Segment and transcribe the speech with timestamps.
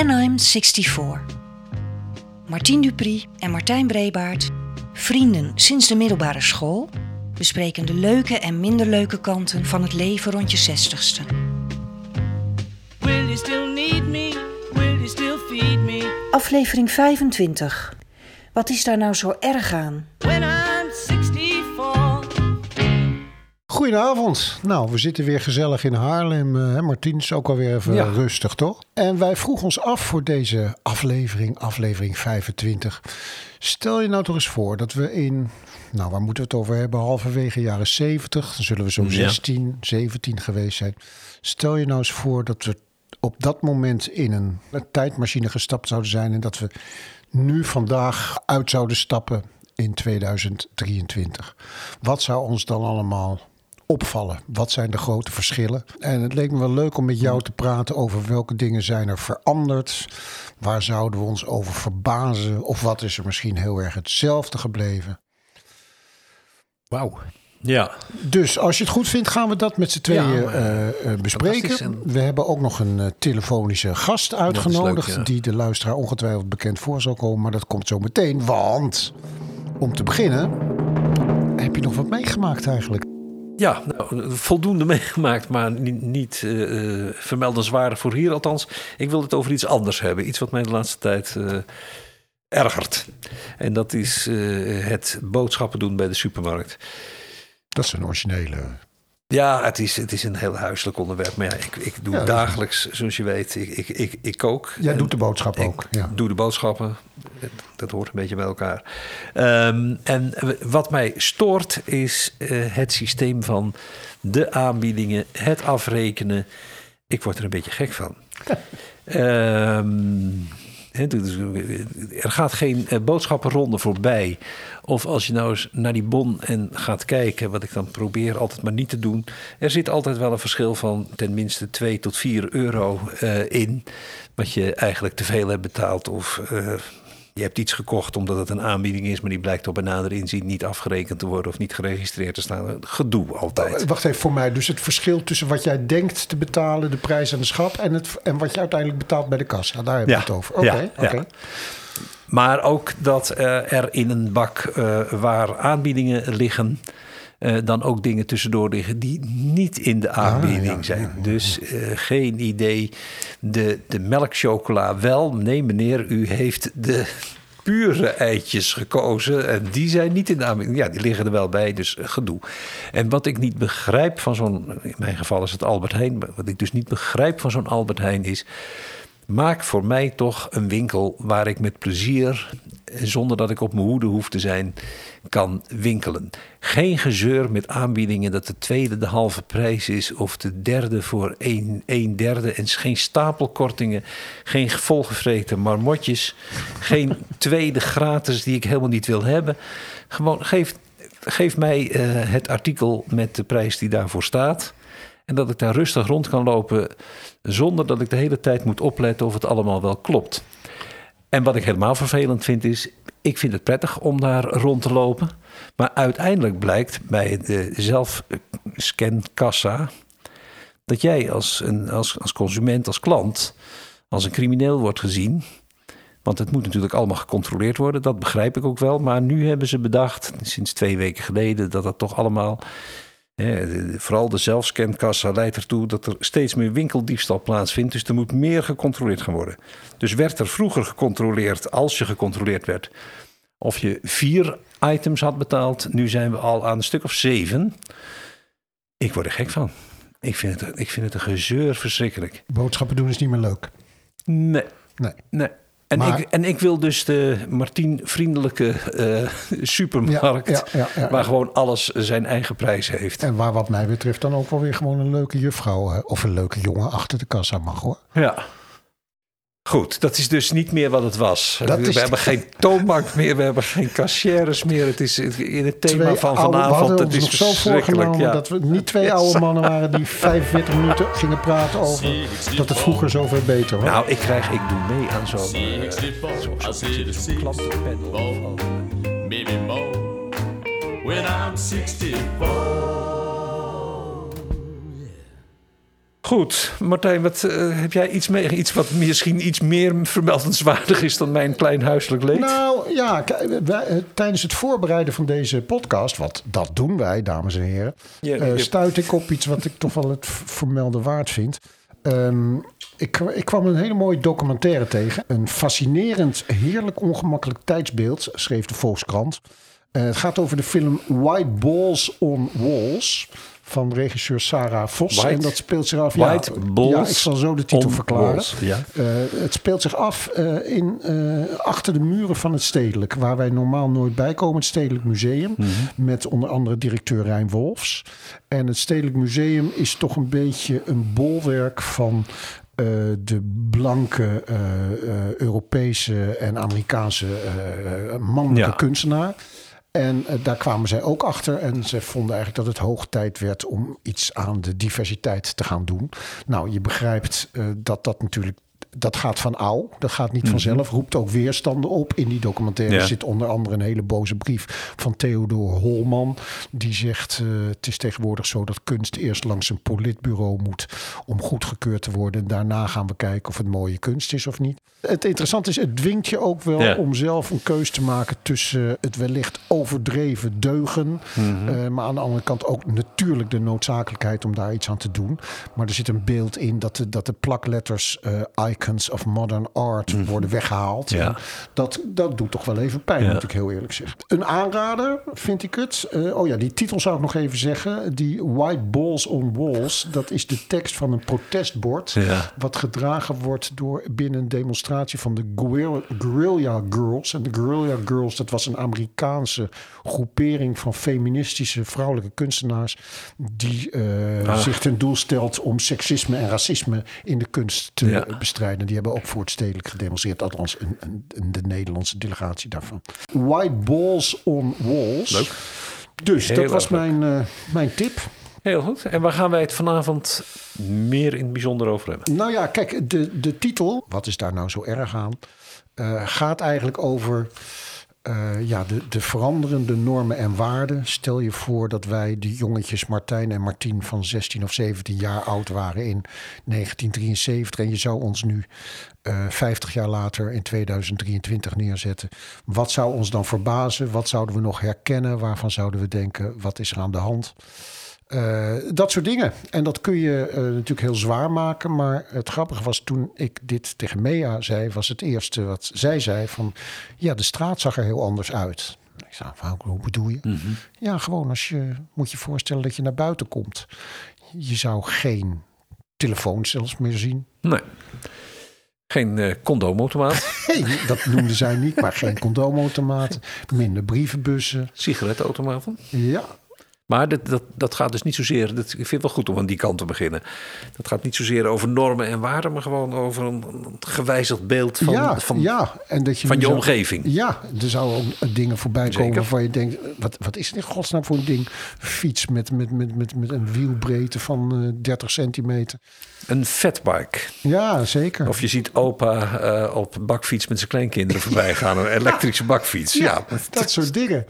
[0.00, 1.20] When I'm 64.
[2.46, 4.50] Martien Dupri en Martijn Brebaert,
[4.92, 6.88] vrienden sinds de middelbare school,
[7.34, 11.22] bespreken de leuke en minder leuke kanten van het leven rond je zestigste.
[12.98, 14.46] Will you still need me?
[14.72, 16.28] Will you still feed me?
[16.30, 17.94] Aflevering 25.
[18.52, 20.06] Wat is daar nou zo erg aan?
[23.84, 24.58] Goedenavond.
[24.62, 26.56] Nou, we zitten weer gezellig in Haarlem.
[26.56, 28.04] eh, hè, Martien is ook alweer even Ja.
[28.04, 28.78] rustig, toch?
[28.94, 33.02] En wij vroegen ons af voor deze aflevering, aflevering 25.
[33.58, 35.50] Stel je nou toch eens voor dat we in,
[35.92, 39.10] nou waar moeten we het over hebben, halverwege jaren 70, dan zullen we zo Ja.
[39.10, 40.94] 16, 17 geweest zijn.
[41.40, 42.76] Stel je nou eens voor dat we
[43.20, 46.70] op dat moment in een, een tijdmachine gestapt zouden zijn en dat we
[47.30, 49.42] nu vandaag uit zouden stappen
[49.74, 51.56] in 2023.
[52.02, 53.40] Wat zou ons dan allemaal
[53.90, 54.38] opvallen?
[54.46, 55.84] Wat zijn de grote verschillen?
[55.98, 59.08] En het leek me wel leuk om met jou te praten over welke dingen zijn
[59.08, 60.08] er veranderd.
[60.58, 62.62] Waar zouden we ons over verbazen?
[62.62, 65.20] Of wat is er misschien heel erg hetzelfde gebleven?
[66.88, 67.18] Wauw.
[67.62, 67.90] Ja,
[68.22, 71.12] Dus als je het goed vindt, gaan we dat met z'n tweeën Ja, maar, eh,
[71.12, 71.78] eh, bespreken.
[71.78, 75.06] En- We hebben ook nog een eh, telefonische gast uitgenodigd.
[75.08, 75.22] leuk, ja.
[75.22, 77.40] Die de luisteraar ongetwijfeld bekend voor zal komen.
[77.42, 78.44] Maar dat komt zo meteen.
[78.44, 79.12] Want
[79.78, 80.50] om te beginnen,
[81.56, 83.04] heb je nog wat meegemaakt eigenlijk?
[83.60, 88.68] Ja nou, voldoende meegemaakt, maar niet, niet eh, eh, vermeldenswaardig voor hier althans.
[88.96, 90.28] Ik wil het over iets anders hebben.
[90.28, 91.58] Iets wat mij de laatste tijd eh,
[92.48, 93.08] ergert.
[93.58, 94.24] En dat is
[94.84, 96.76] het boodschappen doen bij de supermarkt.
[97.68, 98.62] Dat is een originele.
[99.30, 101.36] Ja, het is, het is een heel huiselijk onderwerp.
[101.36, 104.74] Maar ja, ik, ik doe Ja, dagelijks, zoals je weet, ik, ik, ik, ik kook.
[104.80, 105.84] Jij doet de boodschap ik ook.
[105.90, 106.10] Ja.
[106.14, 106.96] doe de boodschappen.
[107.76, 108.82] Dat hoort een beetje bij elkaar.
[109.34, 113.74] Ehm, en wat mij stoort is eh, het systeem van
[114.20, 116.46] de aanbiedingen, het afrekenen.
[117.06, 118.14] Ik word er een beetje gek van.
[119.04, 119.80] Eh,
[120.92, 124.38] er gaat geen eh, boodschappenronde voorbij.
[124.84, 128.38] Of als je nou eens naar die bon en gaat kijken, wat ik dan probeer
[128.38, 129.24] altijd maar niet te doen.
[129.58, 133.84] Er zit altijd wel een verschil van ten minste 2 tot 4 euro eh, in.
[134.34, 136.08] Wat je eigenlijk te veel hebt betaald.
[136.08, 136.74] Of eh,
[137.34, 140.12] je hebt iets gekocht omdat het een aanbieding is, maar die blijkt op een nader
[140.12, 142.76] inzien niet afgerekend te worden of niet geregistreerd te staan.
[142.80, 143.84] Gedoe altijd.
[143.84, 144.52] Wacht even voor mij.
[144.52, 147.94] Dus het verschil tussen wat jij denkt te betalen, de prijs aan de schap, en,
[147.94, 149.82] het, en wat je uiteindelijk betaalt bij de kassa.
[149.82, 150.18] Daar we Ja.
[150.18, 150.54] het over.
[150.54, 151.24] Oké, Ja, oké.
[152.26, 156.80] Maar ook dat eh, er in een bak eh, waar aanbiedingen liggen,
[157.40, 161.00] eh, dan ook dingen tussendoor liggen die niet in de aanbieding Ah, ja, zijn.
[161.00, 161.22] ja, ja.
[161.22, 162.90] Dus eh, geen idee.
[163.38, 165.32] De, de melkchocola wel.
[165.32, 167.06] Nee, meneer, u heeft de
[167.62, 169.48] pure eitjes gekozen.
[169.48, 170.78] En die zijn niet in de aanbieding.
[170.78, 172.38] Ja, die liggen er wel bij, dus gedoe.
[172.92, 174.72] En wat ik niet begrijp van zo'n...
[174.82, 176.18] In mijn geval is het Albert Heijn.
[176.36, 178.46] Wat ik dus niet begrijp van zo'n Albert Heijn is...
[179.26, 182.50] Maak voor mij toch een winkel waar ik met plezier,
[182.94, 184.74] zonder dat ik op mijn hoede hoef te zijn,
[185.28, 186.30] kan winkelen.
[186.60, 191.34] Geen gezeur met aanbiedingen dat de tweede de halve prijs is of de derde voor
[191.38, 192.52] een, een derde.
[192.52, 194.04] En geen stapelkortingen,
[194.44, 196.34] geen volgevreten marmotjes,
[196.80, 199.56] geen tweede gratis die ik helemaal niet wil hebben.
[200.08, 200.74] Gewoon geef,
[201.20, 202.00] geef mij eh,
[202.30, 204.74] het artikel met de prijs die daarvoor staat.
[205.24, 206.88] En dat ik daar rustig rond kan lopen
[207.42, 210.42] zonder dat ik de hele tijd moet opletten of het allemaal wel klopt.
[211.30, 212.88] En wat ik helemaal vervelend vind is,
[213.20, 215.28] ik vind het prettig om daar rond te lopen.
[215.76, 219.90] Maar uiteindelijk blijkt bij de zelfscankassa
[220.84, 223.54] dat jij als, een, als, als consument, als klant,
[224.08, 225.42] als een crimineel wordt gezien.
[226.22, 228.98] Want het moet natuurlijk allemaal gecontroleerd worden, dat begrijp ik ook wel.
[228.98, 232.58] Maar nu hebben ze bedacht, sinds twee weken geleden, dat dat toch allemaal
[233.96, 237.92] Vooral de zelfscankassa leidt ertoe dat er steeds meer winkeldiefstal plaatsvindt.
[237.92, 239.56] Dus er moet meer gecontroleerd gaan worden.
[239.96, 242.90] Dus werd er vroeger gecontroleerd, als je gecontroleerd werd,
[243.58, 245.92] of je vier items had betaald.
[245.92, 247.74] Nu zijn we al aan een stuk of zeven.
[248.96, 249.70] Ik word er gek van.
[250.20, 252.42] Ik vind het, ik vind het een gezeur verschrikkelijk.
[252.46, 253.70] Boodschappen doen is niet meer leuk.
[254.24, 254.64] Nee,
[254.96, 255.12] Nee.
[255.30, 255.48] nee.
[255.90, 259.28] En, Maar- ik, en ik wil dus de Martien vriendelijke eh,
[259.76, 260.48] supermarkt...
[260.48, 261.10] Ja, ja, ja, ja.
[261.10, 263.22] waar gewoon alles zijn eigen prijs heeft.
[263.22, 266.32] En waar wat mij betreft dan ook wel weer gewoon een leuke juffrouw of een
[266.32, 267.98] leuke jongen achter de kassa mag hoor.
[268.12, 268.44] Ja.
[269.70, 271.60] Goed, dat is dus niet meer wat het was.
[271.64, 274.86] Dat we is- hebben geen toonbank meer, we hebben geen cashiers meer.
[274.86, 276.98] Het is in het thema Twee van vanavond.
[276.98, 277.84] Het is nog zo verschrikkelijk.
[278.02, 278.32] voorgenomen Ja.
[278.32, 282.06] dat we niet twee oude mannen waren die 45 minuten gingen praten over
[282.56, 283.86] dat het vroeger zoveel beter was.
[283.86, 285.92] Nou, ik krijg, ik doe mee aan zo'n zo'n
[286.72, 288.54] zo'n zo'n klantenpanel.
[289.28, 289.90] maybe more
[291.04, 293.19] when I'm 64.
[296.22, 298.48] Goed, Martijn, wat, eh, heb jij iets mee?
[298.48, 302.38] Iets wat misschien iets meer vermeldenswaardig is dan mijn klein huiselijk leed?
[302.38, 303.24] Nou ja,
[303.64, 307.94] wij, eh, tijdens het voorbereiden van deze podcast, wat dat doen wij, dames en heren,
[308.20, 311.58] Ja, eh, stuit ik op iets wat ik toch wel het vermelden waard vind.
[312.02, 312.54] Ehm,
[312.96, 315.24] ik, ik kwam een hele mooie documentaire tegen.
[315.26, 319.40] Een fascinerend, heerlijk ongemakkelijk tijdsbeeld, schreef de Volkskrant.
[319.92, 323.28] Het gaat over de film White Balls on Walls
[323.70, 325.16] van regisseur Sarah Vos.
[325.16, 326.14] White- en dat speelt zich af...
[326.14, 328.42] White ja, Balls ja, ik zal zo de titel verklaren.
[328.60, 328.78] Ja.
[328.94, 329.04] Eh,
[329.42, 333.50] het speelt zich af eh, in, eh, achter de muren van het Stedelijk, waar wij
[333.50, 334.54] normaal nooit bij komen.
[334.56, 335.68] Het Stedelijk Museum, Mhm.
[335.94, 338.04] met onder andere directeur Rijn Wolfs.
[338.48, 342.24] En het Stedelijk Museum is toch een beetje een bolwerk van
[343.24, 344.42] de blanke
[345.36, 347.26] Europese en Amerikaanse
[348.20, 348.76] mannelijke Ja.
[348.76, 349.34] kunstenaar.
[349.90, 351.56] En eh, daar kwamen zij ook achter.
[351.56, 355.64] En ze vonden eigenlijk dat het hoog tijd werd om iets aan de diversiteit te
[355.64, 356.10] gaan doen.
[356.46, 358.58] Nou, je begrijpt eh, dat dat natuurlijk.
[358.96, 360.90] Dat gaat van ouw, dat gaat niet vanzelf.
[360.90, 362.12] Roept ook weerstanden op.
[362.14, 363.06] In die documentaire Ja.
[363.06, 366.36] zit onder andere een hele boze brief van Theodor Holman.
[366.70, 370.86] Die zegt: eh, Het is tegenwoordig zo dat kunst eerst langs een politbureau moet
[371.26, 372.40] om goedgekeurd te worden.
[372.40, 374.80] En daarna gaan we kijken of het mooie kunst is of niet.
[375.00, 376.96] Het interessante is, het dwingt je ook wel Ja.
[376.96, 381.20] om zelf een keus te maken tussen het wellicht overdreven deugen.
[381.34, 385.10] eh, maar aan de andere kant ook natuurlijk de noodzakelijkheid om daar iets aan te
[385.10, 385.38] doen.
[385.74, 388.40] Maar er zit een beeld in dat de, dat de plakletters eh,
[388.82, 391.10] Icons of Modern Art worden weggehaald.
[391.10, 391.36] Ja.
[391.74, 393.32] Dat, dat doet toch wel even pijn, Ja.
[393.32, 394.16] moet ik heel eerlijk zeggen.
[394.28, 396.06] Een aanrader, vind ik het.
[396.10, 398.14] Eh, oh ja, die titel zou ik nog even zeggen.
[398.14, 402.10] Die White Balls on Walls, dat is de tekst van een protestbord.
[402.10, 402.52] Ja.
[402.58, 407.34] Wat gedragen wordt door binnen een demonstratie van de Guerrilla, Girls.
[407.34, 409.68] En de Guerrilla Girls, dat was een Amerikaanse
[410.04, 412.96] groepering van feministische vrouwelijke kunstenaars.
[413.36, 414.56] Die eh, Ah.
[414.58, 418.26] zich ten doel stelt om seksisme en racisme in de kunst te Ja.
[418.38, 418.69] bestrijden.
[418.78, 420.42] Die hebben ook voor het stedelijk gedemonstreerd.
[420.42, 423.02] Althans, een, een, een- de Nederlandse delegatie daarvan.
[423.32, 425.30] White Balls on Walls.
[425.30, 425.50] Leuk.
[426.22, 427.00] Dus Heel dat was leuk.
[427.00, 428.18] mijn, eh, mijn tip.
[428.62, 429.04] Heel goed.
[429.04, 430.42] En waar gaan wij het vanavond
[430.82, 432.34] meer in het bijzonder over hebben?
[432.36, 435.32] Nou ja, kijk, de, de titel, wat is daar nou zo erg aan?
[435.94, 437.46] eh, gaat eigenlijk over
[438.22, 441.06] eh, ja, de, de veranderende normen en waarden.
[441.06, 445.42] Stel je voor dat wij de jongetjes Martijn en Martien van 16 of 17 jaar
[445.42, 446.22] oud waren in
[446.64, 447.80] 1973.
[447.80, 448.64] En je zou ons nu
[449.22, 452.28] eh 50 jaar later in 2023 neerzetten.
[452.64, 454.10] Wat zou ons dan verbazen?
[454.10, 455.38] Wat zouden we nog herkennen?
[455.38, 457.54] Waarvan zouden we denken, wat is er aan de hand?
[458.30, 459.52] Eh, dat soort dingen.
[459.70, 461.94] En dat kun je eh, natuurlijk heel zwaar maken.
[461.94, 466.20] Maar het grappige was toen ik dit tegen Mea zei, was het eerste wat zij
[466.20, 466.72] zei van
[467.16, 468.98] ja, de straat zag er heel anders uit.
[469.16, 470.40] Ik zei, "Hoe- hoe bedoel je?
[470.98, 473.86] Ja, gewoon als je moet je voorstellen dat je naar buiten komt.
[474.58, 475.62] Je zou geen
[476.16, 477.46] telefoon zelfs meer zien.
[477.60, 477.80] Nee.
[479.06, 483.40] Geen eh condoomautomaat, Nee, dat noemden zij niet, maar geen condoomautomaten,
[483.74, 484.88] minder brievenbussen.
[484.92, 485.98] sigarettenautomaten.
[486.08, 486.44] Ja,
[487.10, 488.74] Maar dat, dat, dat gaat dus niet zozeer...
[488.74, 490.42] Dat, ik vind het wel goed om aan die kant te beginnen.
[490.96, 492.72] Dat gaat niet zozeer over normen en waarden...
[492.72, 495.92] maar gewoon over een, een gewijzigd beeld van, ja, van, ja.
[496.08, 497.22] En dat je van je omgeving.
[497.26, 499.34] Ja, er zouden dingen voorbij komen Zeker.
[499.34, 499.96] waarvan je denkt...
[500.18, 501.68] Wat, wat is het in godsnaam voor een ding?
[501.98, 505.98] Fiets met, met, met, met, met een wielbreedte van eh 30 centimeter.
[506.46, 507.38] Een fatbike.
[507.60, 508.48] Ja, zeker.
[508.48, 511.98] Of je ziet opa eh, op bakfiets met zijn kleinkinderen voorbij gaan.
[511.98, 513.12] Een elektrische bakfiets.
[513.12, 514.46] Ja, dat soort dingen.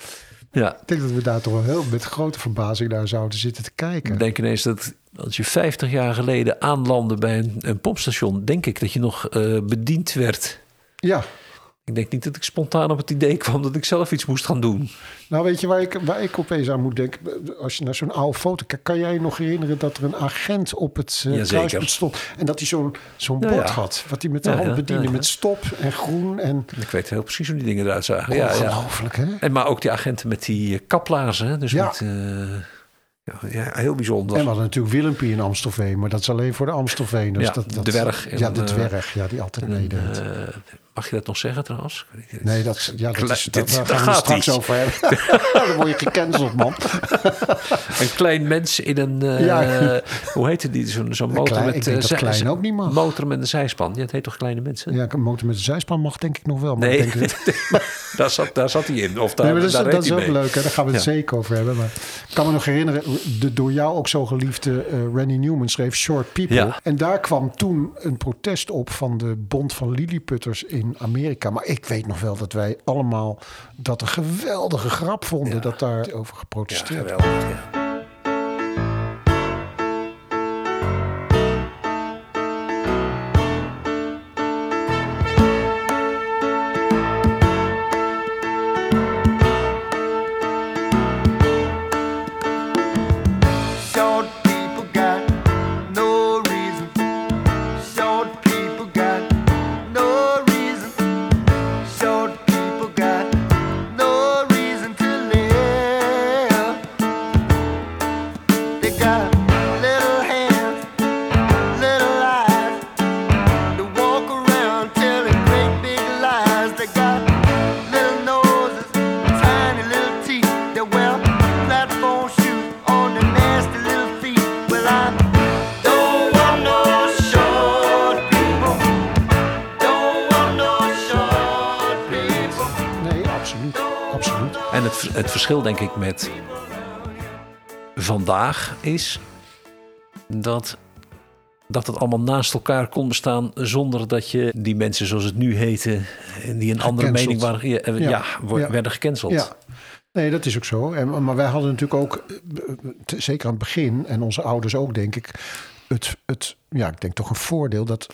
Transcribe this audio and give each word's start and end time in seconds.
Ja. 0.53 0.73
Ik 0.81 0.89
denk 0.89 1.01
dat 1.01 1.11
we 1.11 1.23
daar 1.23 1.41
toch 1.41 1.53
wel 1.53 1.63
heel 1.63 1.85
met 1.91 2.03
grote 2.03 2.39
verbazing 2.39 2.91
naar 2.91 3.09
zouden 3.09 3.39
zitten 3.39 3.63
te 3.63 3.71
kijken. 3.75 4.13
Ik 4.13 4.19
denk 4.19 4.39
ineens 4.39 4.63
dat 4.63 4.95
als 5.17 5.37
je 5.37 5.45
50 5.45 5.91
jaar 5.91 6.15
geleden 6.15 6.61
aanlandde 6.61 7.15
bij 7.15 7.39
een, 7.39 7.57
een 7.59 7.81
pompstation... 7.81 8.45
denk 8.45 8.67
ik 8.67 8.81
dat 8.81 8.93
je 8.93 9.01
nog 9.01 9.29
eh, 9.29 9.59
bediend 9.63 10.13
werd. 10.13 10.61
Ja, 10.97 11.25
Ik 11.91 11.97
denk 11.97 12.13
niet 12.13 12.25
dat 12.25 12.37
ik 12.37 12.43
spontaan 12.43 12.91
op 12.91 12.99
het 12.99 13.11
idee 13.11 13.37
kwam 13.37 13.63
dat 13.63 13.77
ik 13.77 13.85
zelf 13.85 14.13
iets 14.13 14.27
moest 14.27 14.45
gaan 14.45 14.61
doen. 14.61 14.91
nou 15.29 15.45
weet 15.45 15.61
je 15.61 15.67
waar 15.67 15.81
ik, 15.81 15.99
waar 16.05 16.23
ik 16.23 16.39
opeens 16.39 16.71
aan 16.71 16.81
moet 16.81 16.97
denken? 16.97 17.21
Als 17.59 17.77
je 17.77 17.85
naar 17.85 17.95
zo'n 17.95 18.13
oude 18.13 18.39
foto 18.39 18.65
kijkt, 18.67 18.85
kan 18.85 18.99
jij 18.99 19.13
je 19.13 19.21
nog 19.21 19.37
herinneren 19.37 19.79
dat 19.79 19.97
er 19.97 20.05
een 20.05 20.17
agent 20.17 20.75
op 20.75 20.97
het 20.97 21.25
uh, 21.27 21.43
kruispunt 21.45 21.91
stond? 21.91 22.17
En 22.39 22.47
dat 22.47 22.59
hij 22.59 22.69
zo'n 22.69 22.95
zo'n 23.17 23.41
Ja, 23.41 23.49
bord 23.49 23.69
ja. 23.69 23.75
had, 23.75 24.05
wat 24.09 24.23
hij 24.23 24.31
met 24.31 24.45
de 24.45 24.51
Ja, 24.51 24.57
hand 24.57 24.75
bediende, 24.75 25.11
met 25.11 25.27
stop 25.27 25.65
en 25.81 25.93
groen 25.93 26.39
en... 26.39 26.67
Ik 26.81 26.89
weet 26.91 27.11
heel 27.11 27.23
precies 27.23 27.47
hoe 27.49 27.57
die 27.57 27.65
dingen 27.67 27.85
eruit 27.85 28.05
zagen. 28.05 28.35
Ja, 28.35 28.53
ja. 28.53 28.67
Ongelooflijk, 28.69 29.17
hè? 29.17 29.25
En 29.41 29.53
maar 29.53 29.67
ook 29.67 29.81
die 29.81 29.91
agenten 29.91 30.29
met 30.29 30.45
die 30.45 30.75
eh, 30.75 30.81
kaplaarzen. 30.87 31.61
Dus 31.61 31.73
Ja. 31.73 31.85
met, 31.85 32.01
eh, 32.01 33.53
ja, 33.53 33.71
heel 33.73 33.95
bijzonder. 33.95 34.37
En 34.37 34.41
we 34.43 34.47
hadden 34.47 34.65
natuurlijk 34.65 34.95
Willempie 34.95 35.33
in 35.33 35.41
Amstelveen, 35.41 35.99
maar 35.99 36.09
dat 36.09 36.21
is 36.21 36.31
alleen 36.31 36.55
voor 36.55 36.67
de 36.67 36.73
Amstelveeners. 36.73 37.47
Ja, 37.47 37.53
dat, 37.53 37.73
dat, 37.73 37.85
dwerg 37.85 38.29
en 38.29 38.39
Ja, 38.39 38.51
de 38.51 38.65
dwerg, 38.65 39.15
ja, 39.15 39.27
die 39.27 39.43
altijd 39.43 39.69
meedeed. 39.69 40.23
Mag 41.01 41.11
je 41.11 41.17
dat 41.17 41.27
nog 41.27 41.37
zeggen 41.37 41.65
trouwens? 41.65 42.07
Nee, 42.41 42.63
dat, 42.63 42.93
ja, 42.97 43.13
dat 43.13 43.31
is, 43.31 43.49
dat, 43.51 43.69
daar 43.87 43.99
gaan 43.99 44.07
we 44.15 44.21
straks 44.21 44.47
iets. 44.47 44.57
over 44.57 44.75
hebben. 44.75 45.19
Dan 45.67 45.77
word 45.77 45.89
je 45.89 45.95
gecanceld, 46.07 46.55
man. 46.55 46.75
Een 48.01 48.15
klein 48.17 48.49
mens 48.49 48.81
in 48.81 48.99
een... 48.99 49.23
eh, 49.23 49.45
Ja. 49.47 50.01
Hoe 50.35 50.47
heette 50.49 50.71
die? 50.71 50.87
Zo'n 50.89 51.15
zo'n 51.15 51.29
motor 51.29 51.45
klein- 51.45 51.65
met... 51.67 51.75
ik 51.75 51.85
denk 51.85 52.03
eh, 52.03 52.19
klein 52.19 52.49
ook 52.49 52.61
niet 52.61 52.75
mag. 52.75 52.93
Motor 52.93 53.27
met 53.27 53.39
een 53.41 53.47
zijspan. 53.47 53.93
Ja, 53.95 54.01
het 54.01 54.11
heet 54.13 54.23
toch 54.23 54.37
kleine 54.37 54.61
mensen? 54.61 54.93
Ja, 54.95 55.07
een 55.09 55.23
motor 55.23 55.47
met 55.47 55.57
een 55.57 55.63
zijspan 55.63 56.01
mag 56.01 56.17
denk 56.17 56.39
ik 56.39 56.47
nog 56.47 56.61
wel. 56.61 56.77
Maar 56.77 56.89
Nee, 56.89 56.99
denk 56.99 57.19
dat- 57.19 57.83
daar, 58.17 58.31
zat, 58.31 58.51
daar 58.55 58.71
zat 58.71 58.87
hij 58.87 58.97
in. 58.97 59.21
Of 59.21 59.35
daar, 59.35 59.47
nee, 59.47 59.55
maar 59.55 59.63
dat 59.71 59.87
is, 59.87 59.93
dat 59.93 60.05
is 60.05 60.13
ook 60.13 60.19
mee. 60.19 60.33
leuk. 60.33 60.55
Hè? 60.55 60.63
Daar 60.63 60.71
gaan 60.71 60.87
we 60.87 60.93
het 60.93 61.05
Ja. 61.05 61.13
zeker 61.13 61.37
over 61.39 61.57
hebben. 61.57 61.77
Maar 61.77 61.91
ik 62.29 62.35
kan 62.35 62.47
me 62.47 62.53
nog 62.53 62.65
herinneren, 62.65 63.03
de 63.41 63.53
door 63.53 63.73
jou 63.73 63.95
ook 63.97 64.09
zo 64.09 64.27
geliefde 64.27 64.83
eh 64.83 64.99
Randy 65.15 65.35
Newman 65.37 65.69
schreef 65.69 65.95
Short 65.95 66.33
People. 66.33 66.55
Ja. 66.57 66.79
En 66.83 66.97
daar 66.97 67.21
kwam 67.21 67.57
toen 67.57 67.91
een 67.95 68.17
protest 68.17 68.71
op 68.71 68.91
van 68.91 69.19
de 69.19 69.35
Bond 69.39 69.73
van 69.73 69.91
Lilliputters 69.91 70.63
in 70.65 70.90
Amerika. 70.99 71.51
Maar 71.51 71.65
ik 71.65 71.87
weet 71.87 72.07
nog 72.07 72.21
wel 72.21 72.37
dat 72.37 72.53
wij 72.53 72.79
allemaal 72.85 73.39
dat 73.77 74.03
een 74.03 74.09
geweldige 74.09 74.91
grap 74.91 75.25
vonden 75.25 75.61
dat 75.63 75.79
daar 75.79 76.13
over 76.13 76.35
Ja, 76.35 76.41
geprotesteerd 76.41 77.01
geweldig. 77.01 77.49
Ja. 77.73 77.90
Verschil, 135.41 135.63
denk 135.63 135.81
ik, 135.81 135.97
met 135.97 136.31
vandaag 137.95 138.77
is 138.81 139.21
dat, 140.27 140.77
dat 141.69 141.87
het 141.87 141.99
allemaal 141.99 142.21
naast 142.21 142.55
elkaar 142.55 142.89
kon 142.89 143.09
bestaan 143.09 143.51
zonder 143.55 144.09
dat 144.09 144.31
je 144.31 144.53
die 144.57 144.77
mensen, 144.77 145.07
zoals 145.07 145.25
het 145.25 145.37
nu 145.37 145.57
heette, 145.57 146.01
die 146.57 146.73
een 146.73 146.81
andere 146.81 147.11
mening 147.11 147.41
waren, 147.41 147.69
ja, 147.69 147.79
eh, 147.79 147.99
ja, 147.99 148.25
werden 148.47 148.93
gecanceld. 148.93 149.33
Ja. 149.33 149.57
Nee, 150.13 150.31
dat 150.31 150.47
is 150.47 150.57
ook 150.57 150.65
zo. 150.65 150.93
En, 150.93 151.25
maar 151.25 151.37
wij 151.37 151.47
hadden 151.47 151.71
natuurlijk 151.71 152.01
ook, 152.01 152.25
eh, 152.57 153.19
zeker 153.19 153.47
aan 153.47 153.55
het 153.55 153.63
begin, 153.63 154.07
en 154.07 154.23
onze 154.23 154.43
ouders 154.43 154.75
ook, 154.75 154.95
denk 154.95 155.17
ik, 155.17 155.31
het, 155.89 156.17
het 156.27 156.57
ja, 156.69 156.89
ik 156.89 157.01
denk 157.01 157.15
toch 157.15 157.31
een 157.31 157.37
voordeel 157.37 157.85
dat 157.85 158.07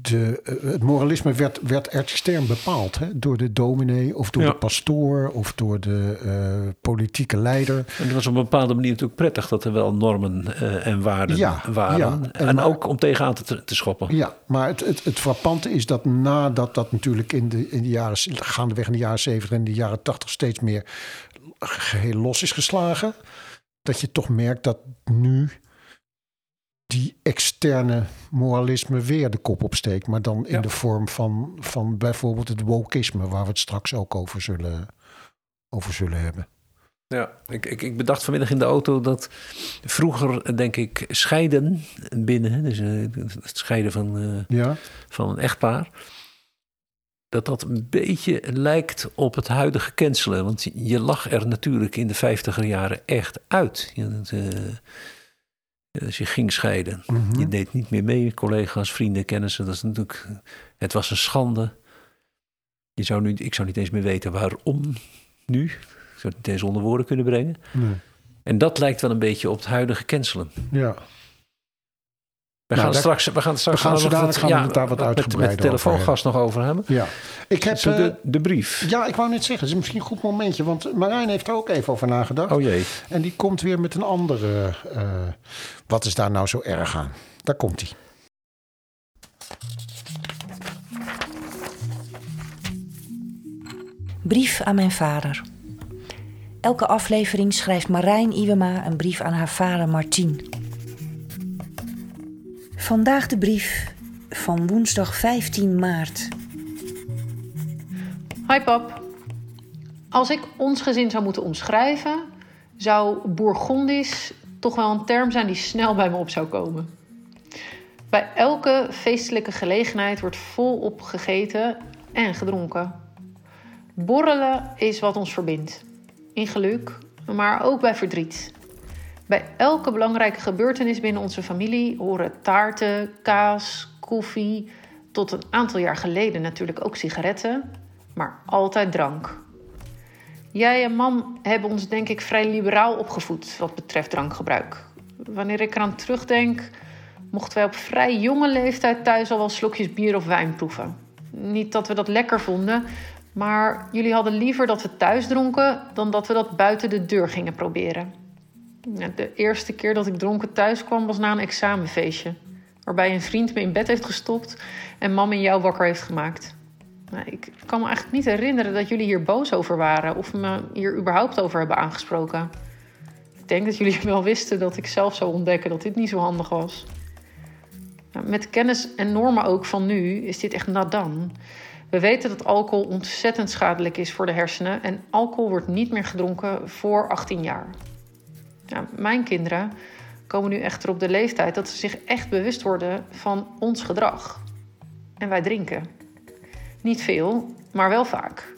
de, 0.00 0.40
eh, 0.44 0.70
het 0.70 0.82
moralisme 0.82 1.32
werd, 1.32 1.58
werd 1.62 1.88
extern 1.88 2.46
bepaald 2.46 2.98
hè, 2.98 3.18
door 3.18 3.36
de 3.36 3.52
dominee 3.52 4.16
of 4.16 4.30
door 4.30 4.42
Ja. 4.42 4.48
de 4.50 4.54
pastoor 4.56 5.28
of 5.28 5.52
door 5.52 5.80
de 5.80 6.18
eh, 6.24 6.68
politieke 6.80 7.36
leider. 7.36 7.76
En 7.98 8.04
dat 8.04 8.12
was 8.12 8.26
op 8.26 8.34
een 8.34 8.42
bepaalde 8.42 8.74
manier 8.74 8.90
natuurlijk 8.90 9.18
prettig 9.18 9.48
dat 9.48 9.64
er 9.64 9.72
wel 9.72 9.94
normen 9.94 10.54
eh, 10.56 10.86
en 10.86 11.02
waarden 11.02 11.36
Ja, 11.36 11.62
waren. 11.72 11.98
ja. 11.98 12.18
En 12.32 12.48
En, 12.48 12.54
maar- 12.54 12.64
ook 12.64 12.86
om 12.86 12.96
tegenaan 12.96 13.34
te, 13.34 13.64
te 13.64 13.74
schoppen. 13.74 14.16
Ja, 14.16 14.36
maar 14.46 14.66
het, 14.66 14.80
het, 14.86 15.04
het 15.04 15.18
frappante 15.18 15.70
is 15.70 15.86
dat 15.86 16.04
nadat 16.04 16.74
dat 16.74 16.92
natuurlijk 16.92 17.32
in 17.32 17.48
de, 17.48 17.68
in 17.68 17.82
de 17.82 17.88
jaren, 17.88 18.16
gaandeweg 18.34 18.86
in 18.86 18.92
de 18.92 18.98
jaren 18.98 19.18
70 19.18 19.50
en 19.50 19.64
de 19.64 19.72
jaren 19.74 20.02
80 20.02 20.30
steeds 20.30 20.60
meer 20.60 20.84
geheel 21.58 22.14
los 22.20 22.42
is 22.42 22.52
geslagen, 22.52 23.14
dat 23.82 24.00
je 24.00 24.12
toch 24.12 24.28
merkt 24.28 24.64
dat 24.64 24.78
nu 25.04 25.50
die 26.90 27.16
externe 27.22 28.04
moralisme 28.30 29.00
weer 29.00 29.30
de 29.30 29.38
kop 29.38 29.62
opsteekt, 29.62 30.06
maar 30.06 30.22
dan 30.22 30.46
in 30.46 30.52
Ja. 30.54 30.60
de 30.60 30.68
vorm 30.68 31.08
van, 31.08 31.56
van 31.60 31.98
bijvoorbeeld 31.98 32.48
het 32.48 32.60
wokisme, 32.60 33.28
waar 33.28 33.42
we 33.42 33.48
het 33.48 33.58
straks 33.58 33.94
ook 33.94 34.14
over 34.14 34.40
zullen, 34.40 34.86
over 35.68 35.92
zullen 35.92 36.20
hebben. 36.20 36.46
Ja, 37.06 37.30
ik, 37.46 37.66
ik, 37.66 37.82
ik 37.82 37.96
bedacht 37.96 38.22
vanmiddag 38.24 38.50
in 38.50 38.58
de 38.58 38.64
auto 38.64 39.00
dat 39.00 39.28
vroeger, 39.84 40.56
denk 40.56 40.76
ik, 40.76 41.04
scheiden 41.08 41.80
binnen, 42.16 42.62
dus 42.62 42.78
eh, 42.78 43.22
het 43.42 43.56
scheiden 43.58 43.92
van, 43.92 44.18
eh, 44.18 44.58
Ja, 44.58 44.76
van 45.08 45.28
een 45.30 45.38
echtpaar, 45.38 45.90
dat 47.28 47.44
dat 47.46 47.62
een 47.62 47.86
beetje 47.90 48.42
lijkt 48.52 49.10
op 49.14 49.34
het 49.34 49.48
huidige 49.48 49.94
cancelen. 49.94 50.44
Want 50.44 50.62
je- 50.74 51.00
lag 51.00 51.30
er 51.30 51.46
natuurlijk 51.46 51.96
in 51.96 52.06
de 52.06 52.14
vijftiger 52.14 52.64
jaren 52.64 53.00
echt 53.06 53.38
uit. 53.48 53.92
Je, 53.94 54.08
dat, 54.08 54.32
als 55.92 56.18
je 56.18 56.26
ging 56.26 56.52
scheiden. 56.52 57.02
Mhm. 57.06 57.38
Je 57.38 57.48
deed 57.48 57.72
niet 57.72 57.90
meer 57.90 58.04
mee, 58.04 58.34
collega's, 58.34 58.92
vrienden, 58.92 59.24
kennissen. 59.24 59.64
Dat 59.64 59.74
is 59.74 59.82
natuurlijk, 59.82 60.26
het 60.78 60.92
was 60.92 61.10
een 61.10 61.16
schande. 61.16 61.72
Je 62.94 63.02
zou 63.02 63.20
nu, 63.20 63.32
ik 63.34 63.54
zou 63.54 63.66
niet 63.68 63.76
eens 63.76 63.90
meer 63.90 64.02
weten 64.02 64.32
waarom 64.32 64.80
nu. 65.46 65.64
Ik 65.64 65.78
zou 66.16 66.34
het 66.34 66.36
niet 66.36 66.48
eens 66.48 66.62
onder 66.62 66.82
woorden 66.82 67.06
kunnen 67.06 67.24
brengen. 67.24 67.56
nee. 67.72 67.94
En 68.42 68.58
dat 68.58 68.78
lijkt 68.78 69.00
wel 69.00 69.10
een 69.10 69.18
beetje 69.18 69.50
op 69.50 69.56
het 69.56 69.66
huidige 69.66 70.04
cancelen. 70.04 70.50
ja. 70.70 70.96
We 72.70 72.76
Nou, 72.76 72.86
gaan, 72.88 72.92
daar- 73.02 73.02
straks, 73.02 73.34
we 73.34 73.40
gaan 73.42 73.50
het 73.52 73.60
straks 73.60 73.82
we 73.82 73.88
gaan 73.88 73.98
zo 73.98 74.08
dadelijk 74.08 74.38
gaan 74.38 74.48
we 74.48 74.54
ja, 74.54 74.62
het 74.62 74.74
daar 74.74 74.88
wat 74.88 74.98
met- 74.98 75.06
met, 75.06 75.16
met 75.16 75.24
uitgebreider 75.24 75.56
de 75.56 75.62
telefoongast 75.62 76.24
nog 76.24 76.36
over 76.36 76.62
hebben. 76.62 76.84
ja. 76.86 77.06
Ik 77.48 77.62
heb, 77.62 77.76
eh, 77.76 77.82
de, 77.96 78.14
de 78.22 78.40
brief. 78.40 78.86
Ja, 78.88 79.06
ik 79.06 79.16
wou 79.16 79.28
net 79.30 79.38
zeggen, 79.44 79.58
het 79.58 79.68
is 79.68 79.74
misschien 79.74 80.00
een 80.00 80.06
goed 80.06 80.22
momentje. 80.22 80.64
Want 80.64 80.94
Marijn 80.96 81.28
heeft 81.28 81.48
er 81.48 81.54
ook 81.54 81.68
even 81.68 81.92
over 81.92 82.06
nagedacht. 82.08 82.52
Oh 82.52 82.60
jee. 82.60 82.84
En 83.08 83.20
die 83.22 83.32
komt 83.36 83.60
weer 83.60 83.80
met 83.80 83.94
een 83.94 84.02
andere. 84.02 84.74
eh, 84.94 85.02
wat 85.86 86.04
is 86.04 86.14
daar 86.14 86.30
nou 86.30 86.46
zo 86.46 86.60
erg 86.64 86.96
aan? 86.96 87.12
Daar 87.42 87.54
komt 87.56 87.80
hij. 87.80 87.90
Brief 94.22 94.60
aan 94.60 94.74
mijn 94.74 94.90
vader. 94.90 95.42
Elke 96.60 96.86
aflevering 96.86 97.54
schrijft 97.54 97.88
Marijn 97.88 98.32
Iwema 98.32 98.86
een 98.86 98.96
brief 98.96 99.20
aan 99.20 99.32
haar 99.32 99.48
vader 99.48 99.88
Martien. 99.88 100.48
Vandaag 102.80 103.26
de 103.26 103.38
brief 103.38 103.94
van 104.28 104.66
woensdag 104.66 105.14
15 105.14 105.78
maart. 105.78 106.28
Hi 108.48 108.60
pap. 108.60 109.02
Als 110.10 110.30
ik 110.30 110.40
ons 110.56 110.82
gezin 110.82 111.10
zou 111.10 111.24
moeten 111.24 111.42
omschrijven, 111.42 112.22
zou 112.76 113.28
Bourgondisch 113.28 114.32
toch 114.58 114.74
wel 114.74 114.90
een 114.90 115.04
term 115.04 115.30
zijn 115.30 115.46
die 115.46 115.56
snel 115.56 115.94
bij 115.94 116.10
me 116.10 116.16
op 116.16 116.30
zou 116.30 116.46
komen. 116.46 116.88
Bij 118.08 118.28
elke 118.34 118.88
feestelijke 118.90 119.52
gelegenheid 119.52 120.20
wordt 120.20 120.36
volop 120.36 121.02
gegeten 121.02 121.76
en 122.12 122.34
gedronken. 122.34 122.94
Borrelen 123.94 124.72
is 124.76 125.00
wat 125.00 125.16
ons 125.16 125.32
verbindt. 125.32 125.84
In 126.32 126.46
geluk, 126.46 126.98
maar 127.32 127.62
ook 127.62 127.80
bij 127.80 127.94
verdriet. 127.94 128.52
Bij 129.30 129.44
elke 129.56 129.92
belangrijke 129.92 130.40
gebeurtenis 130.40 131.00
binnen 131.00 131.22
onze 131.22 131.42
familie 131.42 131.96
horen 131.98 132.32
taarten, 132.42 133.10
kaas, 133.22 133.88
koffie, 134.00 134.70
tot 135.12 135.32
een 135.32 135.42
aantal 135.50 135.80
jaar 135.80 135.96
geleden 135.96 136.42
natuurlijk 136.42 136.84
ook 136.84 136.96
sigaretten, 136.96 137.70
maar 138.14 138.38
altijd 138.46 138.92
drank. 138.92 139.40
Jij 140.52 140.84
en 140.84 140.94
mam 140.94 141.38
hebben 141.42 141.70
ons 141.70 141.88
denk 141.88 142.08
ik 142.08 142.20
vrij 142.20 142.50
liberaal 142.50 142.96
opgevoed 142.96 143.58
wat 143.58 143.74
betreft 143.74 144.10
drankgebruik. 144.10 144.84
Wanneer 145.16 145.60
ik 145.60 145.74
eraan 145.74 145.96
terugdenk, 145.96 146.70
mochten 147.30 147.54
wij 147.54 147.64
op 147.64 147.74
vrij 147.74 148.18
jonge 148.18 148.48
leeftijd 148.48 149.04
thuis 149.04 149.30
al 149.30 149.38
wel 149.38 149.48
slokjes 149.48 149.92
bier 149.92 150.16
of 150.16 150.26
wijn 150.26 150.54
proeven. 150.54 150.96
Niet 151.30 151.72
dat 151.72 151.88
we 151.88 151.94
dat 151.94 152.08
lekker 152.08 152.40
vonden, 152.40 152.84
maar 153.32 153.88
jullie 153.92 154.12
hadden 154.12 154.32
liever 154.32 154.66
dat 154.66 154.82
we 154.82 154.96
thuis 154.96 155.26
dronken 155.26 155.82
dan 155.94 156.10
dat 156.10 156.26
we 156.26 156.34
dat 156.34 156.56
buiten 156.56 156.90
de 156.90 157.06
deur 157.06 157.28
gingen 157.28 157.54
proberen. 157.54 158.19
De 159.14 159.34
eerste 159.34 159.72
keer 159.72 159.94
dat 159.94 160.06
ik 160.06 160.16
dronken 160.16 160.52
thuis 160.52 160.84
kwam 160.84 161.06
was 161.06 161.18
na 161.18 161.32
een 161.32 161.38
examenfeestje. 161.38 162.34
Waarbij 162.84 163.14
een 163.14 163.20
vriend 163.20 163.54
me 163.54 163.60
in 163.60 163.72
bed 163.72 163.86
heeft 163.86 164.04
gestopt 164.04 164.62
en 164.98 165.14
mam 165.14 165.32
en 165.32 165.40
jou 165.40 165.62
wakker 165.62 165.86
heeft 165.86 166.02
gemaakt. 166.02 166.54
Nou, 167.10 167.24
ik 167.26 167.52
kan 167.66 167.80
me 167.80 167.86
eigenlijk 167.86 168.16
niet 168.16 168.24
herinneren 168.24 168.74
dat 168.74 168.88
jullie 168.88 169.04
hier 169.04 169.22
boos 169.22 169.52
over 169.52 169.76
waren 169.76 170.16
of 170.16 170.32
me 170.34 170.60
hier 170.72 170.96
überhaupt 170.96 171.40
over 171.40 171.58
hebben 171.58 171.76
aangesproken. 171.76 172.50
Ik 173.38 173.48
denk 173.48 173.64
dat 173.64 173.76
jullie 173.76 173.98
wel 174.14 174.22
wisten 174.22 174.58
dat 174.58 174.76
ik 174.76 174.86
zelf 174.86 175.14
zou 175.14 175.32
ontdekken 175.32 175.70
dat 175.70 175.82
dit 175.82 175.96
niet 175.96 176.08
zo 176.08 176.18
handig 176.18 176.48
was. 176.48 176.86
Nou, 178.12 178.28
met 178.28 178.50
kennis 178.50 178.94
en 178.94 179.12
normen 179.12 179.44
ook 179.44 179.64
van 179.64 179.86
nu 179.86 180.26
is 180.26 180.38
dit 180.38 180.52
echt 180.52 180.66
nadan. 180.66 181.32
We 181.90 182.00
weten 182.00 182.28
dat 182.28 182.44
alcohol 182.44 182.84
ontzettend 182.84 183.50
schadelijk 183.50 183.96
is 183.96 184.12
voor 184.12 184.26
de 184.26 184.32
hersenen 184.32 184.82
en 184.82 185.04
alcohol 185.10 185.48
wordt 185.48 185.68
niet 185.68 185.90
meer 185.90 186.04
gedronken 186.04 186.68
voor 186.68 187.08
18 187.08 187.42
jaar. 187.42 187.68
Ja, 188.70 188.86
mijn 188.96 189.24
kinderen 189.24 189.72
komen 190.26 190.50
nu 190.50 190.60
echter 190.60 190.90
op 190.90 191.00
de 191.00 191.08
leeftijd 191.08 191.54
dat 191.54 191.68
ze 191.68 191.76
zich 191.76 191.96
echt 192.04 192.28
bewust 192.28 192.62
worden 192.62 193.04
van 193.10 193.46
ons 193.58 193.82
gedrag. 193.82 194.40
En 195.18 195.28
wij 195.28 195.42
drinken. 195.42 195.84
Niet 196.82 197.02
veel, 197.02 197.54
maar 197.72 197.88
wel 197.88 198.04
vaak. 198.04 198.54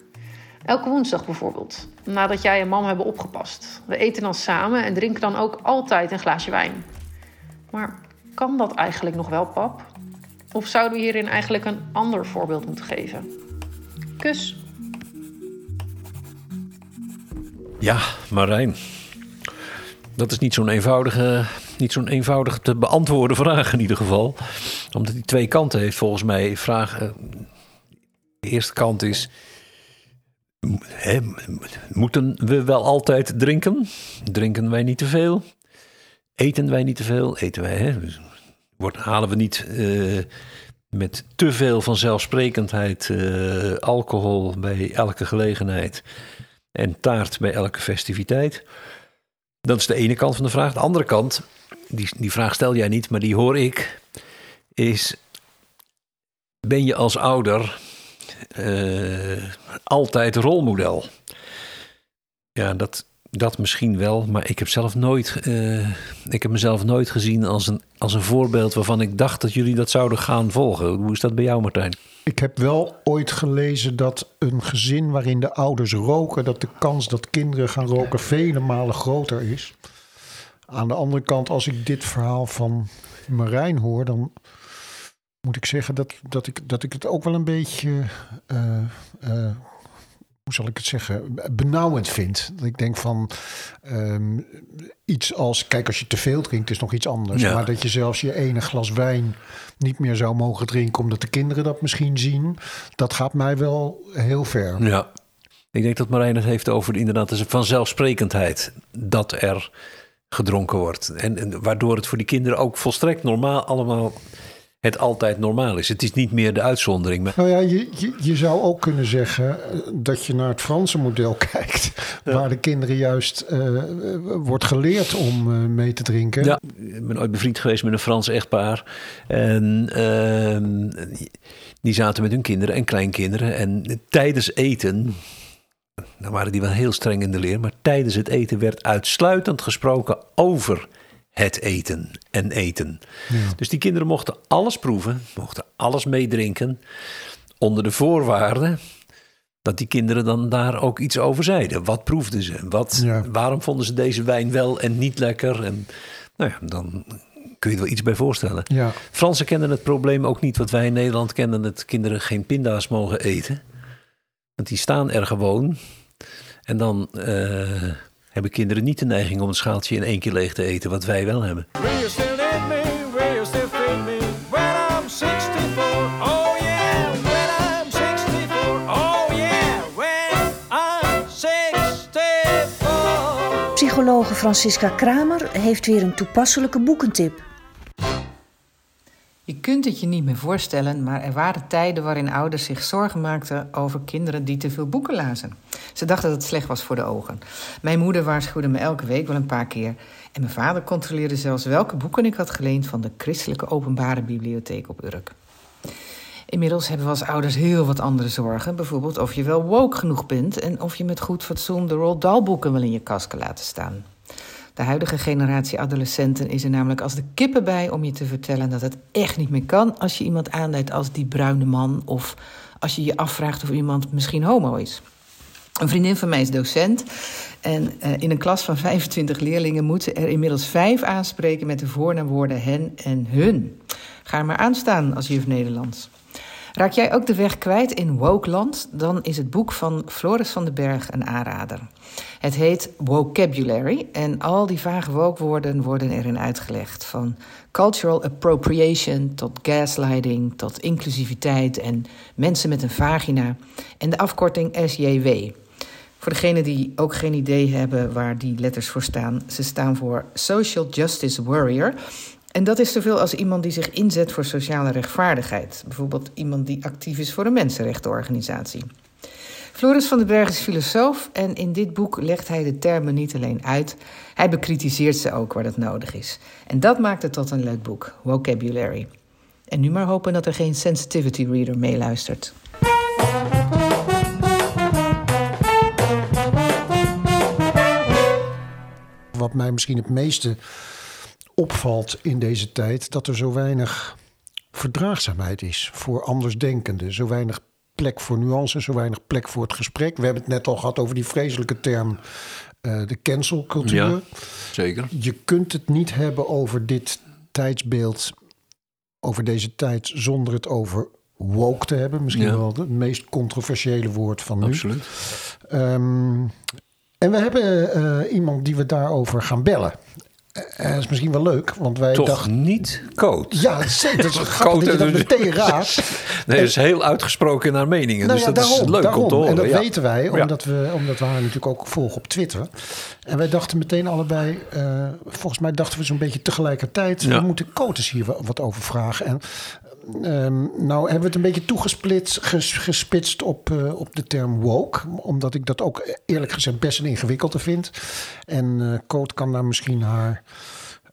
Elke 0.65 0.89
woensdag 0.89 1.25
bijvoorbeeld, 1.25 1.87
nadat 2.03 2.41
jij 2.41 2.61
en 2.61 2.67
mam 2.67 2.85
hebben 2.85 3.05
opgepast. 3.05 3.81
We 3.85 3.97
eten 3.97 4.23
dan 4.23 4.33
samen 4.33 4.83
en 4.83 4.93
drinken 4.93 5.21
dan 5.21 5.35
ook 5.35 5.59
altijd 5.63 6.11
een 6.11 6.19
glaasje 6.19 6.51
wijn. 6.51 6.83
Maar 7.71 7.99
kan 8.33 8.57
dat 8.57 8.73
eigenlijk 8.73 9.15
nog 9.15 9.29
wel, 9.29 9.45
pap? 9.45 9.85
Of 10.51 10.67
zouden 10.67 10.97
we 10.97 11.03
hierin 11.03 11.27
eigenlijk 11.27 11.65
een 11.65 11.79
ander 11.91 12.25
voorbeeld 12.25 12.65
moeten 12.65 12.85
geven? 12.85 13.31
Kus. 14.17 14.57
Ja, 17.79 17.97
Marijn. 18.29 18.75
Dat 20.15 20.31
is 20.31 20.39
niet 20.39 20.53
zo'n 20.53 20.69
eenvoudige, 20.69 21.45
niet 21.77 21.91
zo'n 21.91 22.07
eenvoudig 22.07 22.59
te 22.59 22.75
beantwoorden 22.75 23.37
vraag 23.37 23.73
in 23.73 23.79
ieder 23.79 23.97
geval. 23.97 24.35
Omdat 24.91 25.13
die 25.13 25.23
twee 25.23 25.47
kanten 25.47 25.79
heeft 25.79 25.97
volgens 25.97 26.23
mij. 26.23 26.57
Vraag, 26.57 26.99
eh, 26.99 27.09
de 28.39 28.49
eerste 28.49 28.73
kant 28.73 29.01
is... 29.01 29.29
moeten 31.89 32.35
we 32.45 32.63
wel 32.63 32.83
altijd 32.83 33.39
drinken? 33.39 33.87
Drinken 34.31 34.69
wij 34.69 34.83
niet 34.83 34.97
te 34.97 35.05
veel? 35.05 35.43
Eten 36.35 36.69
wij 36.69 36.83
niet 36.83 36.95
te 36.95 37.03
veel? 37.03 37.37
Eten 37.37 37.61
wij, 37.61 37.75
hè? 37.77 37.95
Halen 38.91 39.29
we 39.29 39.35
niet 39.35 39.65
eh, 39.69 40.23
met 40.89 41.25
te 41.35 41.51
veel 41.51 41.81
vanzelfsprekendheid 41.81 43.09
eh, 43.09 43.73
alcohol 43.73 44.53
bij 44.57 44.91
elke 44.93 45.25
gelegenheid 45.25 46.03
en 46.71 46.99
taart 46.99 47.39
bij 47.39 47.53
elke 47.53 47.79
festiviteit? 47.79 48.63
Dat 49.67 49.77
is 49.77 49.87
de 49.87 49.95
ene 49.95 50.15
kant 50.15 50.35
van 50.35 50.45
de 50.45 50.51
vraag. 50.51 50.73
De 50.73 50.79
andere 50.79 51.05
kant, 51.05 51.41
die, 51.87 52.09
die 52.17 52.31
vraag 52.31 52.53
stel 52.53 52.75
jij 52.75 52.87
niet, 52.87 53.09
maar 53.09 53.19
die 53.19 53.35
hoor 53.35 53.57
ik, 53.57 53.99
is: 54.73 55.15
ben 56.67 56.85
je 56.85 56.95
als 56.95 57.17
ouder 57.17 57.79
eh, 58.47 59.43
altijd 59.83 60.35
rolmodel? 60.35 61.05
Ja, 62.51 62.73
dat, 62.73 63.05
dat 63.29 63.57
misschien 63.57 63.97
wel, 63.97 64.25
maar 64.25 64.49
ik 64.49 64.59
heb 64.59 64.67
zelf 64.67 64.95
nooit, 64.95 65.39
eh, 65.41 65.89
ik 66.29 66.41
heb 66.41 66.51
mezelf 66.51 66.83
nooit 66.83 67.09
gezien 67.09 67.45
als 67.45 67.67
een, 67.67 67.81
als 67.97 68.13
een 68.13 68.21
voorbeeld 68.21 68.73
waarvan 68.73 69.01
ik 69.01 69.17
dacht 69.17 69.41
dat 69.41 69.53
jullie 69.53 69.75
dat 69.75 69.89
zouden 69.89 70.17
gaan 70.17 70.51
volgen. 70.51 70.87
Hoe 70.87 71.11
is 71.11 71.19
dat 71.19 71.35
bij 71.35 71.43
jou, 71.43 71.61
Martijn? 71.61 71.95
Ik 72.23 72.39
heb 72.39 72.57
wel 72.57 72.95
ooit 73.03 73.31
gelezen 73.31 73.95
dat 73.95 74.33
een 74.39 74.61
gezin 74.61 75.11
waarin 75.11 75.39
de 75.39 75.53
ouders 75.53 75.93
roken, 75.93 76.43
dat 76.43 76.61
de 76.61 76.67
kans 76.79 77.07
dat 77.07 77.29
kinderen 77.29 77.69
gaan 77.69 77.87
roken 77.87 78.19
vele 78.19 78.59
malen 78.59 78.93
groter 78.93 79.41
is. 79.41 79.73
Aan 80.65 80.87
de 80.87 80.93
andere 80.93 81.23
kant, 81.23 81.49
als 81.49 81.67
ik 81.67 81.85
dit 81.85 82.03
verhaal 82.03 82.45
van 82.45 82.87
Marijn 83.27 83.77
hoor, 83.77 84.05
dan 84.05 84.33
moet 85.41 85.55
ik 85.55 85.65
zeggen 85.65 85.95
dat, 85.95 86.13
dat, 86.29 86.47
ik, 86.47 86.69
dat 86.69 86.83
ik 86.83 86.93
het 86.93 87.05
ook 87.05 87.23
wel 87.23 87.33
een 87.33 87.43
beetje, 87.43 88.03
eh, 88.45 88.77
eh, 89.19 89.55
hoe 90.43 90.53
zal 90.53 90.67
ik 90.67 90.77
het 90.77 90.85
zeggen, 90.85 91.35
benauwend 91.51 92.07
vind. 92.07 92.51
Dat 92.55 92.65
ik 92.65 92.77
denk 92.77 92.97
van 92.97 93.29
ehm, 93.81 94.39
iets 95.05 95.33
als, 95.33 95.67
kijk, 95.67 95.87
als 95.87 95.99
je 95.99 96.07
te 96.07 96.17
veel 96.17 96.41
drinkt 96.41 96.69
is 96.69 96.79
nog 96.79 96.93
iets 96.93 97.07
anders. 97.07 97.41
Ja. 97.41 97.53
Maar 97.53 97.65
dat 97.65 97.81
je 97.81 97.89
zelfs 97.89 98.21
je 98.21 98.35
ene 98.35 98.61
glas 98.61 98.91
wijn 98.91 99.35
niet 99.77 99.99
meer 99.99 100.15
zou 100.15 100.35
mogen 100.35 100.65
drinken 100.65 101.03
omdat 101.03 101.21
de 101.21 101.27
kinderen 101.27 101.63
dat 101.63 101.81
misschien 101.81 102.17
zien, 102.17 102.57
dat 102.95 103.13
gaat 103.13 103.33
mij 103.33 103.57
wel 103.57 104.01
heel 104.13 104.43
ver. 104.43 104.83
Ja. 104.83 105.11
Ik 105.71 105.83
denk 105.83 105.97
dat 105.97 106.09
Marijn 106.09 106.35
het 106.35 106.45
heeft 106.45 106.69
over 106.69 106.97
inderdaad 106.97 107.29
de 107.29 107.45
vanzelfsprekendheid 107.47 108.73
dat 108.91 109.41
er 109.41 109.71
gedronken 110.29 110.77
wordt. 110.77 111.09
En, 111.09 111.37
en 111.37 111.61
waardoor 111.61 111.95
het 111.95 112.07
voor 112.07 112.17
die 112.17 112.27
kinderen 112.27 112.57
ook 112.57 112.77
volstrekt 112.77 113.23
normaal 113.23 113.65
allemaal 113.65 114.13
het 114.83 114.97
altijd 114.97 115.37
normaal 115.37 115.77
is. 115.77 115.87
Het 115.89 116.03
is 116.03 116.13
niet 116.13 116.31
meer 116.31 116.53
de 116.53 116.61
uitzondering. 116.61 117.23
Maar 117.23 117.33
Nou 117.35 117.49
ja, 117.49 117.59
je, 117.59 117.87
je, 117.97 118.13
je 118.21 118.35
zou 118.35 118.61
ook 118.61 118.81
kunnen 118.81 119.05
zeggen 119.05 119.49
eh, 119.49 119.79
dat 119.93 120.25
je 120.25 120.35
naar 120.35 120.47
het 120.47 120.61
Franse 120.61 120.97
model 120.97 121.33
kijkt, 121.51 121.91
waar 122.23 122.49
de 122.49 122.57
kinderen 122.57 122.95
juist 122.95 123.41
eh, 123.41 123.83
wordt 124.35 124.63
geleerd 124.63 125.13
om 125.13 125.51
eh, 125.51 125.57
mee 125.57 125.93
te 125.93 126.03
drinken. 126.03 126.43
Ja, 126.43 126.59
ik 126.77 127.07
ben 127.07 127.19
ooit 127.19 127.31
bevriend 127.31 127.59
geweest 127.59 127.83
met 127.83 127.93
een 127.93 127.99
Frans 127.99 128.27
echtpaar. 128.27 128.83
En 129.27 129.89
ehm, 129.93 130.89
die 131.81 131.93
zaten 131.93 132.23
met 132.23 132.31
hun 132.31 132.41
kinderen 132.41 132.75
en 132.75 132.83
kleinkinderen. 132.83 133.55
En 133.55 134.01
tijdens 134.09 134.55
eten, 134.55 135.15
nou 136.17 136.33
waren 136.33 136.51
die 136.51 136.61
wel 136.61 136.71
heel 136.71 136.91
streng 136.91 137.21
in 137.21 137.31
de 137.31 137.39
leer, 137.39 137.59
maar 137.59 137.73
tijdens 137.81 138.15
het 138.15 138.27
eten 138.27 138.59
werd 138.59 138.83
uitsluitend 138.83 139.61
gesproken 139.61 140.17
over 140.35 140.87
het 141.33 141.61
eten 141.61 142.11
en 142.31 142.51
eten. 142.51 142.99
Dus 143.55 143.69
die 143.69 143.79
kinderen 143.79 144.07
mochten 144.07 144.35
alles 144.47 144.77
proeven, 144.77 145.21
mochten 145.35 145.65
alles 145.75 146.05
meedrinken, 146.05 146.79
onder 147.57 147.83
de 147.83 147.91
voorwaarde 147.91 148.77
dat 149.61 149.77
die 149.77 149.87
kinderen 149.87 150.25
dan 150.25 150.49
daar 150.49 150.81
ook 150.81 150.99
iets 150.99 151.17
over 151.17 151.43
zeiden. 151.43 151.83
Wat 151.83 152.03
proefden 152.03 152.43
ze? 152.43 152.55
Wat, 152.69 153.01
Ja. 153.03 153.23
Waarom 153.31 153.61
vonden 153.61 153.85
ze 153.85 153.93
deze 153.93 154.23
wijn 154.23 154.51
wel 154.51 154.79
en 154.79 154.97
niet 154.97 155.19
lekker? 155.19 155.63
En 155.63 155.87
nou 156.35 156.51
ja, 156.51 156.67
dan 156.67 157.05
kun 157.59 157.71
je 157.71 157.77
er 157.77 157.83
wel 157.83 157.91
iets 157.91 158.01
bij 158.01 158.15
voorstellen. 158.15 158.63
Ja. 158.67 158.91
Fransen 159.11 159.45
kennen 159.45 159.69
het 159.69 159.83
probleem 159.83 160.25
ook 160.25 160.41
niet 160.41 160.57
wat 160.57 160.69
wij 160.69 160.85
in 160.85 160.93
Nederland 160.93 161.33
kennen... 161.33 161.61
dat 161.61 161.85
kinderen 161.85 162.21
geen 162.21 162.45
pinda's 162.45 162.87
mogen 162.87 163.19
eten. 163.19 163.61
Want 164.55 164.67
die 164.67 164.77
staan 164.77 165.11
er 165.11 165.25
gewoon. 165.25 165.77
En 166.63 166.77
dan 166.77 167.07
eh, 167.11 167.91
hebben 168.33 168.51
kinderen 168.51 168.83
niet 168.83 168.99
de 168.99 169.05
neiging 169.05 169.41
om 169.41 169.47
een 169.47 169.53
schaaltje 169.53 169.95
in 169.95 170.03
één 170.03 170.19
keer 170.19 170.31
leeg 170.31 170.53
te 170.53 170.63
eten... 170.63 170.89
wat 170.89 171.05
wij 171.05 171.25
wel 171.25 171.41
hebben. 171.41 171.67
Will 171.71 171.91
you 171.91 172.09
still 172.09 172.25
need 172.25 172.67
me? 172.67 172.81
Will 173.13 173.33
you 173.33 173.45
still 173.45 173.67
feed 173.71 174.05
me 174.05 174.17
when 174.49 174.75
I'm 174.89 175.09
64? 175.09 176.57
Yeah, 176.59 177.11
when 177.11 177.49
I'm 177.59 177.91
64. 177.91 179.35
Yeah, 179.35 179.83
when 179.95 180.51
I'm 180.71 181.29
64. 181.29 183.75
Psychologe 183.75 184.33
Francisca 184.33 184.89
Kramer 184.89 185.49
heeft 185.51 185.85
weer 185.85 186.03
een 186.03 186.15
toepasselijke 186.15 186.79
boekentip. 186.79 187.41
Je 189.53 189.59
kunt 189.59 189.85
het 189.85 189.99
je 189.99 190.07
niet 190.07 190.23
meer 190.23 190.37
voorstellen, 190.37 191.03
maar 191.03 191.21
er 191.21 191.31
waren 191.31 191.67
tijden 191.67 192.03
waarin 192.03 192.31
ouders 192.31 192.63
zich 192.63 192.83
zorgen 192.83 193.21
maakten 193.21 193.73
over 193.73 193.99
kinderen 194.05 194.45
die 194.45 194.57
te 194.57 194.69
veel 194.69 194.87
boeken 194.87 195.15
lazen. 195.15 195.53
Ze 195.93 196.05
dachten 196.05 196.29
dat 196.29 196.37
het 196.37 196.47
slecht 196.47 196.67
was 196.67 196.83
voor 196.83 196.95
de 196.95 197.03
ogen. 197.03 197.39
Mijn 197.81 197.99
moeder 197.99 198.23
waarschuwde 198.23 198.67
me 198.67 198.77
elke 198.77 199.05
week 199.05 199.27
wel 199.27 199.35
een 199.35 199.45
paar 199.45 199.67
keer. 199.67 199.95
En 200.31 200.41
mijn 200.41 200.53
vader 200.53 200.83
controleerde 200.83 201.35
zelfs 201.35 201.65
welke 201.65 201.95
boeken 201.95 202.25
ik 202.25 202.33
had 202.33 202.49
geleend 202.49 202.87
van 202.87 203.01
de 203.01 203.11
Christelijke 203.17 203.67
Openbare 203.67 204.21
Bibliotheek 204.21 204.89
op 204.89 205.03
Urk. 205.03 205.31
Inmiddels 206.45 206.87
hebben 206.87 207.05
we 207.05 207.11
als 207.11 207.23
ouders 207.23 207.55
heel 207.55 207.85
wat 207.85 207.99
andere 207.99 208.29
zorgen. 208.29 208.75
Bijvoorbeeld 208.75 209.17
of 209.17 209.33
je 209.33 209.43
wel 209.43 209.63
woke 209.63 209.97
genoeg 209.97 210.25
bent 210.25 210.59
en 210.59 210.81
of 210.81 210.95
je 210.95 211.05
met 211.05 211.19
goed 211.19 211.43
fatsoen 211.43 211.87
de 211.87 211.93
Roald 211.93 212.21
Dahl 212.21 212.43
boeken 212.43 212.73
wel 212.73 212.81
in 212.81 212.91
je 212.91 212.99
kast 212.99 213.27
kan 213.27 213.39
laten 213.39 213.65
staan. 213.65 214.03
De 214.73 214.83
huidige 214.83 215.17
generatie 215.17 215.79
adolescenten 215.79 216.49
is 216.49 216.63
er 216.63 216.69
namelijk 216.69 217.01
als 217.01 217.15
de 217.15 217.23
kippen 217.33 217.63
bij 217.63 217.89
om 217.89 218.03
je 218.03 218.11
te 218.11 218.25
vertellen 218.25 218.69
dat 218.69 218.81
het 218.81 218.97
echt 219.11 219.37
niet 219.37 219.49
meer 219.49 219.65
kan 219.65 219.99
als 219.99 220.17
je 220.17 220.23
iemand 220.23 220.51
aanduidt 220.51 220.91
als 220.91 221.11
die 221.11 221.25
bruine 221.25 221.65
man 221.65 222.01
of 222.05 222.35
als 222.79 222.95
je 222.95 223.03
je 223.03 223.17
afvraagt 223.17 223.63
of 223.63 223.69
iemand 223.69 224.11
misschien 224.11 224.43
homo 224.43 224.75
is. 224.75 225.01
Een 225.73 225.89
vriendin 225.89 226.15
van 226.15 226.29
mij 226.29 226.41
is 226.41 226.51
docent 226.51 227.03
en 227.61 227.91
eh, 227.99 228.11
in 228.17 228.31
een 228.31 228.37
klas 228.37 228.63
van 228.63 228.77
25 228.77 229.39
leerlingen 229.39 229.83
moeten 229.83 230.15
er 230.15 230.27
inmiddels 230.27 230.65
vijf 230.65 231.01
aanspreken 231.01 231.67
met 231.67 231.79
de 231.79 231.87
voornaamwoorden 231.87 232.61
hen 232.61 232.91
en 233.03 233.25
hun. 233.29 233.81
Ga 234.23 234.43
maar 234.43 234.57
aan 234.57 234.75
staan 234.75 235.15
als 235.15 235.27
juf 235.27 235.47
Nederlands. 235.47 236.09
Raak 236.73 236.91
jij 236.91 237.13
ook 237.13 237.25
de 237.25 237.35
weg 237.35 237.57
kwijt 237.57 237.91
in 237.91 238.17
Wokeland? 238.17 238.89
Dan 238.91 239.21
is 239.21 239.37
het 239.37 239.49
boek 239.49 239.71
van 239.71 240.03
Floris 240.05 240.49
van 240.49 240.65
den 240.65 240.73
Berg 240.73 241.11
een 241.11 241.25
aanrader. 241.25 241.79
Het 242.39 242.55
heet 242.55 242.89
Vocabulary 243.03 244.07
en 244.11 244.39
al 244.39 244.65
die 244.65 244.79
vage 244.79 245.11
wookwoorden 245.11 245.81
worden 245.81 246.11
erin 246.11 246.39
uitgelegd. 246.39 247.05
Van 247.05 247.35
cultural 247.71 248.23
appropriation 248.23 249.31
tot 249.35 249.59
gaslighting 249.61 250.53
tot 250.57 250.79
inclusiviteit 250.79 251.79
en 251.79 252.05
mensen 252.35 252.69
met 252.69 252.83
een 252.83 252.89
vagina 252.89 253.55
en 253.97 254.09
de 254.09 254.17
afkorting 254.17 254.77
SJW. 254.85 255.27
Voor 256.17 256.31
degenen 256.31 256.63
die 256.63 256.91
ook 256.95 257.15
geen 257.15 257.33
idee 257.33 257.73
hebben 257.75 258.13
waar 258.13 258.37
die 258.37 258.59
letters 258.59 258.87
voor 258.87 259.03
staan, 259.03 259.41
ze 259.47 259.63
staan 259.63 259.95
voor 259.95 260.25
Social 260.33 260.89
Justice 260.89 261.43
Warrior. 261.43 261.93
En 262.53 262.63
dat 262.63 262.79
is 262.79 262.91
zoveel 262.91 263.19
als 263.19 263.33
iemand 263.33 263.63
die 263.63 263.71
zich 263.71 263.89
inzet 263.89 264.31
voor 264.31 264.45
sociale 264.45 264.91
rechtvaardigheid. 264.91 265.83
Bijvoorbeeld 265.87 266.31
iemand 266.33 266.67
die 266.67 266.85
actief 266.85 267.17
is 267.17 267.33
voor 267.33 267.45
een 267.45 267.53
mensenrechtenorganisatie. 267.53 268.83
Floris 269.71 270.07
van 270.07 270.17
den 270.17 270.27
Berg 270.27 270.49
is 270.49 270.59
filosoof 270.59 271.29
en 271.31 271.55
in 271.55 271.71
dit 271.73 271.93
boek 271.93 272.21
legt 272.21 272.47
hij 272.47 272.63
de 272.63 272.79
termen 272.79 273.13
niet 273.13 273.35
alleen 273.35 273.65
uit, 273.65 273.95
hij 274.33 274.49
bekritiseert 274.49 275.15
ze 275.15 275.31
ook 275.31 275.53
waar 275.53 275.63
dat 275.63 275.77
nodig 275.77 276.13
is. 276.13 276.39
En 276.67 276.79
dat 276.79 276.99
maakt 276.99 277.21
het 277.21 277.33
tot 277.33 277.51
een 277.51 277.63
leuk 277.63 277.83
boek, 277.83 278.15
Vocabulary. 278.23 279.07
En 279.67 279.79
nu 279.79 279.91
maar 279.91 280.05
hopen 280.05 280.33
dat 280.33 280.45
er 280.45 280.53
geen 280.53 280.75
sensitivity 280.75 281.47
reader 281.51 281.77
meeluistert. 281.77 282.53
Wat 289.37 289.53
mij 289.53 289.71
misschien 289.71 289.97
het 289.97 290.09
meeste 290.09 290.55
opvalt 291.55 292.19
in 292.21 292.39
deze 292.39 292.71
tijd, 292.71 293.11
dat 293.11 293.27
er 293.27 293.35
zo 293.35 293.53
weinig 293.53 294.17
verdraagzaamheid 294.71 295.61
is 295.61 295.89
voor 295.93 296.23
andersdenkenden. 296.23 297.13
Zo 297.13 297.27
weinig 297.27 297.59
plek 297.95 298.19
voor 298.19 298.37
nuance, 298.37 298.81
zo 298.81 298.93
weinig 298.93 299.19
plek 299.27 299.47
voor 299.49 299.63
het 299.63 299.73
gesprek. 299.73 300.17
We 300.17 300.25
hebben 300.25 300.43
het 300.43 300.51
net 300.51 300.67
al 300.67 300.75
gehad 300.75 300.99
over 300.99 301.15
die 301.15 301.25
vreselijke 301.25 301.79
term 301.79 302.19
eh, 302.81 303.05
de 303.07 303.21
cancelcultuur. 303.21 303.95
Ja. 304.09 304.19
Zeker. 304.71 305.07
Je 305.19 305.31
kunt 305.33 305.71
het 305.71 305.89
niet 305.89 306.13
hebben 306.15 306.47
over 306.49 306.85
dit 306.85 307.19
tijdsbeeld, 307.51 308.31
over 309.19 309.43
deze 309.43 309.75
tijd, 309.75 310.11
zonder 310.13 310.53
het 310.53 310.67
over 310.67 311.07
woke 311.37 311.85
te 311.85 311.95
hebben. 311.95 312.23
Misschien 312.23 312.45
Ja. 312.45 312.57
wel 312.57 312.73
het 312.73 312.89
meest 312.89 313.25
controversiële 313.25 314.09
woord 314.09 314.41
van 314.41 314.59
nu. 314.59 314.65
Absoluut. 314.65 315.03
Ehm, 315.69 316.41
en 317.17 317.31
we 317.31 317.37
hebben 317.37 317.93
eh, 317.93 318.33
iemand 318.33 318.65
die 318.65 318.75
we 318.75 318.85
daarover 318.85 319.41
gaan 319.41 319.63
bellen. 319.63 319.93
Eh, 320.53 320.89
dat 320.89 320.97
is 320.99 321.07
misschien 321.07 321.31
wel 321.31 321.41
leuk, 321.41 321.73
want 321.75 321.99
wij 321.99 322.13
Toch 322.13 322.27
dachten... 322.27 322.61
niet 322.61 323.01
coat. 323.15 323.61
Ja, 323.61 323.87
zeker. 323.87 324.23
Dat 324.23 324.31
is 324.31 324.37
grappig 324.59 324.83
dat 324.83 324.99
je 324.99 325.11
dat 325.11 325.13
meteen 325.13 325.53
raadt. 325.53 325.97
Nee, 326.47 326.59
dat 326.59 326.67
is 326.67 326.75
heel 326.75 327.03
uitgesproken 327.03 327.69
in 327.69 327.75
haar 327.75 327.87
meningen. 327.87 328.27
Nou 328.27 328.37
dus 328.37 328.47
ja, 328.47 328.53
dat 328.53 328.63
is 328.63 328.81
leuk 328.85 329.01
daarom. 329.01 329.23
om 329.23 329.29
te 329.29 329.35
horen. 329.35 329.49
En 329.49 329.55
dat 329.55 329.65
ja. 329.65 329.79
weten 329.79 330.01
wij, 330.01 330.29
omdat, 330.29 330.63
we, 330.63 330.89
omdat 330.93 331.19
we 331.19 331.25
haar 331.25 331.39
natuurlijk 331.39 331.65
ook 331.65 331.87
volgen 331.87 332.17
op 332.17 332.27
Twitter. 332.27 332.67
En 333.23 333.37
wij 333.37 333.49
dachten 333.49 333.77
meteen 333.77 334.07
allebei, 334.07 334.59
eh, 334.71 335.07
volgens 335.25 335.59
mij 335.61 335.71
dachten 335.71 335.99
we 335.99 336.05
zo'n 336.05 336.17
beetje 336.17 336.41
tegelijkertijd... 336.41 337.23
We 337.23 337.39
moeten 337.39 337.73
Cotes 337.73 338.09
hier 338.09 338.25
wa- 338.25 338.37
wat 338.41 338.59
over 338.59 338.81
vragen. 338.81 339.25
En 339.25 339.39
ehm, 340.23 340.61
nou 340.85 341.01
hebben 341.01 341.19
we 341.19 341.25
het 341.25 341.35
een 341.35 341.41
beetje 341.41 341.65
toegesplitst, 341.65 342.39
ges- 342.43 342.73
gespitst 342.77 343.41
op, 343.41 343.71
eh, 343.71 343.99
op 343.99 344.15
de 344.15 344.23
term 344.23 344.59
woke. 344.61 344.99
Omdat 345.09 345.53
ik 345.55 345.65
dat 345.65 345.81
ook 345.81 346.07
eerlijk 346.25 346.51
gezegd 346.51 346.79
best 346.79 346.99
een 346.99 347.05
ingewikkelde 347.05 347.59
vind. 347.59 347.91
En 348.45 348.79
eh 348.93 348.99
Coot 349.07 349.33
kan 349.33 349.51
daar 349.51 349.65
misschien 349.65 350.01
haar... 350.01 350.43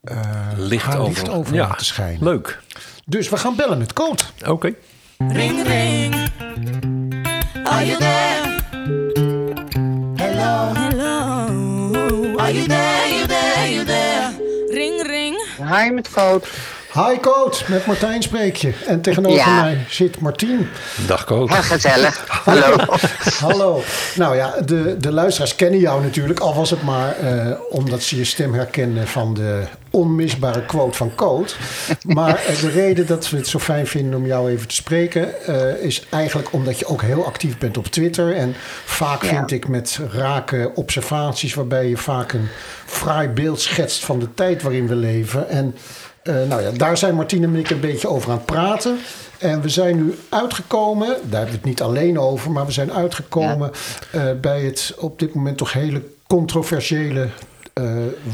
eh, 0.03 0.18
Licht 0.57 0.85
haar 0.85 0.98
over. 0.98 1.09
licht 1.12 1.29
over 1.29 1.55
Ja, 1.55 1.68
laten 1.68 1.87
schijnen. 1.87 2.24
Leuk. 2.24 2.61
Dus 3.07 3.29
we 3.29 3.37
gaan 3.37 3.57
bellen 3.57 3.79
met 3.79 3.92
Coot. 3.92 4.33
Oké. 4.46 4.74
Ring 5.18 5.62
ring. 5.66 6.14
Are 7.64 7.87
you 7.87 7.98
there? 7.98 8.59
Hello. 10.16 10.72
Hello. 10.74 12.37
Are 12.37 12.53
you 12.55 12.66
there, 12.66 13.09
you 13.14 13.26
there, 13.26 13.72
you 13.74 13.85
there? 13.85 14.31
Ring, 14.68 15.03
ring. 15.07 15.44
Hi 15.59 15.90
met 15.90 16.11
Coot. 16.11 16.48
Hi 16.92 17.16
Coot, 17.20 17.64
met 17.68 17.87
Martijn 17.87 18.22
spreek 18.22 18.57
je. 18.57 18.72
En 18.87 19.00
tegenover 19.00 19.38
Ja. 19.38 19.61
mij 19.62 19.85
zit 19.88 20.20
Martien. 20.20 20.68
Dag 21.07 21.24
Koot. 21.24 21.50
Heel 21.53 21.62
gezellig. 21.62 22.24
Hallo. 22.44 22.76
Hallo. 23.40 23.83
Nou 24.16 24.37
ja, 24.37 24.55
de, 24.64 24.96
de 24.98 25.12
luisteraars 25.12 25.55
kennen 25.57 25.81
jou 25.81 26.03
natuurlijk. 26.03 26.40
Al 26.40 26.55
was 26.55 26.70
het 26.70 26.83
maar 26.83 27.16
eh, 27.18 27.50
omdat 27.70 28.03
ze 28.03 28.16
je 28.16 28.24
stem 28.24 28.55
herkennen 28.55 29.07
van 29.09 29.35
de 29.35 29.62
onmisbare 29.90 30.64
quote 30.66 30.96
van 30.96 31.14
Coot. 31.14 31.57
Maar 32.03 32.42
eh, 32.46 32.61
de 32.61 32.68
reden 32.70 33.07
dat 33.07 33.31
we 33.31 33.37
het 33.37 33.48
zo 33.48 33.59
fijn 33.59 33.87
vinden 33.87 34.18
om 34.20 34.26
jou 34.26 34.50
even 34.50 34.68
te 34.68 34.74
spreken... 34.74 35.44
eh, 35.46 35.85
is 35.85 36.07
eigenlijk 36.11 36.53
omdat 36.53 36.79
je 36.79 36.87
ook 36.87 37.03
heel 37.03 37.26
actief 37.26 37.59
bent 37.59 37.76
op 37.79 37.87
Twitter. 37.87 38.37
En 38.37 38.55
vaak 38.85 39.22
Ja. 39.22 39.29
vind 39.29 39.50
ik 39.50 39.68
met 39.68 39.98
rake 40.12 40.70
observaties... 40.74 41.55
waarbij 41.55 41.88
je 41.88 41.96
vaak 41.96 42.33
een 42.33 42.48
fraai 42.87 43.29
beeld 43.29 43.61
schetst 43.61 44.05
van 44.05 44.18
de 44.18 44.35
tijd 44.35 44.62
waarin 44.62 44.87
we 44.88 44.94
leven. 44.94 45.48
En 45.48 45.74
nou 46.34 46.62
ja, 46.62 46.70
daar 46.70 46.96
zijn 46.96 47.14
Martine 47.14 47.46
en 47.46 47.56
ik 47.56 47.70
een 47.70 47.80
beetje 47.80 48.08
over 48.08 48.30
aan 48.30 48.36
het 48.36 48.46
praten. 48.46 48.98
En 49.38 49.60
we 49.60 49.68
zijn 49.68 49.96
nu 49.96 50.18
uitgekomen, 50.28 51.06
daar 51.06 51.16
hebben 51.40 51.48
we 51.50 51.56
het 51.56 51.64
niet 51.64 51.82
alleen 51.82 52.18
over, 52.18 52.50
maar 52.50 52.66
we 52.66 52.72
zijn 52.72 52.92
uitgekomen 52.92 53.70
eh, 54.12 54.22
bij 54.40 54.60
het 54.60 54.94
op 54.98 55.18
dit 55.18 55.34
moment 55.34 55.56
toch 55.58 55.72
hele 55.72 56.02
controversiële 56.26 57.28
eh, 57.72 57.84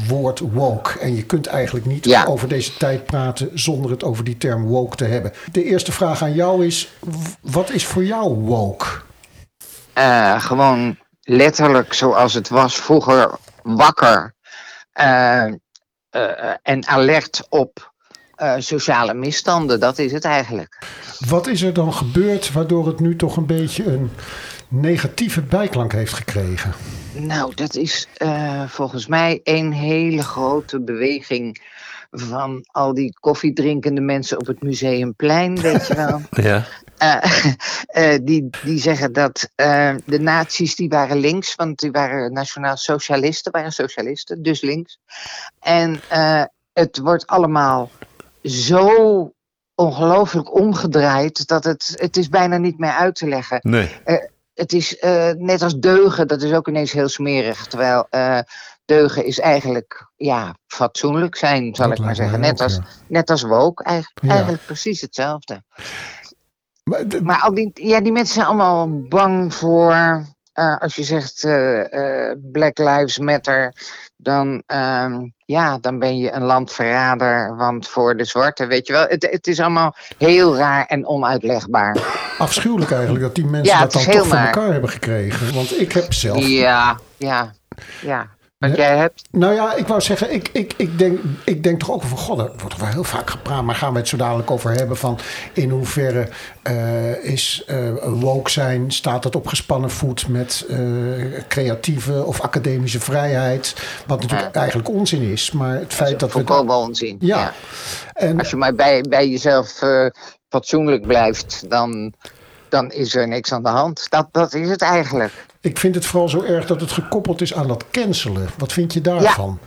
woord 0.07 0.39
woke. 0.39 0.99
En 0.99 1.15
je 1.15 1.23
kunt 1.23 1.47
eigenlijk 1.47 1.85
niet 1.85 2.05
Ja. 2.05 2.25
over 2.25 2.47
deze 2.47 2.77
tijd 2.77 3.05
praten 3.05 3.49
zonder 3.53 3.91
het 3.91 4.03
over 4.03 4.23
die 4.23 4.37
term 4.37 4.65
woke 4.65 4.95
te 4.95 5.05
hebben. 5.05 5.31
De 5.51 5.63
eerste 5.63 5.91
vraag 5.91 6.21
aan 6.21 6.33
jou 6.33 6.65
is: 6.65 6.89
wat 7.41 7.69
is 7.69 7.85
voor 7.85 8.03
jou 8.05 8.29
woke? 8.33 8.85
Eh, 9.93 10.41
gewoon 10.41 10.97
letterlijk 11.21 11.93
zoals 11.93 12.33
het 12.33 12.49
was 12.49 12.75
vroeger 12.75 13.31
wakker. 13.63 14.35
eh, 14.93 15.43
eh, 15.45 15.53
en 16.61 16.87
alert 16.87 17.45
op 17.49 17.91
eh, 18.37 18.53
sociale 18.57 19.13
misstanden. 19.13 19.79
Dat 19.79 19.97
is 19.99 20.11
het 20.11 20.25
eigenlijk. 20.25 20.77
Wat 21.27 21.47
is 21.47 21.61
er 21.61 21.73
dan 21.73 21.93
gebeurd 21.93 22.51
waardoor 22.51 22.87
het 22.87 22.99
nu 22.99 23.15
toch 23.15 23.37
een 23.37 23.45
beetje 23.45 23.83
een 23.85 24.11
negatieve 24.67 25.41
bijklank 25.41 25.91
heeft 25.91 26.13
gekregen? 26.13 26.73
Nou, 27.13 27.53
dat 27.55 27.75
is 27.75 28.07
eh, 28.17 28.67
volgens 28.67 29.07
mij 29.07 29.39
een 29.43 29.71
hele 29.71 30.23
grote 30.23 30.81
beweging 30.81 31.61
van 32.11 32.65
al 32.71 32.93
die 32.93 33.13
koffiedrinkende 33.19 34.01
mensen 34.01 34.39
op 34.39 34.47
het 34.47 34.63
Museumplein, 34.63 35.61
weet 35.61 35.87
je 35.87 35.95
wel. 35.95 36.21
Ja. 36.49 36.65
Eh, 36.97 37.23
eh, 37.87 38.19
die, 38.23 38.49
die 38.63 38.79
zeggen 38.79 39.13
dat 39.13 39.49
eh, 39.55 39.95
de 40.05 40.19
nazi's 40.19 40.75
die 40.75 40.89
waren 40.89 41.17
links, 41.17 41.55
want 41.55 41.79
die 41.79 41.91
waren 41.91 42.33
nationaal 42.33 42.77
socialisten, 42.77 43.51
waren 43.51 43.71
socialisten, 43.71 44.41
dus 44.41 44.61
links. 44.61 44.99
En 45.59 46.01
eh, 46.09 46.43
het 46.73 46.97
wordt 46.97 47.27
allemaal 47.27 47.89
zo 48.43 49.31
ongelooflijk 49.75 50.55
omgedraaid 50.55 51.47
dat 51.47 51.63
het, 51.63 51.93
het 51.95 52.17
is 52.17 52.29
bijna 52.29 52.57
niet 52.57 52.79
meer 52.79 52.91
uit 52.91 53.15
te 53.15 53.27
leggen. 53.27 53.59
Nee. 53.61 53.89
Het 54.57 54.73
is 54.73 54.97
eh, 54.97 55.31
net 55.31 55.61
als 55.61 55.75
deugen, 55.75 56.27
dat 56.27 56.41
is 56.41 56.53
ook 56.53 56.67
ineens 56.67 56.91
heel 56.91 57.07
smerig. 57.07 57.67
Terwijl 57.67 58.07
eh, 58.09 58.39
deugen 58.85 59.25
is 59.25 59.39
eigenlijk 59.39 60.11
ja, 60.15 60.55
fatsoenlijk 60.67 61.35
zijn, 61.35 61.75
zal 61.75 61.89
Dat 61.89 61.97
ik 61.97 62.05
maar 62.05 62.15
zeggen. 62.15 62.39
Net 62.39 62.51
ook, 62.51 62.61
als, 62.61 62.75
ja. 62.75 62.83
net 63.07 63.29
als 63.29 63.41
woke, 63.41 63.83
eigenlijk, 63.83 64.25
Ja. 64.25 64.29
eigenlijk 64.29 64.65
precies 64.65 65.01
hetzelfde. 65.01 65.63
Maar 66.87 67.07
de- 67.07 67.21
Maar 67.21 67.39
al 67.41 67.53
die, 67.53 67.71
ja, 67.73 68.01
die 68.01 68.11
mensen 68.11 68.33
zijn 68.33 68.45
allemaal 68.47 69.01
bang 69.07 69.53
voor. 69.53 70.25
eh, 70.53 70.77
als 70.77 70.95
je 70.95 71.03
zegt 71.03 71.43
eh, 71.43 72.29
eh, 72.29 72.37
Black 72.51 72.77
Lives 72.77 73.17
Matter, 73.19 73.73
dan, 74.15 74.63
ehm, 74.65 75.19
ja, 75.45 75.77
dan 75.81 75.99
ben 75.99 76.17
je 76.17 76.31
een 76.31 76.43
landverrader. 76.43 77.55
Want 77.55 77.87
voor 77.87 78.17
de 78.17 78.23
zwarte, 78.25 78.65
weet 78.65 78.87
je 78.87 78.93
wel. 78.93 79.05
Het, 79.07 79.27
het 79.31 79.47
is 79.47 79.59
allemaal 79.59 79.95
heel 80.17 80.57
raar 80.57 80.85
en 80.85 81.07
onuitlegbaar. 81.07 81.97
afschuwelijk 82.37 82.91
eigenlijk 82.91 83.21
dat 83.23 83.35
die 83.35 83.45
mensen 83.45 83.75
Ja, 83.75 83.79
dat 83.81 83.91
dan 83.91 84.03
toch 84.03 84.27
voor 84.27 84.37
elkaar 84.37 84.71
hebben 84.71 84.89
gekregen. 84.89 85.53
Want 85.53 85.79
ik 85.79 85.91
heb 85.91 86.13
zelf 86.13 86.45
Ja, 86.47 86.97
ja, 87.17 87.53
ja. 88.01 88.27
Wat 88.57 88.75
jij 88.75 88.97
hebt. 88.97 89.27
Nou 89.31 89.53
ja, 89.53 89.73
ik 89.73 89.87
wou 89.87 90.01
zeggen, 90.01 90.33
ik, 90.33 90.49
ik, 90.51 90.73
ik, 90.77 90.99
denk, 90.99 91.19
ik 91.43 91.63
denk 91.63 91.79
toch 91.79 91.91
ook 91.91 92.03
van... 92.03 92.17
God, 92.17 92.39
er 92.39 92.51
wordt 92.59 92.77
wel 92.77 92.87
heel 92.87 93.03
vaak 93.03 93.29
gepraat, 93.29 93.63
maar 93.63 93.75
gaan 93.75 93.93
we 93.93 93.99
het 93.99 94.07
zo 94.07 94.17
dadelijk 94.17 94.51
over 94.51 94.71
hebben... 94.71 94.97
van 94.97 95.19
in 95.53 95.69
hoeverre 95.69 96.29
eh, 96.61 97.23
is 97.23 97.63
eh, 97.67 97.89
woke 98.03 98.49
zijn... 98.49 98.91
staat 98.91 99.23
het 99.23 99.35
op 99.35 99.47
gespannen 99.47 99.91
voet 99.91 100.27
met 100.27 100.65
eh, 100.69 100.77
creatieve 101.47 102.25
of 102.25 102.41
academische 102.41 102.99
vrijheid... 102.99 103.75
wat 104.07 104.21
natuurlijk 104.21 104.55
eigenlijk 104.55 104.89
onzin 104.89 105.21
is. 105.21 105.51
Maar 105.51 105.75
het 105.75 105.93
feit 105.93 106.19
dat 106.19 106.33
we... 106.33 106.43
Volkomen 106.45 106.75
onzin. 106.75 107.17
Ja. 107.19 107.39
Ja. 107.39 107.53
En, 108.13 108.39
Als 108.39 108.49
je 108.49 108.55
maar 108.55 108.75
bij, 108.75 109.01
bij 109.01 109.29
jezelf 109.29 109.79
fatsoenlijk 110.49 111.07
blijft, 111.07 111.69
dan, 111.69 112.13
dan 112.69 112.91
is 112.91 113.15
er 113.15 113.27
niks 113.27 113.51
aan 113.51 113.63
de 113.63 113.69
hand. 113.69 114.05
Dat, 114.09 114.27
dat 114.31 114.53
is 114.53 114.69
het 114.69 114.81
eigenlijk. 114.81 115.33
Ik 115.67 115.77
vind 115.77 115.95
het 115.95 116.05
vooral 116.05 116.29
zo 116.29 116.41
erg 116.41 116.65
dat 116.65 116.81
het 116.81 116.91
gekoppeld 116.91 117.41
is 117.41 117.53
aan 117.53 117.67
dat 117.67 117.85
cancelen. 117.91 118.49
Wat 118.57 118.73
vind 118.73 118.93
je 118.93 119.01
daarvan? 119.01 119.59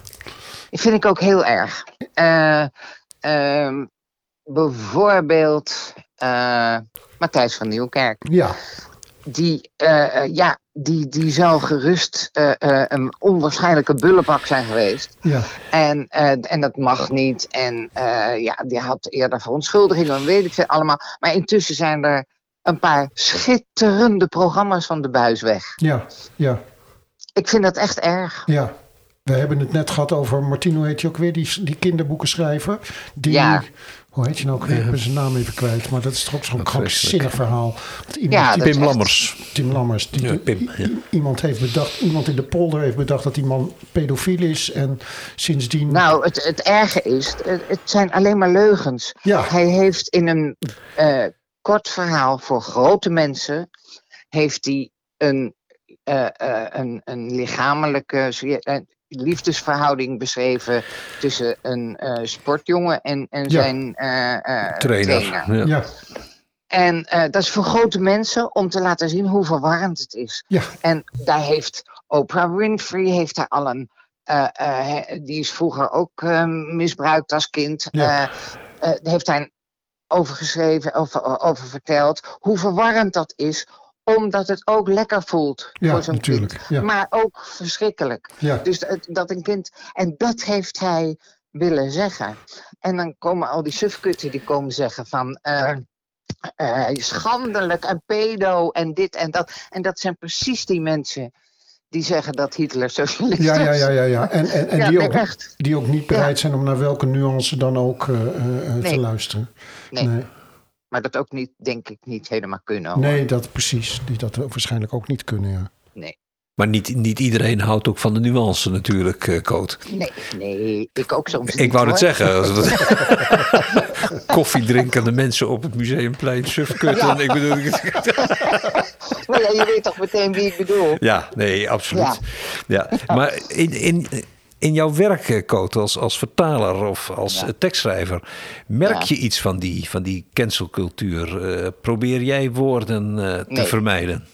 Dat 0.71 0.81
vind 0.81 0.95
ik 0.95 1.05
ook 1.05 1.21
heel 1.21 1.45
erg. 1.45 1.85
Eh, 2.15 2.65
ehm, 3.21 3.85
bijvoorbeeld 4.45 5.95
eh, 6.15 6.77
Matthijs 7.19 7.57
van 7.57 7.69
Nieuwkerk. 7.69 8.27
Ja, 8.31 8.55
Die, 9.25 9.71
eh, 9.77 10.35
ja, 10.35 10.59
die, 10.73 11.09
die 11.09 11.31
zou 11.31 11.61
gerust 11.61 12.31
een 12.89 13.15
onwaarschijnlijke 13.19 13.95
bullebak 13.95 14.47
zijn 14.47 14.65
geweest. 14.65 15.17
ja. 15.21 15.43
En, 15.71 16.07
en 16.41 16.61
dat 16.61 16.77
mag 16.77 17.11
niet. 17.11 17.47
En 17.51 17.91
ja, 18.39 18.65
die 18.67 18.79
had 18.79 19.07
eerder 19.11 19.41
verontschuldigingen 19.41 20.17
en 20.17 20.25
weet 20.25 20.45
ik 20.45 20.53
veel 20.53 20.67
allemaal. 20.67 20.99
Maar 21.19 21.35
intussen 21.35 21.75
zijn 21.75 22.05
er 22.05 22.25
een 22.71 22.79
paar 22.79 23.11
schitterende 23.13 24.27
programma's 24.27 24.87
van 24.87 25.03
de 25.03 25.11
buis 25.11 25.41
weg. 25.43 25.73
ja, 25.77 26.07
ja. 26.37 26.61
Ik 27.33 27.49
vind 27.49 27.63
dat 27.63 27.77
echt 27.77 27.99
erg. 28.01 28.43
Ja, 28.47 28.73
we 29.23 29.33
hebben 29.33 29.59
het 29.59 29.73
net 29.73 29.91
gehad 29.91 30.13
over 30.13 30.43
Martino 30.43 30.83
heet 30.83 31.01
je 31.01 31.07
ook 31.09 31.17
weer, 31.17 31.33
die, 31.33 31.49
die 31.65 31.75
kinderboekenschrijver. 31.77 32.79
Die, 33.15 33.33
Ja. 33.33 33.63
hoe 34.11 34.27
heet 34.27 34.39
je 34.39 34.45
nou 34.47 34.57
ook 34.57 34.67
weer? 34.67 34.79
Ik 34.79 34.91
ben 34.91 34.99
zijn 34.99 35.15
naam 35.15 35.37
even 35.37 35.55
kwijt, 35.55 35.91
maar 35.91 36.01
dat 36.01 36.13
is 36.13 36.25
toch 36.25 36.35
ook 36.35 36.45
zo'n 36.45 36.63
krankzinnig 36.63 37.33
verhaal. 37.33 37.75
Ja, 38.21 38.57
echt- 38.57 38.77
Lammers. 38.77 39.51
Tim 39.55 39.73
Lammers, 39.73 40.11
die, 40.11 40.23
Ja, 40.23 40.37
Pim, 40.39 40.71
ja. 40.77 40.85
i- 40.85 41.03
iemand 41.11 41.41
heeft 41.41 41.61
bedacht, 41.61 42.01
iemand 42.01 42.29
in 42.29 42.37
de 42.37 42.43
polder 42.43 42.81
heeft 42.81 42.97
bedacht 42.97 43.25
dat 43.25 43.35
die 43.35 43.45
man 43.45 43.73
pedofiel 43.93 44.41
is 44.43 44.73
en 44.73 44.99
sindsdien... 45.37 45.93
Nou, 45.93 46.25
het, 46.25 46.45
het 46.45 46.61
erge 46.63 47.03
is, 47.03 47.35
het, 47.45 47.63
het 47.69 47.81
zijn 47.85 48.13
alleen 48.13 48.39
maar 48.39 48.51
leugens. 48.51 49.13
Ja. 49.23 49.43
Hij 49.49 49.67
heeft 49.67 50.09
in 50.09 50.29
een 50.29 50.57
eh, 50.97 51.25
kort 51.63 51.89
verhaal 51.89 52.39
voor 52.39 52.61
grote 52.63 53.11
mensen... 53.11 53.71
heeft 54.29 54.65
hij 54.65 54.91
een, 55.17 55.55
eh, 56.05 56.27
eh, 56.33 56.67
een, 56.71 57.01
een 57.05 57.35
lichamelijke 57.35 58.33
eh, 58.63 58.79
liefdesverhouding 59.09 60.19
beschreven... 60.19 60.83
tussen 61.21 61.57
een 61.63 61.97
eh, 61.97 62.25
sportjongen 62.27 63.01
en, 63.01 63.27
en 63.31 63.43
Ja. 63.43 63.49
zijn 63.63 63.95
eh, 63.95 64.35
eh, 64.69 64.77
Trainer. 64.77 65.21
trainer. 65.21 65.57
Ja. 65.57 65.65
ja, 65.67 65.85
En 66.67 67.05
eh, 67.05 67.23
dat 67.31 67.43
is 67.43 67.51
voor 67.51 67.65
grote 67.65 68.01
mensen 68.01 68.55
om 68.55 68.69
te 68.69 68.81
laten 68.81 69.09
zien 69.09 69.27
hoe 69.27 69.45
verwarrend 69.45 69.99
het 69.99 70.13
is. 70.15 70.45
ja, 70.49 70.63
En 70.81 71.05
daar 71.25 71.41
heeft 71.43 71.83
Oprah 72.07 72.55
Winfrey 72.57 73.05
heeft 73.11 73.35
daar 73.37 73.49
al 73.49 73.71
een. 73.71 73.91
die 75.25 75.39
is 75.39 75.53
vroeger 75.53 75.91
ook 75.91 76.23
eh, 76.23 76.45
misbruikt 76.75 77.33
als 77.33 77.51
kind. 77.51 77.89
Ja. 77.91 78.31
Eh, 78.81 78.91
eh, 78.93 78.99
heeft 79.03 79.27
hij 79.27 79.51
over 80.11 80.35
geschreven, 80.35 80.95
over, 80.95 81.41
over 81.41 81.67
verteld. 81.67 82.37
Hoe 82.39 82.59
verwarrend 82.59 83.13
dat 83.13 83.33
is, 83.37 83.67
omdat 84.05 84.49
het 84.49 84.67
ook 84.67 84.89
lekker 84.89 85.23
voelt 85.23 85.71
Ja, 85.73 85.91
voor 85.91 86.03
zo'n 86.03 86.21
kind. 86.21 86.57
ja. 86.69 86.83
Maar 86.83 87.07
ook 87.11 87.39
verschrikkelijk. 87.47 88.31
ja. 88.39 88.57
Dus 88.57 88.79
dat, 88.79 88.99
dat 89.09 89.31
een 89.31 89.43
kind. 89.43 89.71
En 89.93 90.15
dat 90.17 90.43
heeft 90.43 90.79
hij 90.81 91.17
willen 91.51 91.91
zeggen. 91.91 92.37
En 92.81 92.97
dan 92.97 93.15
komen 93.19 93.49
al 93.49 93.63
die 93.63 93.73
sufkutten 93.73 94.31
die 94.31 94.45
komen 94.45 94.73
zeggen 94.73 95.07
van. 95.07 95.39
eh, 95.43 95.77
eh, 96.57 96.89
schandelijk 96.97 97.85
en 97.85 98.03
pedo 98.07 98.71
en 98.71 98.95
dit 98.95 99.15
en 99.17 99.31
dat. 99.31 99.53
En 99.69 99.83
dat 99.83 99.99
zijn 100.01 100.17
precies 100.17 100.67
die 100.67 100.81
mensen 100.81 101.33
die 101.91 102.03
zeggen 102.03 102.33
dat 102.33 102.55
Hitler 102.55 102.91
socialist 102.91 103.43
Ja, 103.43 103.55
ja, 103.61 103.71
is. 103.71 103.79
ja, 103.81 103.89
ja, 103.89 104.03
ja. 104.03 104.31
En, 104.31 104.47
en, 104.47 104.69
en 104.69 104.79
Ja, 104.79 104.89
die, 104.89 104.99
nee, 104.99 105.07
ook, 105.07 105.15
echt. 105.15 105.55
die 105.57 105.77
ook 105.77 105.87
niet 105.87 106.07
bereid 106.07 106.39
zijn 106.39 106.55
om 106.55 106.65
naar 106.65 106.79
welke 106.79 107.07
nuance 107.07 107.57
dan 107.57 107.77
ook 107.77 108.09
eh, 108.09 108.21
eh, 108.27 108.77
eh, 108.77 108.85
te 108.85 108.99
luisteren. 108.99 109.49
Nee. 109.91 110.07
nee. 110.07 110.25
Maar 110.89 111.03
dat 111.03 111.17
ook 111.17 111.33
niet, 111.33 111.51
denk 111.57 111.89
ik, 111.89 111.99
niet 112.05 112.29
helemaal 112.29 112.61
kunnen. 112.65 112.91
hoor. 112.91 113.01
Nee, 113.01 113.25
dat 113.25 113.53
precies. 113.53 114.01
Die 114.07 114.19
dat 114.19 114.37
waarschijnlijk 114.37 114.95
ook 114.95 115.09
niet 115.09 115.25
kunnen, 115.25 115.51
ja. 115.51 115.71
Nee. 115.93 116.19
Maar 116.61 116.69
niet, 116.69 116.95
niet 116.97 117.19
iedereen 117.19 117.61
houdt 117.61 117.89
ook 117.89 117.99
van 117.99 118.15
de 118.15 118.21
nuance 118.21 118.71
natuurlijk, 118.71 119.27
eh 119.29 119.41
Coot. 119.41 119.79
Nee, 119.91 120.11
nee, 120.39 120.91
ik 120.93 121.13
ook 121.13 121.29
soms 121.29 121.53
Ik 121.55 121.61
niet, 121.61 121.73
wou 121.73 121.89
het 121.89 121.99
zeggen. 121.99 122.35
als 122.37 122.49
het- 122.49 124.27
Koffiedrinkende 124.27 125.13
mensen 125.13 125.49
op 125.49 125.63
het 125.63 125.75
museumplein, 125.75 126.45
sufkutten. 126.47 127.07
Ja. 127.07 127.19
Ik 127.19 127.33
bedoel, 127.33 127.49
Maar 129.29 129.41
ja, 129.43 129.49
je 129.53 129.65
weet 129.75 129.83
toch 129.83 129.99
meteen 129.99 130.33
wie 130.33 130.45
ik 130.47 130.57
bedoel. 130.57 130.97
ja, 130.99 131.29
nee, 131.35 131.71
absoluut. 131.71 132.21
Ja. 132.67 132.89
Maar 133.07 133.39
in, 133.49 133.73
in, 133.73 134.07
In 134.59 134.73
jouw 134.73 134.95
werk, 134.95 135.29
eh, 135.29 135.45
Coot, 135.47 135.77
als, 135.77 135.99
als 135.99 136.19
vertaler 136.19 136.75
of 136.85 137.11
als 137.11 137.41
Ja. 137.41 137.47
eh, 137.47 137.53
tekstschrijver, 137.59 138.23
merk 138.67 139.03
je 139.03 139.15
iets 139.15 139.41
van 139.41 139.59
die, 139.59 139.89
van 139.89 140.03
die 140.03 140.25
cancelcultuur? 140.33 141.51
Eh, 141.53 141.67
probeer 141.81 142.23
jij 142.23 142.51
woorden 142.51 143.19
eh, 143.19 143.39
te 143.39 143.45
Nee. 143.49 143.65
vermijden? 143.67 144.25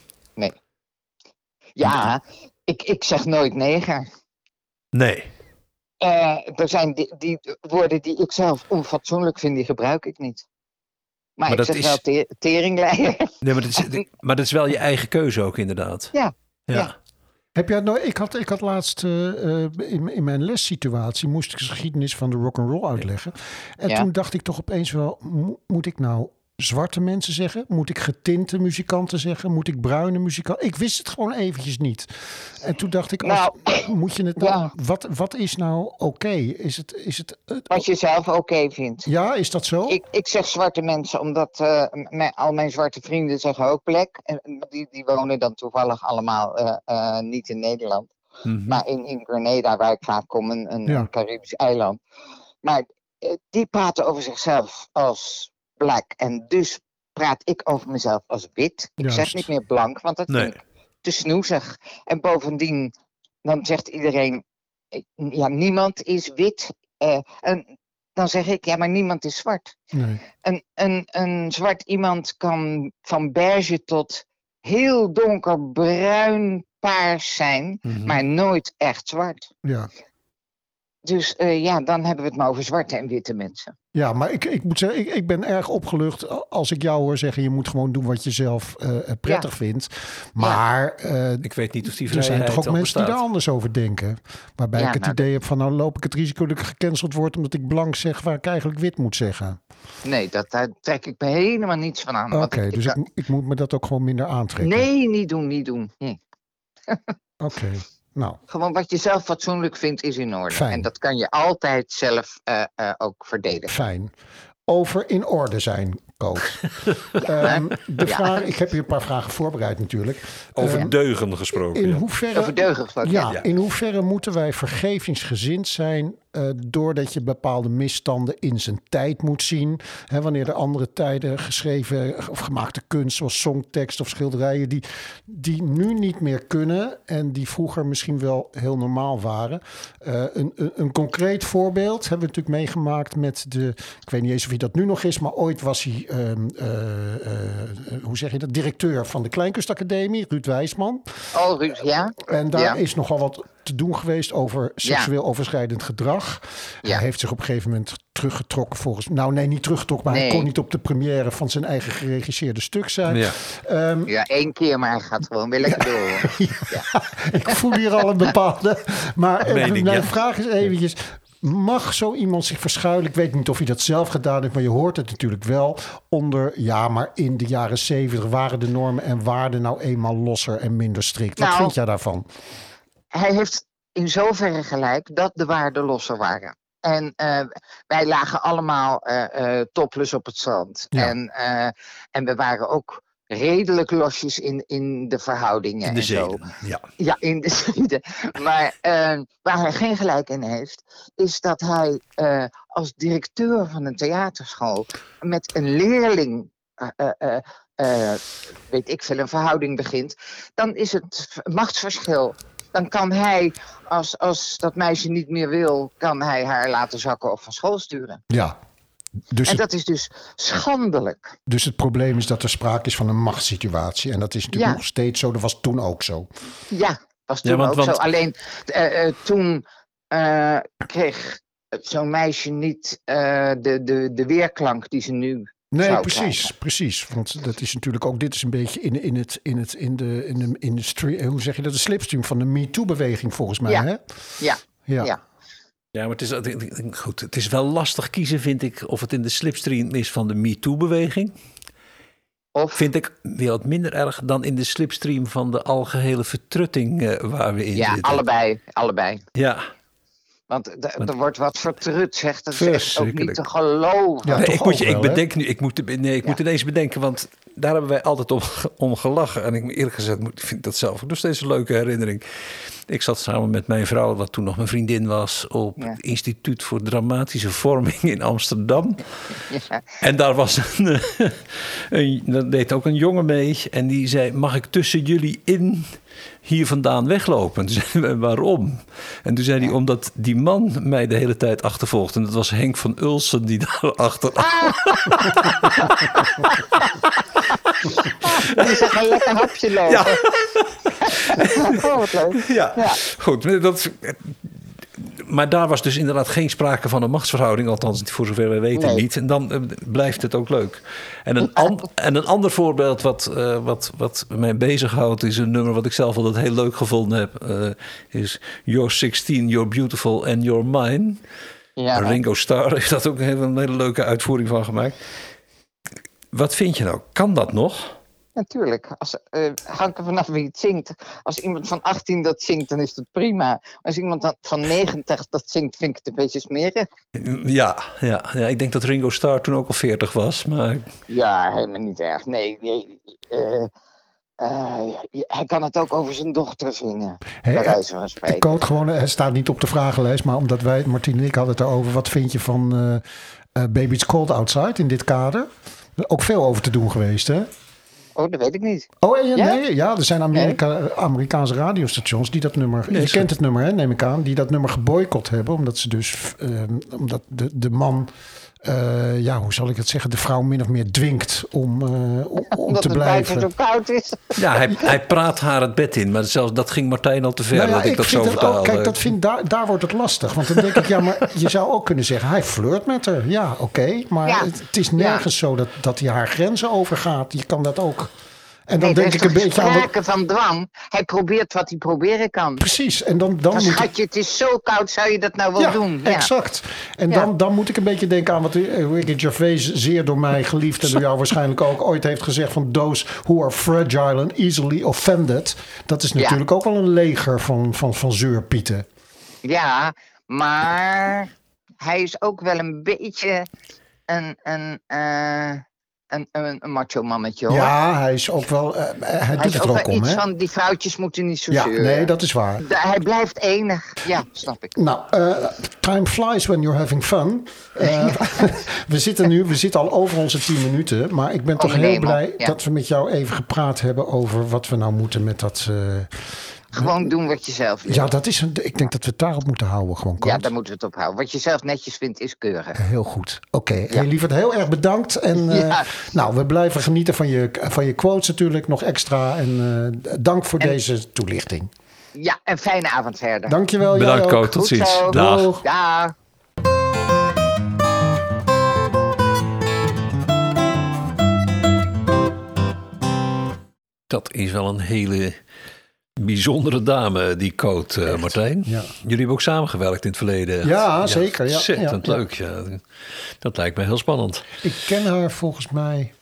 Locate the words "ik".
2.65-2.83, 2.83-3.05, 8.21-8.33, 10.07-10.19, 11.51-11.57, 18.01-18.17, 18.35-18.49, 21.53-21.59, 24.35-24.43, 25.87-25.99, 27.91-27.99, 29.69-29.81, 30.67-30.77, 33.13-33.23, 39.89-40.05, 40.11-40.29, 49.93-50.05, 57.45-57.61, 58.95-59.11, 60.55-60.65, 68.47-68.65, 84.33-84.45, 84.45-84.65, 84.99-85.09, 85.15-85.27, 86.71-86.83, 91.33-91.53, 94.87-94.93, 95.97-96.03, 96.59-96.65, 97.55-97.67, 98.35-98.47, 101.07-101.15, 102.87-102.97, 102.97-103.11, 103.15-103.29, 118.43-118.57, 144.01-144.11, 167.41-167.49, 173.07-173.15, 208.89-209.03, 248.63-248.83, 252.95-253.13, 264.47-264.65, 264.87-265.01, 265.45-265.61, 266.17-266.27, 269.55-269.77, 272.87-273.03, 284.55-284.65, 315.87-315.93, 335.91-335.97, 338.47-338.59, 347.43-347.83, 351.25-351.35, 358.55-358.61, 363.91-364.03, 369.69-369.77, 377.85-377.97, 380.77-380.87, 389.15-389.25, 393.67-393.71, 397.69-397.77, 424.65-424.77, 431.35-431.45, 438.63-438.79, 474.63-474.85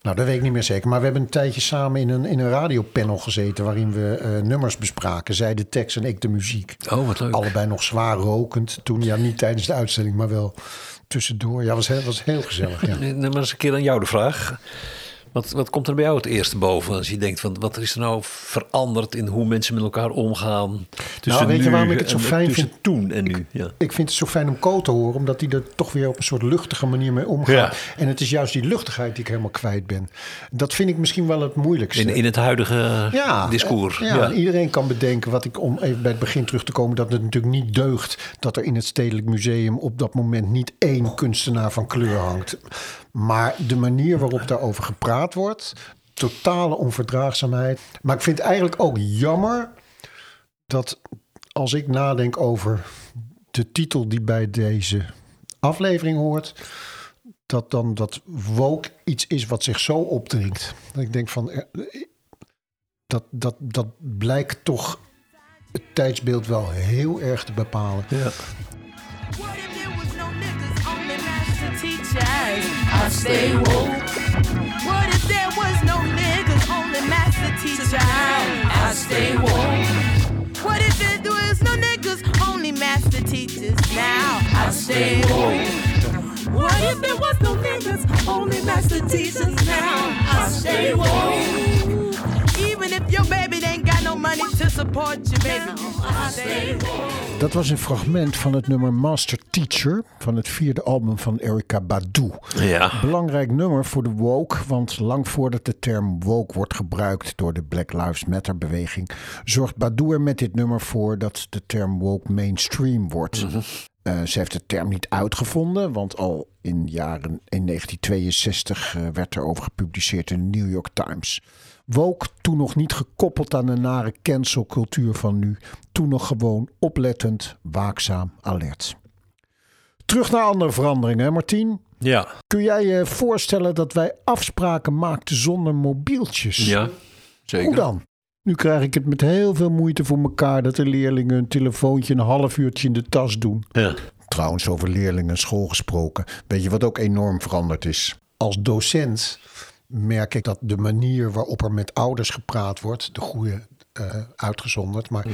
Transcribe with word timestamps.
Nou, 0.00 0.16
dat 0.16 0.26
weet 0.26 0.36
ik 0.36 0.42
niet 0.42 0.52
meer 0.52 0.62
zeker. 0.62 0.88
Maar 0.88 0.98
we 0.98 1.04
hebben 1.04 1.22
een 1.22 1.28
tijdje 1.28 1.60
samen 1.60 2.00
in 2.00 2.08
een, 2.08 2.24
in 2.24 2.38
een 2.38 2.50
radiopanel 2.50 3.18
gezeten. 3.18 3.64
waarin 3.64 3.92
we 3.92 4.14
eh, 4.14 4.42
nummers 4.42 4.76
bespraken. 4.76 5.34
Zij 5.34 5.54
de 5.54 5.68
tekst 5.68 5.96
en 5.96 6.04
ik 6.04 6.20
de 6.20 6.28
muziek. 6.28 6.76
Oh, 6.90 7.06
wat 7.06 7.20
leuk. 7.20 7.34
Allebei 7.34 7.66
nog 7.66 7.82
zwaar 7.82 8.16
rokend. 8.16 8.78
Toen, 8.82 9.02
ja, 9.02 9.16
niet 9.16 9.38
tijdens 9.38 9.66
de 9.66 9.72
uitzending, 9.72 10.16
maar 10.16 10.28
wel 10.28 10.54
tussendoor. 11.08 11.64
Ja, 11.64 11.74
was 11.74 11.88
was 11.88 12.24
heel 12.24 12.42
gezellig. 12.42 12.86
Ja. 12.86 12.96
Maar 13.14 13.36
eens 13.36 13.50
een 13.50 13.56
keer 13.56 13.72
aan 13.72 13.82
jou 13.82 14.00
de 14.00 14.06
vraag. 14.06 14.60
Wat, 15.38 15.50
wat 15.50 15.70
komt 15.70 15.88
er 15.88 15.94
bij 15.94 16.04
jou 16.04 16.16
het 16.16 16.26
eerste 16.26 16.56
boven 16.56 16.94
als 16.94 17.08
je 17.08 17.16
denkt 17.16 17.40
van 17.40 17.56
wat 17.60 17.76
is 17.76 17.94
er 17.94 18.00
nou 18.00 18.18
veranderd 18.22 19.14
in 19.14 19.26
hoe 19.26 19.44
mensen 19.44 19.74
met 19.74 19.82
elkaar 19.82 20.10
omgaan? 20.10 20.86
Tussen 21.20 21.46
weet 21.46 21.64
je 21.64 21.70
waarom 21.70 21.90
ik 21.90 21.98
het 21.98 22.10
zo 22.10 22.18
fijn 22.18 22.52
vind? 22.52 22.72
toen 22.80 23.10
en 23.10 23.24
nu. 23.24 23.46
Ja. 23.50 23.70
Ik 23.76 23.92
vind 23.92 24.08
het 24.08 24.16
zo 24.16 24.26
fijn 24.26 24.48
om 24.48 24.58
Co 24.58 24.80
te 24.80 24.90
horen, 24.90 25.14
omdat 25.14 25.40
hij 25.40 25.50
er 25.50 25.62
toch 25.74 25.92
weer 25.92 26.08
op 26.08 26.16
een 26.16 26.22
soort 26.22 26.42
luchtige 26.42 26.86
manier 26.86 27.12
mee 27.12 27.26
omgaat. 27.26 27.54
Ja. 27.54 27.72
En 27.96 28.08
het 28.08 28.20
is 28.20 28.30
juist 28.30 28.52
die 28.52 28.64
luchtigheid 28.64 29.10
die 29.10 29.20
ik 29.24 29.28
helemaal 29.28 29.50
kwijt 29.50 29.86
ben. 29.86 30.10
Dat 30.50 30.74
vind 30.74 30.88
ik 30.90 30.96
misschien 30.96 31.26
wel 31.26 31.40
het 31.40 31.54
moeilijkste. 31.54 32.02
In, 32.02 32.08
in 32.08 32.24
het 32.24 32.36
huidige 32.36 33.08
ja, 33.12 33.48
discours. 33.48 34.00
eh, 34.00 34.08
Ja, 34.08 34.22
en 34.24 34.32
iedereen 34.32 34.70
kan 34.70 34.86
bedenken 34.86 35.30
wat 35.30 35.44
ik, 35.44 35.60
om 35.60 35.78
even 35.80 36.02
bij 36.02 36.10
het 36.10 36.20
begin 36.20 36.44
terug 36.44 36.64
te 36.64 36.72
komen, 36.72 36.96
dat 36.96 37.12
het 37.12 37.22
natuurlijk 37.22 37.52
niet 37.54 37.74
deugt 37.74 38.18
dat 38.38 38.56
er 38.56 38.64
in 38.64 38.74
het 38.74 38.84
Stedelijk 38.84 39.26
Museum 39.26 39.78
op 39.78 39.98
dat 39.98 40.14
moment 40.14 40.50
niet 40.50 40.72
één 40.78 41.14
kunstenaar 41.14 41.72
van 41.72 41.86
kleur 41.86 42.18
hangt. 42.18 42.58
Maar 43.12 43.54
de 43.66 43.76
manier 43.76 44.18
waarop 44.18 44.48
daarover 44.48 44.82
gepraat 44.84 45.27
wordt, 45.34 45.72
totale 46.14 46.76
onverdraagzaamheid. 46.76 47.80
Maar 48.02 48.16
ik 48.16 48.22
vind 48.22 48.38
het 48.38 48.46
eigenlijk 48.46 48.82
ook 48.82 48.96
jammer 48.98 49.70
dat 50.66 51.00
als 51.52 51.72
ik 51.72 51.88
nadenk 51.88 52.40
over 52.40 52.86
de 53.50 53.72
titel 53.72 54.08
die 54.08 54.20
bij 54.20 54.50
deze 54.50 55.04
aflevering 55.58 56.16
hoort, 56.16 56.54
dat 57.46 57.70
dan 57.70 57.94
dat 57.94 58.20
woke 58.54 58.90
iets 59.04 59.26
is 59.26 59.46
wat 59.46 59.62
zich 59.62 59.80
zo 59.80 59.96
opdringt. 59.96 60.74
Dat 60.92 61.02
ik 61.02 61.12
denk 61.12 61.28
van, 61.28 61.50
eh, 61.50 61.62
dat, 63.06 63.24
dat, 63.30 63.54
dat 63.58 63.86
blijkt 64.18 64.64
toch 64.64 65.00
het 65.72 65.82
tijdsbeeld 65.92 66.46
wel 66.46 66.70
heel 66.70 67.20
erg 67.20 67.44
te 67.44 67.52
bepalen. 67.52 68.04
Ja. 68.08 68.30
I 73.00 73.08
stay 73.10 73.54
woke. 73.56 73.64
What 74.88 75.08
if 75.14 75.22
there 75.28 75.48
was 75.56 75.76
no 75.84 75.96
niggas, 76.20 76.70
only 76.78 77.00
master 77.08 77.50
teachers? 77.62 77.94
I 77.94 78.92
stay 78.92 79.36
woke. 79.36 80.64
What 80.64 80.80
if 80.82 80.98
there 80.98 81.20
was 81.32 81.62
no 81.62 81.72
niggas, 81.76 82.48
only 82.48 82.72
master 82.72 83.22
teachers? 83.22 83.76
Now 83.94 84.40
I 84.54 84.70
stay 84.70 85.20
woke. 85.30 86.54
What 86.54 86.72
What 86.72 86.82
if 86.84 87.00
there 87.00 87.16
was 87.16 87.40
no 87.40 87.54
niggas, 87.56 88.28
only 88.28 88.60
master 88.62 89.00
teachers 89.08 89.54
now? 89.66 90.16
I 90.30 90.48
stay 90.48 90.94
woke. 90.94 92.58
Even 92.58 92.92
if 92.92 93.10
your 93.12 93.24
baby 93.24 93.64
ain't 93.64 93.86
got 94.08 94.14
no 94.14 94.28
money 94.28 94.54
to 94.58 94.68
support 94.68 95.18
you, 95.30 95.38
baby. 95.38 95.80
I 96.00 96.30
stay 96.30 96.72
woke. 96.72 97.38
Dat 97.38 97.52
was 97.52 97.70
een 97.70 97.78
fragment 97.78 98.36
van 98.36 98.52
het 98.52 98.68
nummer 98.68 98.92
Master 98.92 99.38
Teacher 99.50 100.04
van 100.18 100.36
het 100.36 100.48
vierde 100.48 100.82
album 100.82 101.18
van 101.18 101.36
Erika 101.36 101.80
Badu. 101.80 102.30
Ja. 102.56 103.00
Belangrijk 103.00 103.52
nummer 103.52 103.84
voor 103.84 104.02
de 104.02 104.10
woke, 104.10 104.56
want 104.66 104.98
lang 104.98 105.28
voordat 105.28 105.64
de 105.64 105.78
term 105.78 106.22
woke 106.22 106.54
wordt 106.54 106.74
gebruikt 106.74 107.32
door 107.36 107.52
de 107.52 107.62
Black 107.62 107.92
Lives 107.92 108.24
Matter 108.24 108.58
beweging, 108.58 109.10
zorgt 109.44 109.76
Badu 109.76 110.12
er 110.12 110.20
met 110.20 110.38
dit 110.38 110.54
nummer 110.54 110.80
voor 110.80 111.18
dat 111.18 111.46
de 111.48 111.62
term 111.66 111.98
woke 111.98 112.32
mainstream 112.32 113.08
wordt. 113.08 113.46
Eh, 114.02 114.22
ze 114.22 114.38
heeft 114.38 114.52
de 114.52 114.66
term 114.66 114.88
niet 114.88 115.06
uitgevonden, 115.08 115.92
want 115.92 116.16
al 116.16 116.48
in 116.60 116.86
jaren 116.86 117.40
in 117.44 117.66
1962 117.66 118.96
eh, 118.96 119.02
werd 119.12 119.34
er 119.34 119.44
over 119.44 119.62
gepubliceerd 119.62 120.30
in 120.30 120.50
de 120.50 120.58
New 120.58 120.70
York 120.70 120.88
Times. 120.92 121.40
Woke, 121.88 122.26
toen 122.40 122.56
nog 122.56 122.76
niet 122.76 122.92
gekoppeld 122.92 123.54
aan 123.54 123.66
de 123.66 123.76
nare 123.76 124.14
cancelcultuur 124.22 125.14
van 125.14 125.38
nu. 125.38 125.56
Toen 125.92 126.08
nog 126.08 126.26
gewoon 126.26 126.68
oplettend, 126.78 127.56
waakzaam, 127.62 128.32
alert. 128.40 128.96
Terug 130.04 130.30
naar 130.30 130.42
andere 130.42 130.72
veranderingen, 130.72 131.24
hè 131.24 131.30
Martien? 131.30 131.80
Ja. 131.98 132.28
Kun 132.46 132.62
jij 132.62 132.86
je 132.86 133.06
voorstellen 133.06 133.74
dat 133.74 133.92
wij 133.92 134.12
afspraken 134.24 134.98
maakten 134.98 135.36
zonder 135.36 135.74
mobieltjes? 135.74 136.56
Ja, 136.56 136.88
zeker. 137.44 137.66
Hoe 137.66 137.74
dan? 137.74 138.02
Nu 138.42 138.54
krijg 138.54 138.82
ik 138.82 138.94
het 138.94 139.06
met 139.06 139.20
heel 139.20 139.54
veel 139.54 139.70
moeite 139.70 140.04
voor 140.04 140.18
elkaar 140.18 140.62
dat 140.62 140.76
de 140.76 140.86
leerlingen 140.86 141.36
een 141.36 141.48
telefoontje 141.48 142.14
een 142.14 142.20
half 142.20 142.58
uurtje 142.58 142.86
in 142.86 142.92
de 142.92 143.02
tas 143.02 143.38
doen. 143.38 143.64
Ja. 143.70 143.94
Trouwens, 144.28 144.68
over 144.68 144.88
leerlingen 144.88 145.30
en 145.30 145.38
school 145.38 145.66
gesproken. 145.66 146.24
Weet 146.46 146.62
je 146.62 146.70
wat 146.70 146.84
ook 146.84 146.98
enorm 146.98 147.40
veranderd 147.40 147.84
is? 147.84 148.18
Als 148.36 148.56
docent 148.60 149.38
merk 149.88 150.34
ik 150.34 150.44
dat 150.44 150.58
de 150.60 150.76
manier 150.76 151.32
waarop 151.32 151.62
er 151.62 151.72
met 151.72 151.94
ouders 151.94 152.30
gepraat 152.30 152.80
wordt, 152.80 153.14
de 153.14 153.20
goede 153.20 153.66
eh, 153.92 154.16
uitgezonderd, 154.36 155.10
maar 155.10 155.24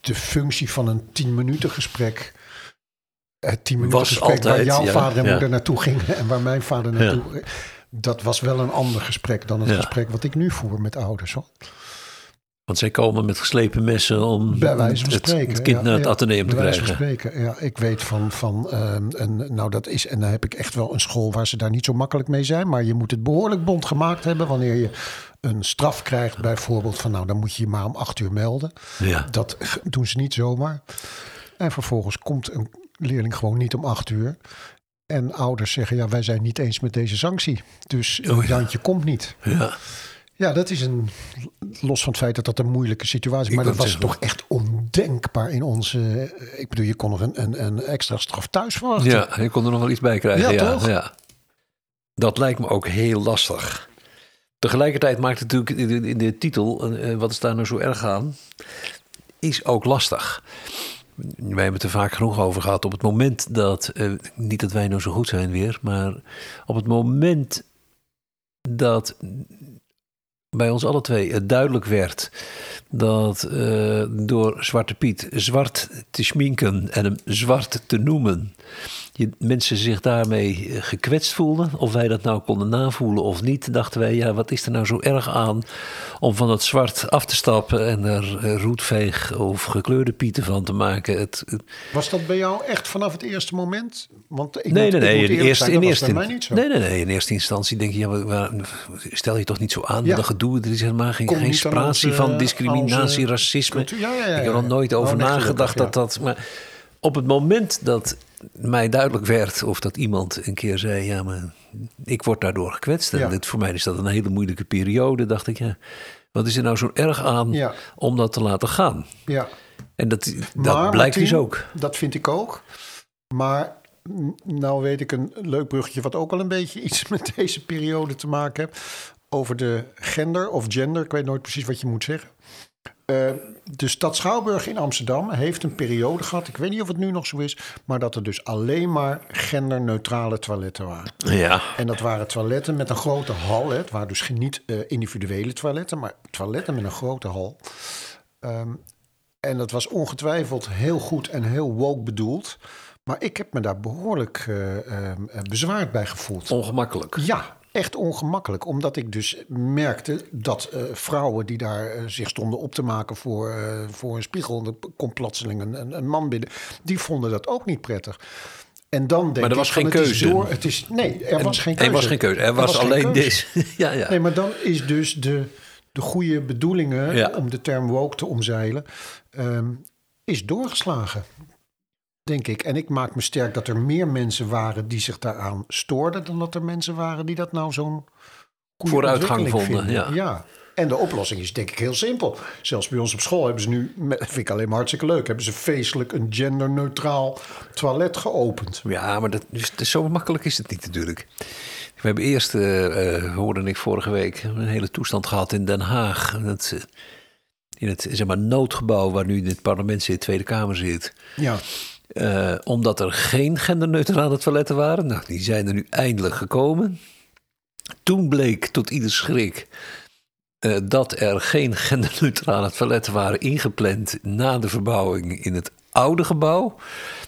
de 0.00 0.14
functie 0.14 0.70
van 0.70 0.88
een 0.88 1.12
10 1.12 1.34
minuten 1.34 1.70
gesprek. 1.70 2.32
Het 3.38 3.64
10 3.64 3.76
minuten 3.76 3.98
Was 3.98 4.08
gesprek 4.08 4.42
waar 4.42 4.52
altijd, 4.52 4.66
jouw 4.66 4.84
ja, 4.84 4.92
vader 4.92 5.18
en 5.18 5.24
ja. 5.24 5.30
moeder 5.30 5.48
naartoe 5.48 5.80
gingen 5.80 6.16
en 6.16 6.26
waar 6.26 6.40
mijn 6.40 6.62
vader 6.62 6.92
naartoe. 6.92 7.42
Dat 7.90 8.22
was 8.22 8.40
wel 8.40 8.60
een 8.60 8.70
ander 8.70 9.00
gesprek 9.00 9.48
dan 9.48 9.60
het 9.60 9.68
Ja. 9.68 9.76
gesprek 9.76 10.10
wat 10.10 10.24
ik 10.24 10.34
nu 10.34 10.50
voer 10.50 10.80
met 10.80 10.96
ouders. 10.96 11.32
Hoor. 11.32 11.46
Want 12.66 12.78
zij 12.78 12.90
komen 12.90 13.24
met 13.24 13.38
geslepen 13.38 13.84
messen 13.84 14.22
om 14.26 14.58
Bij 14.58 14.76
wijze 14.76 15.04
van 15.04 15.12
het, 15.12 15.28
spreken. 15.28 15.54
het 15.54 15.62
kind 15.62 15.76
ja, 15.76 15.82
naar 15.82 15.92
het 15.92 16.04
ja, 16.04 16.10
ateneum 16.10 16.48
te 16.48 16.56
krijgen. 16.56 16.86
spreken, 16.86 17.40
ja. 17.42 17.58
Ik 17.58 17.78
weet 17.78 18.02
van, 18.02 18.30
van 18.30 18.70
ehm, 18.70 19.06
een, 19.10 19.54
nou 19.54 19.70
dat 19.70 19.86
is, 19.86 20.06
en 20.06 20.20
dan 20.20 20.30
heb 20.30 20.44
ik 20.44 20.54
echt 20.54 20.74
wel 20.74 20.92
een 20.92 21.00
school 21.00 21.32
waar 21.32 21.46
ze 21.46 21.56
daar 21.56 21.70
niet 21.70 21.84
zo 21.84 21.92
makkelijk 21.92 22.28
mee 22.28 22.44
zijn. 22.44 22.68
Maar 22.68 22.84
je 22.84 22.94
moet 22.94 23.10
het 23.10 23.22
behoorlijk 23.22 23.64
bond 23.64 23.84
gemaakt 23.84 24.24
hebben 24.24 24.46
wanneer 24.46 24.74
je 24.74 24.90
een 25.40 25.64
straf 25.64 26.02
krijgt. 26.02 26.38
Bijvoorbeeld 26.38 26.98
van 26.98 27.10
nou 27.10 27.26
dan 27.26 27.36
moet 27.38 27.54
je 27.54 27.62
je 27.62 27.68
maar 27.68 27.84
om 27.84 27.96
acht 27.96 28.18
uur 28.20 28.32
melden. 28.32 28.72
Ja. 28.98 29.26
Dat 29.30 29.56
doen 29.82 30.06
ze 30.06 30.18
niet 30.18 30.34
zomaar. 30.34 30.82
En 31.58 31.72
vervolgens 31.72 32.18
komt 32.18 32.52
een 32.54 32.70
leerling 32.96 33.36
gewoon 33.36 33.58
niet 33.58 33.74
om 33.74 33.84
acht 33.84 34.10
uur. 34.10 34.36
En 35.06 35.32
ouders 35.32 35.72
zeggen 35.72 35.96
ja 35.96 36.08
wij 36.08 36.22
zijn 36.22 36.42
niet 36.42 36.58
eens 36.58 36.80
met 36.80 36.92
deze 36.92 37.16
sanctie. 37.16 37.62
Dus 37.86 38.20
Oh 38.30 38.42
ja. 38.42 38.48
Jantje 38.48 38.78
komt 38.78 39.04
niet. 39.04 39.36
Ja. 39.42 39.76
Ja, 40.36 40.52
dat 40.52 40.70
is 40.70 40.80
een. 40.80 41.08
Los 41.80 42.00
van 42.02 42.12
het 42.12 42.22
feit 42.22 42.34
dat 42.34 42.44
dat 42.44 42.58
een 42.58 42.70
moeilijke 42.70 43.06
situatie 43.06 43.50
is. 43.50 43.56
Maar 43.56 43.64
dat 43.64 43.76
was 43.76 43.84
zeggen- 43.90 44.06
toch 44.08 44.16
echt 44.20 44.44
ondenkbaar 44.48 45.50
in 45.50 45.62
onze. 45.62 45.98
eh, 46.38 46.60
Ik 46.60 46.68
bedoel, 46.68 46.84
je 46.84 46.94
kon 46.94 47.10
nog 47.10 47.20
een, 47.20 47.42
een, 47.42 47.64
een 47.64 47.82
extra 47.82 48.16
straf 48.16 48.46
thuis 48.46 48.74
verwachten. 48.74 49.10
ja, 49.10 49.42
je 49.42 49.50
kon 49.50 49.64
er 49.64 49.70
nog 49.70 49.80
wel 49.80 49.90
iets 49.90 50.00
bij 50.00 50.18
krijgen. 50.18 50.42
Ja, 50.52 50.64
Ja, 50.64 50.72
toch? 50.72 50.86
ja. 50.86 51.12
Dat 52.14 52.38
lijkt 52.38 52.58
me 52.58 52.68
ook 52.68 52.86
heel 52.88 53.22
lastig. 53.22 53.88
Tegelijkertijd 54.58 55.18
maakt 55.18 55.38
het 55.38 55.52
natuurlijk 55.52 55.80
in 55.80 56.02
de, 56.02 56.08
in 56.08 56.18
de 56.18 56.38
titel, 56.38 56.92
eh, 56.96 57.16
wat 57.16 57.30
is 57.30 57.40
daar 57.40 57.54
nou 57.54 57.66
zo 57.66 57.78
erg 57.78 58.04
aan, 58.04 58.36
is 59.38 59.64
ook 59.64 59.84
lastig. 59.84 60.42
Wij 61.36 61.46
hebben 61.46 61.72
het 61.72 61.82
er 61.82 61.90
vaak 61.90 62.12
genoeg 62.12 62.38
over 62.38 62.62
gehad. 62.62 62.84
Op 62.84 62.92
het 62.92 63.02
moment 63.02 63.54
dat, 63.54 63.88
eh, 63.88 64.12
niet 64.34 64.60
dat 64.60 64.72
wij 64.72 64.88
nou 64.88 65.00
zo 65.00 65.12
goed 65.12 65.28
zijn 65.28 65.50
weer, 65.50 65.78
maar 65.82 66.14
op 66.66 66.76
het 66.76 66.86
moment 66.86 67.62
dat 68.68 69.16
bij 70.56 70.70
ons 70.70 70.84
alle 70.84 71.00
twee 71.00 71.46
duidelijk 71.46 71.84
werd 71.84 72.30
dat 72.90 73.42
eh, 73.42 74.04
door 74.08 74.64
Zwarte 74.64 74.94
Piet 74.94 75.28
zwart 75.30 75.88
te 76.10 76.24
schminken 76.24 76.92
en 76.92 77.04
hem 77.04 77.16
zwart 77.24 77.82
te 77.86 77.98
noemen, 77.98 78.54
je, 79.16 79.30
mensen 79.38 79.76
zich 79.76 80.00
daarmee 80.00 80.68
eh, 80.70 80.76
gekwetst 80.82 81.32
voelden. 81.32 81.70
Of 81.76 81.92
wij 81.92 82.08
dat 82.08 82.22
nou 82.22 82.40
konden 82.40 82.68
navoelen 82.68 83.22
of 83.22 83.42
niet, 83.42 83.72
dachten 83.72 84.00
wij, 84.00 84.14
ja, 84.14 84.34
wat 84.34 84.50
is 84.50 84.64
er 84.64 84.70
nou 84.70 84.84
zo 84.86 85.00
erg 85.00 85.28
aan 85.28 85.62
om 86.20 86.34
van 86.34 86.50
het 86.50 86.62
zwart 86.62 87.10
af 87.10 87.24
te 87.24 87.36
stappen 87.36 87.86
en 87.88 88.04
er 88.04 88.38
eh, 88.42 88.62
roetveeg 88.62 89.36
of 89.38 89.64
gekleurde 89.64 90.12
pieten 90.12 90.44
van 90.44 90.64
te 90.64 90.72
maken. 90.72 91.18
Het, 91.18 91.44
Was 91.92 92.10
dat 92.10 92.26
bij 92.26 92.36
jou 92.36 92.64
echt 92.64 92.88
vanaf 92.88 93.12
het 93.12 93.22
eerste 93.22 93.54
moment? 93.54 94.08
Want 94.28 94.58
ik 94.66 94.72
nee, 94.72 94.90
moet, 94.90 95.00
nee, 95.00 95.00
nee. 95.00 95.22
Ik 95.24 95.28
In 95.38 95.44
eerste, 95.44 95.64
zijn, 95.64 95.74
in 95.76 95.80
dat 95.80 95.88
eerste, 95.88 96.12
niet 96.12 96.44
zo. 96.44 96.54
nee, 96.54 96.68
nee, 96.68 96.78
nee. 96.78 97.00
In 97.00 97.08
eerste 97.08 97.32
instantie 97.32 97.76
denk 97.76 97.92
je, 97.92 97.98
ja, 97.98 98.50
stel 99.12 99.36
je 99.36 99.44
toch 99.44 99.58
niet 99.58 99.72
zo 99.72 99.82
aan 99.84 100.04
Ja. 100.04 100.16
een 100.16 100.24
gedoe. 100.24 100.60
Er 100.60 100.70
is 100.70 100.80
helemaal 100.80 101.12
geen, 101.12 101.26
Kom 101.26 101.36
geen 101.36 101.44
niet 101.50 101.64
aan 101.64 101.70
spratie 101.72 102.08
onze- 102.10 102.22
van 102.22 102.38
discriminatie, 102.38 103.26
racisme. 103.26 103.76
cultuur. 103.76 104.00
Ja, 104.00 104.24
ik 104.26 104.34
heb 104.36 104.46
er 104.46 104.52
nog 104.52 104.66
nooit 104.66 104.94
over 104.94 105.12
Oh, 105.14 105.18
nagedacht 105.20 105.70
gelukkig, 105.72 105.74
dat 105.74 105.92
dat... 105.92 106.20
Maar 106.20 106.46
op 107.00 107.14
het 107.14 107.26
moment 107.26 107.78
dat 107.82 108.16
mij 108.52 108.88
duidelijk 108.88 109.26
werd 109.26 109.62
of 109.62 109.80
dat 109.80 109.96
iemand 109.96 110.46
een 110.46 110.54
keer 110.54 110.78
zei... 110.78 111.04
ja, 111.04 111.22
maar 111.22 111.54
ik 112.04 112.22
word 112.22 112.40
daardoor 112.40 112.72
gekwetst. 112.72 113.12
En 113.12 113.18
Ja. 113.18 113.28
dit, 113.28 113.46
voor 113.46 113.58
mij 113.58 113.72
is 113.72 113.82
dat 113.82 113.98
een 113.98 114.06
hele 114.06 114.28
moeilijke 114.28 114.64
periode. 114.64 115.26
Dacht 115.26 115.46
ik, 115.46 115.58
ja, 115.58 115.76
wat 116.32 116.46
is 116.46 116.56
er 116.56 116.62
nou 116.62 116.76
zo 116.76 116.90
erg 116.94 117.24
aan 117.24 117.52
Ja. 117.52 117.74
om 117.94 118.16
dat 118.16 118.32
te 118.32 118.42
laten 118.42 118.68
gaan? 118.68 119.06
Ja. 119.24 119.48
En 119.96 120.08
dat, 120.08 120.24
dat 120.54 120.74
Maar, 120.74 120.90
blijkt 120.90 121.14
dus 121.18 121.34
ook. 121.34 121.64
Dat 121.74 121.96
vind 121.96 122.14
ik 122.14 122.28
ook. 122.28 122.62
Maar 123.34 123.76
nou 124.44 124.82
weet 124.82 125.00
ik 125.00 125.12
een 125.12 125.32
leuk 125.34 125.68
bruggetje 125.68 126.00
wat 126.00 126.14
ook 126.14 126.32
al 126.32 126.40
een 126.40 126.48
beetje 126.48 126.80
iets 126.88 127.08
met 127.08 127.32
deze 127.36 127.64
periode 127.64 128.14
te 128.14 128.26
maken 128.26 128.64
heeft. 128.64 129.14
Over 129.28 129.56
de 129.56 129.84
gender 129.94 130.48
of 130.48 130.64
gender. 130.68 131.04
Ik 131.04 131.12
weet 131.12 131.24
nooit 131.24 131.42
precies 131.42 131.64
wat 131.64 131.80
je 131.80 131.86
moet 131.86 132.04
zeggen. 132.04 132.28
Eh, 133.06 133.30
de 133.64 133.88
stad 133.88 134.16
Schouwburg 134.16 134.66
in 134.66 134.78
Amsterdam 134.78 135.30
heeft 135.30 135.62
een 135.62 135.74
periode 135.74 136.22
gehad. 136.22 136.48
Ik 136.48 136.56
weet 136.56 136.70
niet 136.70 136.80
of 136.80 136.88
het 136.88 136.96
nu 136.96 137.10
nog 137.10 137.26
zo 137.26 137.38
is. 137.38 137.58
Maar 137.84 137.98
dat 137.98 138.14
er 138.14 138.22
dus 138.22 138.44
alleen 138.44 138.92
maar 138.92 139.20
genderneutrale 139.28 140.38
toiletten 140.38 140.86
waren. 140.86 141.12
Ja, 141.16 141.62
En 141.76 141.86
dat 141.86 142.00
waren 142.00 142.26
toiletten 142.26 142.76
met 142.76 142.90
een 142.90 142.96
grote 142.96 143.32
hal. 143.32 143.70
Hè. 143.70 143.76
Het 143.76 143.90
waren 143.90 144.08
dus 144.08 144.20
geen 144.20 144.38
niet 144.38 144.62
eh, 144.66 144.76
individuele 144.86 145.52
toiletten, 145.52 145.98
maar 145.98 146.12
toiletten 146.30 146.74
met 146.74 146.84
een 146.84 146.90
grote 146.90 147.28
hal. 147.28 147.56
Ehm, 148.40 148.70
en 149.40 149.58
dat 149.58 149.70
was 149.70 149.88
ongetwijfeld 149.88 150.68
heel 150.68 150.98
goed 150.98 151.28
en 151.28 151.42
heel 151.42 151.72
woke 151.72 152.02
bedoeld. 152.02 152.58
Maar 153.04 153.16
ik 153.22 153.36
heb 153.36 153.52
me 153.52 153.60
daar 153.60 153.80
behoorlijk 153.80 154.44
eh, 154.48 154.76
ehm, 154.86 155.26
eh, 155.28 155.42
bezwaard 155.42 155.92
bij 155.92 156.06
gevoeld. 156.06 156.50
ongemakkelijk. 156.50 157.16
Ja, 157.16 157.56
echt 157.76 157.96
ongemakkelijk. 157.96 158.66
Omdat 158.66 158.96
ik 158.96 159.12
dus 159.12 159.36
merkte 159.48 160.20
dat 160.30 160.64
eh, 160.64 160.82
vrouwen 160.92 161.46
die 161.46 161.58
daar 161.58 161.90
eh, 161.90 162.02
zich 162.06 162.28
stonden 162.28 162.58
op 162.58 162.74
te 162.74 162.82
maken 162.82 163.16
voor, 163.16 163.50
eh, 163.50 163.88
voor 163.90 164.16
een 164.16 164.22
spiegel... 164.22 164.64
er 164.66 164.90
komt 164.96 165.14
plotseling 165.14 165.60
een, 165.60 165.80
een, 165.80 165.92
een 165.92 166.08
man 166.08 166.28
binnen. 166.28 166.48
Die 166.82 166.98
vonden 166.98 167.30
dat 167.30 167.46
ook 167.46 167.64
niet 167.64 167.80
prettig. 167.80 168.20
En 168.88 169.06
dan 169.06 169.24
denk 169.24 169.34
Maar 169.34 169.44
er 169.44 169.50
ik 169.50 169.56
was 169.56 169.70
geen 169.70 169.88
keuze. 169.88 170.28
Door, 170.28 170.48
het 170.48 170.64
is, 170.64 170.86
nee, 170.88 171.24
er 171.24 171.42
was 171.42 171.58
geen 171.58 171.74
keuze. 171.74 171.90
Er 171.90 171.96
was 171.96 172.06
geen 172.06 172.18
keuze. 172.18 172.40
Er 172.40 172.54
was, 172.54 172.78
alleen 172.78 173.12
dit. 173.12 173.48
ja, 173.76 173.90
ja. 173.90 174.08
Nee, 174.10 174.20
maar 174.20 174.34
dan 174.34 174.50
is 174.62 174.86
dus 174.86 175.14
de, 175.14 175.44
de 175.92 176.00
goede 176.00 176.40
bedoelingen, 176.40 177.16
Ja. 177.16 177.32
om 177.36 177.50
de 177.50 177.60
term 177.60 177.86
woke 177.86 178.16
te 178.16 178.26
omzeilen, 178.26 178.84
ehm, 179.30 179.70
is 180.24 180.46
doorgeslagen. 180.46 181.24
Denk 182.30 182.48
ik. 182.48 182.62
En 182.62 182.76
ik 182.76 182.88
maak 182.88 183.14
me 183.14 183.20
sterk 183.20 183.54
dat 183.54 183.68
er 183.68 183.76
meer 183.76 184.08
mensen 184.08 184.48
waren 184.48 184.88
die 184.88 185.00
zich 185.00 185.18
daaraan 185.18 185.64
stoorden, 185.68 186.24
dan 186.24 186.38
dat 186.38 186.54
er 186.54 186.62
mensen 186.62 186.94
waren 186.94 187.26
die 187.26 187.34
dat 187.34 187.52
nou 187.52 187.72
zo'n 187.72 188.04
Vooruitgang 188.78 189.48
vonden, 189.48 189.84
vinden. 189.84 190.14
ja. 190.14 190.44
En 190.74 190.88
de 190.88 190.96
oplossing 190.96 191.40
is 191.40 191.52
denk 191.52 191.70
ik 191.70 191.78
heel 191.78 191.94
simpel. 191.94 192.38
Zelfs 192.62 192.88
bij 192.88 192.98
ons 192.98 193.14
op 193.14 193.20
school 193.20 193.44
hebben 193.44 193.62
ze 193.62 193.68
nu, 193.68 193.94
vind 194.08 194.36
ik 194.36 194.50
alleen 194.50 194.66
maar 194.66 194.76
hartstikke 194.76 195.06
leuk, 195.06 195.26
hebben 195.26 195.44
ze 195.44 195.52
feestelijk 195.52 196.12
een 196.12 196.26
genderneutraal 196.30 197.38
toilet 197.74 198.16
geopend. 198.16 198.80
Ja, 198.84 199.20
maar 199.20 199.30
dat, 199.30 199.44
dus, 199.48 199.70
dus 199.70 199.90
zo 199.90 200.08
makkelijk 200.08 200.44
is 200.44 200.58
het 200.58 200.70
niet 200.70 200.86
natuurlijk. 200.86 201.26
We 201.94 202.02
hebben 202.02 202.24
eerst, 202.24 202.54
eh, 202.54 203.16
eh, 203.16 203.34
hoorde 203.34 203.62
ik 203.62 203.76
vorige 203.76 204.10
week, 204.10 204.42
een 204.42 204.68
hele 204.68 204.90
toestand 204.90 205.26
gehad 205.26 205.52
in 205.52 205.64
Den 205.64 205.80
Haag. 205.80 206.34
In 206.34 206.44
het, 206.44 206.72
eh, 206.74 206.80
in 207.78 207.88
het 207.88 208.06
zeg 208.10 208.26
maar, 208.26 208.38
noodgebouw 208.38 209.10
waar 209.10 209.26
nu 209.26 209.46
het 209.46 209.62
parlement 209.62 210.02
zit, 210.02 210.14
de 210.14 210.24
Tweede 210.24 210.44
Kamer 210.44 210.76
zit. 210.76 211.12
Ja, 211.36 211.58
Eh, 212.08 212.54
omdat 212.64 213.00
er 213.00 213.12
geen 213.12 213.58
genderneutrale 213.58 214.38
toiletten 214.38 214.76
waren. 214.76 215.06
Nou, 215.06 215.22
die 215.26 215.40
zijn 215.40 215.66
er 215.66 215.74
nu 215.74 215.86
eindelijk 215.90 216.34
gekomen. 216.34 216.98
Toen 218.02 218.28
bleek 218.28 218.66
tot 218.66 218.90
ieder 218.90 219.10
schrik 219.10 219.66
eh, 220.58 220.76
dat 220.84 221.20
er 221.20 221.40
geen 221.40 221.76
genderneutrale 221.76 222.70
toiletten 222.70 223.12
waren 223.12 223.40
ingepland 223.40 224.18
na 224.22 224.58
de 224.58 224.68
verbouwing 224.68 225.44
in 225.44 225.54
het 225.54 225.70
oude 225.90 226.24
gebouw. 226.24 226.76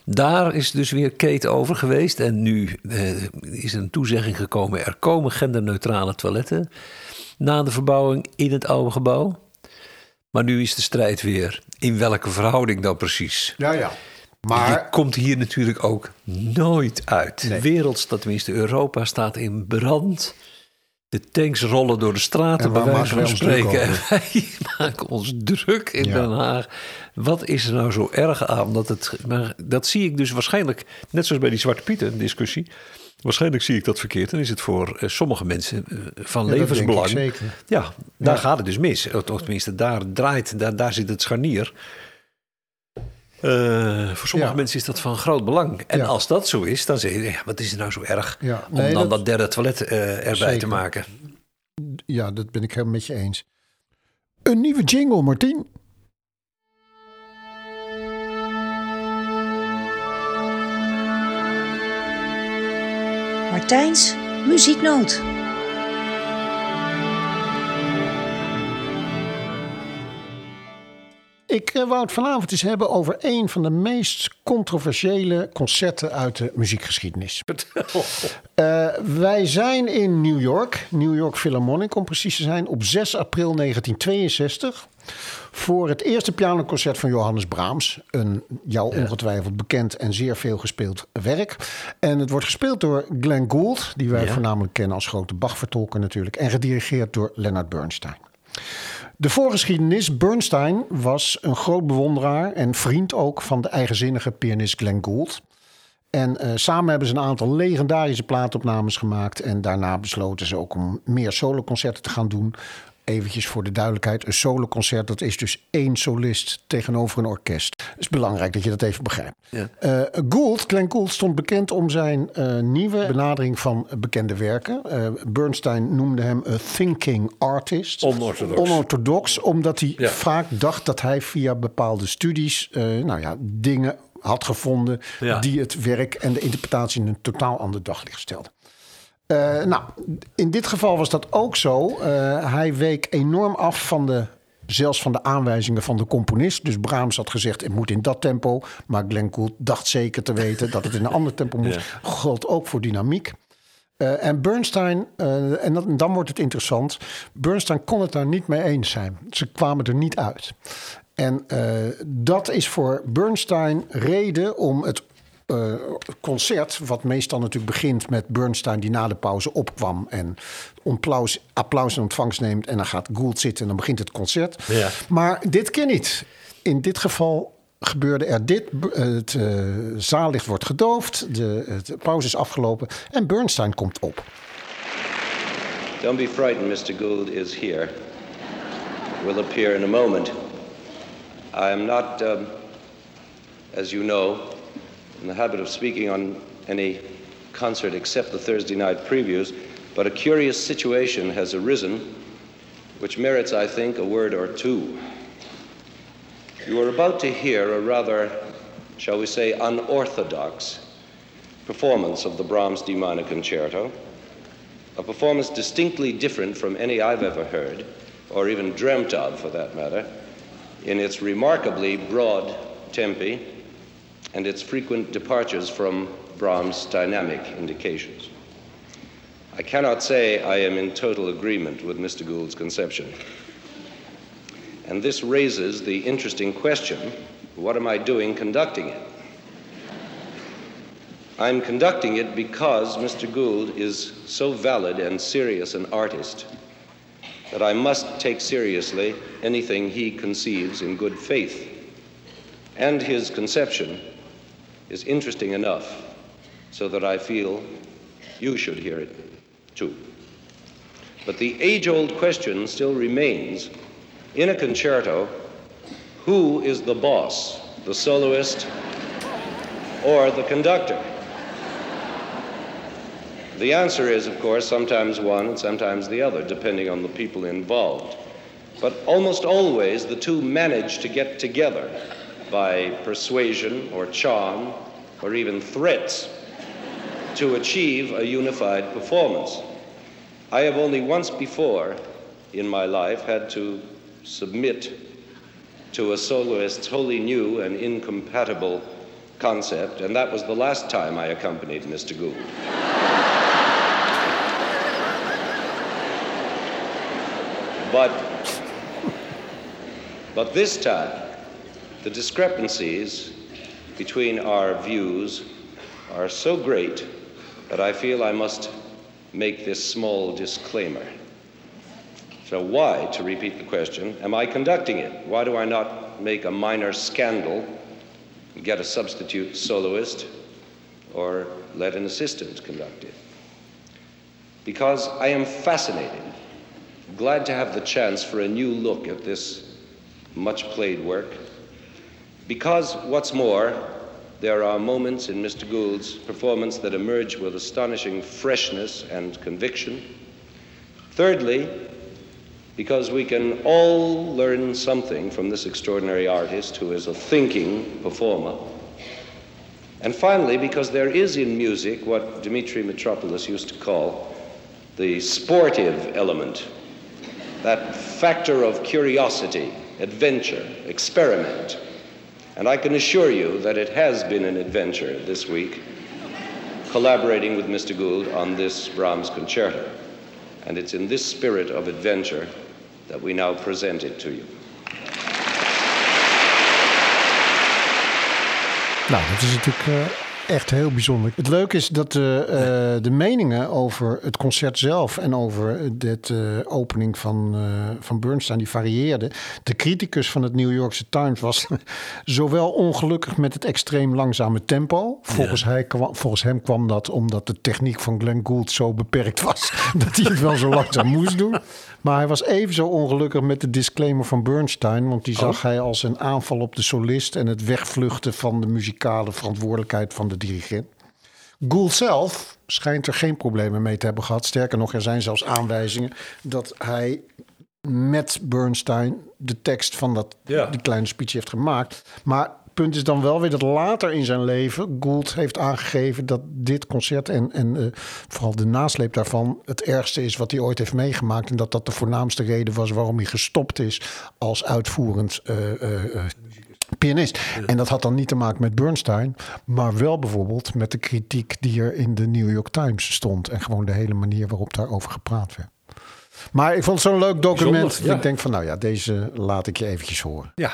Daar 0.04 0.54
is 0.54 0.70
dus 0.70 0.90
weer 0.90 1.10
Kate 1.10 1.48
over 1.48 1.76
geweest. 1.76 2.20
En 2.20 2.42
nu 2.42 2.78
eh, 2.88 3.22
is 3.40 3.72
een 3.72 3.90
toezegging 3.90 4.36
gekomen. 4.36 4.86
Er 4.86 4.96
komen 4.98 5.30
genderneutrale 5.30 6.14
toiletten 6.14 6.70
na 7.38 7.62
de 7.62 7.70
verbouwing 7.70 8.26
in 8.36 8.52
het 8.52 8.66
oude 8.66 8.90
gebouw. 8.90 9.38
Maar 10.30 10.44
nu 10.44 10.62
is 10.62 10.74
de 10.74 10.82
strijd 10.82 11.22
weer. 11.22 11.62
In 11.78 11.98
welke 11.98 12.30
verhouding 12.30 12.82
dan 12.82 12.96
precies? 12.96 13.54
Ja, 13.56 13.72
ja. 13.72 13.90
Die 14.48 14.56
Maar 14.56 14.88
komt 14.90 15.14
hier 15.14 15.36
natuurlijk 15.36 15.84
ook 15.84 16.10
nooit 16.54 17.02
uit. 17.04 17.48
De 17.48 17.60
wereld, 17.60 18.08
tenminste 18.08 18.52
Europa, 18.52 19.04
staat 19.04 19.36
in 19.36 19.66
brand. 19.66 20.34
De 21.08 21.20
tanks 21.20 21.62
rollen 21.62 21.98
door 21.98 22.12
de 22.12 22.18
straten, 22.18 22.66
En 22.66 22.72
waar 22.72 23.06
van 23.06 23.16
wij 23.18 23.24
ons 23.24 23.36
spreken. 23.36 23.80
En 23.80 23.90
wij 24.08 24.44
maken 24.78 25.06
ons 25.06 25.32
druk 25.36 25.90
in 25.90 26.04
Ja. 26.04 26.14
Den 26.14 26.30
Haag. 26.30 26.66
Wat 27.14 27.48
is 27.48 27.66
er 27.66 27.74
nou 27.74 27.90
zo 27.90 28.08
erg 28.12 28.46
aan? 28.46 28.72
Dat, 28.72 28.88
het, 28.88 29.16
maar 29.26 29.54
dat 29.64 29.86
zie 29.86 30.04
ik 30.04 30.16
dus 30.16 30.30
waarschijnlijk, 30.30 30.84
net 31.10 31.26
zoals 31.26 31.42
bij 31.42 31.50
die 31.50 31.58
Zwarte 31.58 31.82
Pieten 31.82 32.18
discussie. 32.18 32.66
Waarschijnlijk 33.20 33.62
zie 33.62 33.76
ik 33.76 33.84
dat 33.84 33.98
verkeerd. 33.98 34.30
Dan 34.30 34.40
is 34.40 34.48
het 34.48 34.60
voor 34.60 34.96
eh, 34.96 35.08
sommige 35.08 35.44
mensen 35.44 35.84
eh, 35.88 35.96
van 36.24 36.46
Ja, 36.46 36.52
levensbelang. 36.52 37.32
Ja, 37.66 37.92
daar 38.16 38.38
gaat 38.38 38.56
het 38.56 38.66
dus 38.66 38.78
mis. 38.78 39.10
Of 39.10 39.22
tenminste, 39.22 39.74
daar 39.74 40.02
draait, 40.12 40.58
daar, 40.58 40.76
daar 40.76 40.92
zit 40.92 41.08
het 41.08 41.22
scharnier. 41.22 41.72
Eh, 43.40 44.14
voor 44.14 44.28
sommige 44.28 44.50
Ja. 44.50 44.56
mensen 44.56 44.78
is 44.78 44.84
dat 44.84 45.00
van 45.00 45.16
groot 45.16 45.44
belang. 45.44 45.80
En 45.86 45.98
Ja. 45.98 46.04
als 46.04 46.26
dat 46.26 46.48
zo 46.48 46.62
is, 46.62 46.86
dan 46.86 46.98
zeg 46.98 47.12
je, 47.12 47.22
ja, 47.22 47.42
wat 47.44 47.60
is 47.60 47.72
er 47.72 47.78
nou 47.78 47.90
zo 47.90 48.02
erg 48.02 48.36
Ja, 48.40 48.66
om 48.70 48.76
nee, 48.76 48.92
dan 48.92 49.00
dat, 49.00 49.10
dat- 49.10 49.26
derde 49.26 49.48
toilet 49.48 49.80
eh, 49.82 50.16
erbij 50.16 50.34
Zeker. 50.34 50.58
te 50.58 50.66
maken? 50.66 51.04
ja, 52.06 52.30
dat 52.30 52.50
ben 52.50 52.62
ik 52.62 52.70
helemaal 52.70 52.92
met 52.92 53.06
je 53.06 53.14
eens. 53.14 53.44
Een 54.42 54.60
nieuwe 54.60 54.82
jingle, 54.84 55.22
Martien. 55.22 55.66
Martijns 63.50 64.14
muzieknoot. 64.46 65.20
Ik 71.48 71.70
eh, 71.70 71.88
wou 71.88 72.00
het 72.02 72.12
vanavond 72.12 72.50
eens 72.52 72.62
hebben 72.62 72.90
over 72.90 73.16
een 73.20 73.48
van 73.48 73.62
de 73.62 73.70
meest 73.70 74.30
controversiële 74.42 75.50
concerten 75.52 76.12
uit 76.12 76.36
de 76.36 76.52
muziekgeschiedenis. 76.54 77.42
Eh, 78.54 78.86
wij 79.02 79.46
zijn 79.46 79.86
in 79.88 80.20
New 80.20 80.40
York, 80.40 80.86
New 80.90 81.14
York 81.16 81.36
Philharmonic 81.36 81.94
om 81.94 82.04
precies 82.04 82.36
te 82.36 82.42
zijn, 82.42 82.66
op 82.66 82.82
6 82.84 83.16
april 83.16 83.54
1962. 83.54 84.88
Voor 85.50 85.88
het 85.88 86.02
eerste 86.02 86.32
pianoconcert 86.32 86.98
van 86.98 87.10
Johannes 87.10 87.46
Brahms. 87.46 88.00
Een 88.10 88.42
jou 88.64 88.96
ongetwijfeld 88.96 89.56
bekend 89.56 89.96
en 89.96 90.12
zeer 90.14 90.36
veel 90.36 90.58
gespeeld 90.58 91.06
werk. 91.12 91.56
En 91.98 92.18
het 92.18 92.30
wordt 92.30 92.44
gespeeld 92.44 92.80
door 92.80 93.06
Glenn 93.20 93.50
Gould, 93.50 93.92
die 93.96 94.08
wij 94.08 94.24
Ja. 94.24 94.32
voornamelijk 94.32 94.72
kennen 94.72 94.94
als 94.94 95.06
grote 95.06 95.34
Bach-vertolker 95.34 96.00
natuurlijk. 96.00 96.36
En 96.36 96.50
gedirigeerd 96.50 97.12
door 97.12 97.32
Leonard 97.34 97.68
Bernstein. 97.68 98.16
De 99.20 99.30
voorgeschiedenis. 99.30 100.16
Bernstein 100.16 100.84
was 100.88 101.38
een 101.40 101.56
groot 101.56 101.86
bewonderaar 101.86 102.52
en 102.52 102.74
vriend 102.74 103.14
ook 103.14 103.42
van 103.42 103.60
de 103.60 103.68
eigenzinnige 103.68 104.30
pianist 104.30 104.78
Glenn 104.78 105.04
Gould. 105.04 105.42
En 106.10 106.36
eh, 106.36 106.50
samen 106.54 106.90
hebben 106.90 107.08
ze 107.08 107.14
een 107.14 107.20
aantal 107.20 107.54
legendarische 107.54 108.22
plaatopnames 108.22 108.96
gemaakt. 108.96 109.40
En 109.40 109.60
daarna 109.60 109.98
besloten 109.98 110.46
ze 110.46 110.56
ook 110.56 110.74
om 110.74 111.00
meer 111.04 111.32
soloconcerten 111.32 112.02
te 112.02 112.10
gaan 112.10 112.28
doen. 112.28 112.54
Eventjes 113.08 113.46
voor 113.46 113.62
de 113.64 113.72
duidelijkheid, 113.72 114.26
een 114.26 114.32
soloconcert 114.32 115.06
dat 115.06 115.20
is 115.20 115.36
dus 115.36 115.66
één 115.70 115.96
solist 115.96 116.62
tegenover 116.66 117.18
een 117.18 117.24
orkest. 117.24 117.82
Het 117.90 117.98
is 118.00 118.08
belangrijk 118.08 118.52
dat 118.52 118.64
je 118.64 118.70
dat 118.70 118.82
even 118.82 119.04
begrijpt. 119.04 119.34
Ja. 119.50 119.68
Eh, 119.78 120.00
Gould, 120.28 120.64
Glenn 120.66 120.90
Gould 120.92 121.10
stond 121.10 121.34
bekend 121.34 121.70
om 121.70 121.90
zijn 121.90 122.32
eh, 122.32 122.58
nieuwe 122.60 123.06
benadering 123.06 123.58
van 123.58 123.86
bekende 123.98 124.36
werken. 124.36 124.80
Eh, 124.84 125.08
Bernstein 125.28 125.94
noemde 125.94 126.22
hem 126.22 126.40
een 126.44 126.58
thinking 126.74 127.32
artist. 127.38 128.02
Onorthodox. 128.02 128.60
Onorthodox, 128.60 129.40
omdat 129.40 129.80
hij 129.80 129.94
Ja. 129.96 130.08
vaak 130.08 130.46
dacht 130.50 130.86
dat 130.86 131.00
hij 131.00 131.20
via 131.22 131.54
bepaalde 131.54 132.06
studies 132.06 132.68
nou 132.72 133.20
ja, 133.20 133.36
dingen 133.40 133.96
had 134.20 134.44
gevonden 134.44 135.00
Ja. 135.20 135.38
die 135.38 135.60
het 135.60 135.82
werk 135.82 136.14
en 136.14 136.32
de 136.32 136.40
interpretatie 136.40 137.00
in 137.00 137.06
een 137.06 137.20
totaal 137.22 137.58
ander 137.60 137.82
daglicht 137.82 138.20
stelden. 138.20 138.52
Eh, 139.28 139.64
nou, 139.64 139.82
in 140.34 140.50
dit 140.50 140.66
geval 140.66 140.96
was 140.98 141.10
dat 141.10 141.32
ook 141.32 141.56
zo. 141.56 141.88
Eh, 141.98 142.52
hij 142.52 142.74
week 142.74 143.06
enorm 143.10 143.54
af 143.54 143.86
van 143.86 144.06
de, 144.06 144.24
zelfs 144.66 145.02
van 145.02 145.12
de 145.12 145.22
aanwijzingen 145.22 145.82
van 145.82 145.96
de 145.96 146.06
componist. 146.06 146.64
Dus 146.64 146.76
Brahms 146.80 147.16
had 147.16 147.30
gezegd, 147.30 147.60
het 147.60 147.74
moet 147.74 147.90
in 147.90 148.02
dat 148.02 148.20
tempo. 148.20 148.60
Maar 148.86 149.04
Glenn 149.08 149.34
Gould 149.34 149.52
dacht 149.58 149.86
zeker 149.86 150.22
te 150.22 150.32
weten 150.32 150.70
dat 150.70 150.84
het 150.84 150.94
in 150.94 151.04
een 151.04 151.10
ander 151.12 151.34
tempo 151.34 151.58
moest. 151.58 151.74
Ja. 151.74 151.82
Gold 152.02 152.46
ook 152.46 152.66
voor 152.66 152.80
dynamiek. 152.80 153.32
Eh, 153.96 154.24
en 154.24 154.40
Bernstein, 154.40 155.06
en, 155.16 155.72
dat- 155.72 155.86
en 155.86 155.96
dan 155.96 156.12
wordt 156.12 156.28
het 156.28 156.38
interessant. 156.38 156.98
Bernstein 157.32 157.84
kon 157.84 158.00
het 158.00 158.12
daar 158.12 158.26
niet 158.26 158.46
mee 158.46 158.62
eens 158.62 158.90
zijn. 158.90 159.18
Ze 159.30 159.46
kwamen 159.46 159.84
er 159.84 159.94
niet 159.94 160.16
uit. 160.16 160.52
En 161.14 161.46
dat 162.06 162.50
is 162.50 162.68
voor 162.68 163.02
Bernstein 163.06 163.84
reden 163.88 164.56
om 164.56 164.82
het 164.84 165.02
eh, 165.48 165.74
concert, 166.20 166.78
wat 166.78 167.04
meestal 167.04 167.38
natuurlijk 167.38 167.72
begint 167.72 168.10
met 168.10 168.26
Bernstein 168.26 168.80
die 168.80 168.90
na 168.90 169.08
de 169.08 169.14
pauze 169.14 169.52
opkwam 169.52 170.06
en 170.10 170.36
applaus, 170.84 171.44
applaus 171.52 171.96
in 171.96 172.02
ontvangst 172.02 172.40
neemt 172.40 172.66
en 172.66 172.76
dan 172.76 172.86
gaat 172.86 173.08
Gould 173.12 173.38
zitten 173.38 173.60
en 173.60 173.66
dan 173.68 173.76
begint 173.76 173.98
het 173.98 174.10
concert. 174.10 174.62
Ja. 174.66 174.88
Maar 175.08 175.42
dit 175.50 175.70
keer 175.70 175.86
niet. 175.86 176.24
In 176.62 176.80
dit 176.80 176.98
geval 176.98 177.54
gebeurde 177.80 178.24
er 178.24 178.46
dit. 178.46 178.62
Het 178.92 179.34
eh, 179.34 179.64
zaallicht 179.96 180.46
wordt 180.46 180.66
gedoofd, 180.66 181.34
de, 181.34 181.78
de 181.84 181.96
pauze 181.96 182.26
is 182.26 182.36
afgelopen 182.36 182.88
en 183.10 183.26
Bernstein 183.26 183.74
komt 183.74 183.98
op. 183.98 184.24
Don't 186.02 186.16
be 186.16 186.28
frightened, 186.28 186.68
Mr. 186.68 186.94
Gould 186.98 187.30
is 187.30 187.58
here. 187.58 187.88
Will 189.24 189.38
appear 189.38 189.74
in 189.74 189.82
a 189.82 189.86
moment. 189.86 190.28
I 191.54 191.70
am 191.70 191.84
not, 191.84 192.22
um, 192.22 192.46
as 193.76 193.90
you 193.90 194.04
know, 194.04 194.56
in 195.20 195.26
the 195.26 195.34
habit 195.34 195.60
of 195.60 195.68
speaking 195.68 196.08
on 196.08 196.40
any 196.68 197.00
concert 197.52 197.94
except 197.94 198.32
the 198.32 198.38
Thursday 198.38 198.74
night 198.74 199.04
previews, 199.04 199.54
but 199.94 200.06
a 200.06 200.10
curious 200.10 200.62
situation 200.62 201.30
has 201.30 201.54
arisen 201.54 202.14
which 203.00 203.18
merits, 203.18 203.52
I 203.52 203.66
think, 203.66 203.98
a 203.98 204.04
word 204.04 204.34
or 204.34 204.48
two. 204.48 204.98
You 206.66 206.80
are 206.82 206.88
about 206.88 207.20
to 207.20 207.32
hear 207.32 207.74
a 207.74 207.80
rather, 207.80 208.30
shall 208.96 209.18
we 209.18 209.26
say, 209.26 209.52
unorthodox 209.52 210.84
performance 211.66 212.24
of 212.24 212.36
the 212.36 212.44
Brahms 212.44 212.82
D 212.82 212.94
minor 212.94 213.22
concerto 213.22 213.92
a 214.98 215.02
performance 215.02 215.48
distinctly 215.48 216.12
different 216.12 216.58
from 216.58 216.76
any 216.76 217.00
I've 217.00 217.22
ever 217.22 217.44
heard, 217.44 217.86
or 218.30 218.48
even 218.48 218.72
dreamt 218.72 219.14
of 219.14 219.38
for 219.38 219.48
that 219.50 219.76
matter, 219.76 220.04
in 220.84 220.98
its 220.98 221.22
remarkably 221.22 221.96
broad 221.96 222.54
tempi 222.92 223.46
and 224.34 224.46
its 224.46 224.62
frequent 224.62 225.12
departures 225.12 225.68
from 225.68 226.08
Brahms' 226.36 226.86
dynamic 226.86 227.46
indications. 227.58 228.28
I 229.56 229.62
cannot 229.62 230.02
say 230.02 230.42
I 230.42 230.58
am 230.58 230.78
in 230.78 230.94
total 230.94 231.30
agreement 231.30 231.82
with 231.82 231.98
Mr. 231.98 232.24
Gould's 232.24 232.54
conception. 232.54 233.12
And 234.86 235.02
this 235.02 235.22
raises 235.22 235.82
the 235.82 235.98
interesting 235.98 236.52
question 236.52 237.12
what 237.56 237.76
am 237.76 237.88
I 237.88 237.98
doing 237.98 238.36
conducting 238.36 238.88
it? 238.88 239.02
I'm 241.40 241.60
conducting 241.60 242.18
it 242.18 242.36
because 242.36 242.96
Mr. 242.96 243.32
Gould 243.32 243.76
is 243.76 244.12
so 244.26 244.52
valid 244.52 245.00
and 245.00 245.20
serious 245.20 245.74
an 245.74 245.86
artist 245.92 246.46
that 247.50 247.62
I 247.62 247.72
must 247.72 248.20
take 248.20 248.40
seriously 248.40 249.14
anything 249.42 249.90
he 249.90 250.10
conceives 250.10 250.82
in 250.82 250.96
good 250.96 251.18
faith. 251.18 251.68
And 252.76 253.02
his 253.02 253.28
conception 253.28 254.00
is 254.88 255.04
interesting 255.04 255.52
enough 255.52 256.02
so 256.70 256.88
that 256.88 257.04
I 257.04 257.18
feel 257.18 257.62
you 258.40 258.56
should 258.56 258.78
hear 258.78 258.98
it 258.98 259.14
too. 259.74 259.96
But 261.26 261.38
the 261.38 261.60
age 261.60 261.88
old 261.88 262.16
question 262.16 262.66
still 262.66 262.94
remains 262.94 263.70
in 264.34 264.48
a 264.48 264.54
concerto 264.54 265.28
who 266.24 266.62
is 266.62 266.82
the 266.82 266.94
boss, 266.94 267.60
the 267.84 267.94
soloist 267.94 268.66
or 270.04 270.30
the 270.30 270.44
conductor? 270.44 271.02
The 273.58 273.72
answer 273.72 274.08
is, 274.08 274.26
of 274.26 274.38
course, 274.38 274.68
sometimes 274.68 275.18
one 275.18 275.48
and 275.48 275.58
sometimes 275.58 276.08
the 276.08 276.22
other, 276.22 276.46
depending 276.46 276.88
on 276.88 277.02
the 277.02 277.08
people 277.08 277.44
involved. 277.44 278.16
But 278.80 278.94
almost 279.06 279.44
always 279.44 280.06
the 280.06 280.14
two 280.14 280.40
manage 280.40 280.98
to 281.00 281.08
get 281.08 281.38
together 281.38 281.90
by 282.50 282.90
persuasion 283.04 283.90
or 283.92 284.06
charm 284.06 284.72
or 285.22 285.34
even 285.34 285.60
threats 285.60 286.28
to 287.34 287.54
achieve 287.56 288.12
a 288.12 288.26
unified 288.26 288.92
performance. 288.92 289.60
I 290.50 290.60
have 290.60 290.76
only 290.76 291.00
once 291.00 291.30
before 291.30 291.96
in 292.52 292.66
my 292.66 292.86
life 292.86 293.22
had 293.22 293.50
to 293.50 293.80
submit 294.24 294.92
to 295.92 296.12
a 296.12 296.18
soloist's 296.18 296.86
wholly 296.86 297.18
new 297.18 297.60
and 297.60 297.76
incompatible 297.76 298.82
concept, 299.38 300.00
and 300.00 300.14
that 300.16 300.32
was 300.32 300.42
the 300.44 300.54
last 300.54 300.90
time 300.90 301.18
I 301.18 301.26
accompanied 301.26 301.82
Mr. 301.82 302.18
Gould. 302.18 302.36
But, 307.92 308.12
but 310.34 310.52
this 310.52 310.76
time, 310.76 311.27
the 312.08 312.14
discrepancies 312.14 313.34
between 313.98 314.38
our 314.38 314.80
views 314.80 315.44
are 316.14 316.26
so 316.26 316.56
great 316.56 317.06
that 317.68 317.82
I 317.82 317.92
feel 317.92 318.24
I 318.24 318.32
must 318.32 318.70
make 319.34 319.66
this 319.66 319.92
small 319.92 320.34
disclaimer. 320.34 321.06
So, 322.46 322.62
why, 322.62 323.10
to 323.12 323.22
repeat 323.22 323.58
the 323.58 323.64
question, 323.64 324.16
am 324.22 324.32
I 324.32 324.46
conducting 324.46 324.96
it? 324.96 325.26
Why 325.26 325.44
do 325.44 325.58
I 325.58 325.66
not 325.66 326.22
make 326.22 326.46
a 326.46 326.50
minor 326.50 326.94
scandal, 326.94 327.62
get 328.62 328.80
a 328.80 328.84
substitute 328.84 329.54
soloist, 329.54 330.26
or 331.12 331.46
let 331.74 331.94
an 331.94 332.06
assistant 332.06 332.64
conduct 332.64 333.04
it? 333.04 333.14
Because 334.64 335.08
I 335.08 335.26
am 335.26 335.44
fascinated, 335.44 336.22
glad 337.18 337.44
to 337.44 337.52
have 337.52 337.74
the 337.74 337.82
chance 337.82 338.24
for 338.24 338.40
a 338.40 338.48
new 338.48 338.70
look 338.70 339.06
at 339.08 339.26
this 339.26 339.76
much 340.34 340.64
played 340.70 341.04
work. 341.04 341.36
Because, 342.48 342.96
what's 343.04 343.32
more, 343.32 343.78
there 344.40 344.64
are 344.64 344.78
moments 344.78 345.28
in 345.28 345.42
Mr. 345.42 345.68
Gould's 345.68 346.14
performance 346.14 346.78
that 346.78 346.94
emerge 346.94 347.36
with 347.36 347.54
astonishing 347.54 348.22
freshness 348.22 349.04
and 349.10 349.40
conviction. 349.40 350.02
Thirdly, 351.12 351.68
because 352.76 353.10
we 353.10 353.24
can 353.24 353.60
all 353.64 354.34
learn 354.34 354.74
something 354.74 355.30
from 355.30 355.50
this 355.50 355.66
extraordinary 355.66 356.26
artist 356.28 356.76
who 356.76 356.92
is 356.92 357.06
a 357.06 357.14
thinking 357.14 358.00
performer. 358.02 358.56
And 360.00 360.14
finally, 360.14 360.56
because 360.56 360.90
there 360.90 361.10
is 361.10 361.36
in 361.36 361.58
music 361.58 362.06
what 362.06 362.42
Dimitri 362.42 362.84
Mitropoulos 362.84 363.48
used 363.48 363.68
to 363.70 363.74
call 363.74 364.32
the 364.96 365.18
sportive 365.20 366.16
element, 366.16 366.68
that 367.62 367.96
factor 367.96 368.62
of 368.62 368.82
curiosity, 368.84 369.74
adventure, 369.98 370.66
experiment. 370.86 371.78
And 372.58 372.68
I 372.68 372.76
can 372.76 372.96
assure 372.96 373.30
you 373.30 373.60
that 373.60 373.78
it 373.78 373.88
has 373.90 374.24
been 374.24 374.44
an 374.44 374.56
adventure 374.56 375.16
this 375.20 375.48
week, 375.48 375.80
collaborating 376.90 377.54
with 377.56 377.66
Mr. 377.68 377.96
Gould 377.96 378.26
on 378.34 378.56
this 378.56 378.88
Brahms 378.88 379.30
concerto. 379.30 379.88
And 380.66 380.76
it's 380.76 380.92
in 380.92 381.06
this 381.06 381.24
spirit 381.24 381.70
of 381.70 381.86
adventure 381.86 382.48
that 383.06 383.22
we 383.22 383.32
now 383.32 383.54
present 383.54 384.02
it 384.02 384.18
to 384.18 384.30
you. 384.32 384.44
Nou, 389.08 389.22
dat 389.30 389.42
is 389.42 389.54
natuurlijk 389.54 389.86
eh, 389.86 390.27
echt 390.48 390.70
heel 390.70 390.90
bijzonder. 390.90 391.32
Het 391.34 391.48
leuke 391.48 391.76
is 391.76 391.88
dat 391.88 392.12
de, 392.12 392.44
eh, 392.48 393.02
de 393.02 393.10
meningen 393.10 393.70
over 393.70 394.18
het 394.22 394.36
concert 394.36 394.78
zelf 394.78 395.18
en 395.18 395.34
over 395.34 395.98
de 395.98 396.64
opening 396.68 397.18
van, 397.18 397.54
eh, 397.54 397.60
van 398.00 398.20
Bernstein, 398.20 398.58
die 398.58 398.68
varieerden. 398.68 399.30
De 399.62 399.76
criticus 399.76 400.30
van 400.30 400.42
het 400.42 400.54
New 400.54 400.72
Yorkse 400.72 401.08
Times 401.08 401.40
was 401.40 401.66
zowel 402.24 402.70
ongelukkig 402.70 403.36
met 403.36 403.54
het 403.54 403.64
extreem 403.64 404.14
langzame 404.14 404.64
tempo. 404.64 405.18
Volgens, 405.22 405.64
hij 405.64 405.84
kwam, 405.84 406.16
volgens 406.16 406.42
hem 406.42 406.62
kwam 406.62 406.86
dat 406.86 407.10
omdat 407.10 407.46
de 407.46 407.60
techniek 407.60 408.00
van 408.00 408.20
Glenn 408.20 408.40
Gould 408.42 408.70
zo 408.70 408.92
beperkt 408.92 409.42
was 409.42 409.72
dat 410.04 410.16
hij 410.16 410.24
het 410.24 410.40
wel 410.40 410.56
zo 410.56 410.68
langzaam 410.68 411.06
moest 411.06 411.38
doen. 411.38 411.58
Maar 412.00 412.16
hij 412.16 412.26
was 412.26 412.44
even 412.44 412.74
zo 412.74 412.86
ongelukkig 412.86 413.40
met 413.40 413.60
de 413.60 413.70
disclaimer 413.70 414.24
van 414.24 414.42
Bernstein. 414.42 415.08
Want 415.08 415.24
die 415.24 415.36
zag 415.36 415.62
hij 415.62 415.80
als 415.80 416.02
een 416.02 416.18
aanval 416.20 416.58
op 416.60 416.76
de 416.76 416.82
solist 416.82 417.36
en 417.36 417.46
het 417.46 417.64
wegvluchten 417.64 418.34
van 418.34 418.60
de 418.60 418.66
muzikale 418.66 419.32
verantwoordelijkheid 419.32 420.14
van 420.14 420.28
de 420.28 420.36
dirigent. 420.36 420.86
Gould 421.68 421.92
zelf 421.92 422.58
schijnt 422.66 423.06
er 423.06 423.14
geen 423.14 423.36
problemen 423.36 423.82
mee 423.82 423.96
te 423.96 424.06
hebben 424.06 424.24
gehad. 424.24 424.46
Sterker 424.46 424.78
nog, 424.78 424.94
er 424.94 425.02
zijn 425.02 425.22
zelfs 425.22 425.44
aanwijzingen 425.44 426.12
dat 426.42 426.74
hij 426.78 427.20
met 427.88 428.38
Bernstein 428.42 429.16
de 429.36 429.62
tekst 429.62 429.96
van 429.96 430.14
dat, 430.14 430.36
Ja. 430.44 430.66
die 430.66 430.80
kleine 430.80 431.06
speech 431.06 431.32
heeft 431.32 431.48
gemaakt. 431.48 432.02
Maar 432.24 432.50
punt 432.82 432.96
is 432.96 433.04
dan 433.04 433.22
wel 433.22 433.40
weer 433.40 433.50
dat 433.50 433.62
later 433.62 434.12
in 434.12 434.24
zijn 434.24 434.44
leven 434.44 434.96
Gould 435.00 435.34
heeft 435.34 435.58
aangegeven 435.58 436.26
dat 436.26 436.40
dit 436.44 436.86
concert 436.86 437.28
en, 437.28 437.52
en 437.52 437.76
eh, 437.76 437.86
vooral 438.28 438.56
de 438.56 438.66
nasleep 438.66 439.12
daarvan 439.12 439.58
het 439.64 439.82
ergste 439.82 440.24
is 440.24 440.36
wat 440.36 440.50
hij 440.50 440.60
ooit 440.60 440.78
heeft 440.78 440.92
meegemaakt. 440.92 441.50
En 441.50 441.56
dat 441.56 441.72
dat 441.72 441.86
de 441.86 441.92
voornaamste 441.92 442.42
reden 442.42 442.74
was 442.74 442.90
waarom 442.90 443.16
hij 443.16 443.24
gestopt 443.24 443.78
is 443.78 444.02
als 444.38 444.64
uitvoerend 444.64 445.40
eh, 445.44 445.82
eh, 445.82 446.24
pianist. 446.98 447.38
En 447.66 447.76
dat 447.76 447.88
had 447.88 448.02
dan 448.02 448.14
niet 448.14 448.28
te 448.28 448.34
maken 448.34 448.62
met 448.62 448.74
Bernstein, 448.74 449.36
maar 449.64 449.96
wel 449.96 450.18
bijvoorbeeld 450.18 450.74
met 450.74 450.90
de 450.90 450.98
kritiek 450.98 451.56
die 451.60 451.82
er 451.82 451.94
in 451.94 452.14
de 452.14 452.26
New 452.26 452.50
York 452.50 452.68
Times 452.68 453.14
stond. 453.14 453.48
En 453.48 453.60
gewoon 453.60 453.84
de 453.84 453.92
hele 453.92 454.14
manier 454.14 454.48
waarop 454.48 454.74
daarover 454.74 455.10
gepraat 455.10 455.56
werd. 455.56 455.68
Maar 456.52 456.76
ik 456.76 456.84
vond 456.84 457.02
het 457.02 457.12
zo'n 457.12 457.18
leuk 457.20 457.42
document. 457.42 458.00
Ja. 458.02 458.14
Ik 458.14 458.22
denk 458.22 458.38
van, 458.38 458.50
nou 458.50 458.64
ja, 458.64 458.76
deze 458.76 459.30
laat 459.34 459.66
ik 459.66 459.76
je 459.76 459.86
eventjes 459.86 460.20
horen. 460.20 460.52
Ja. 460.54 460.72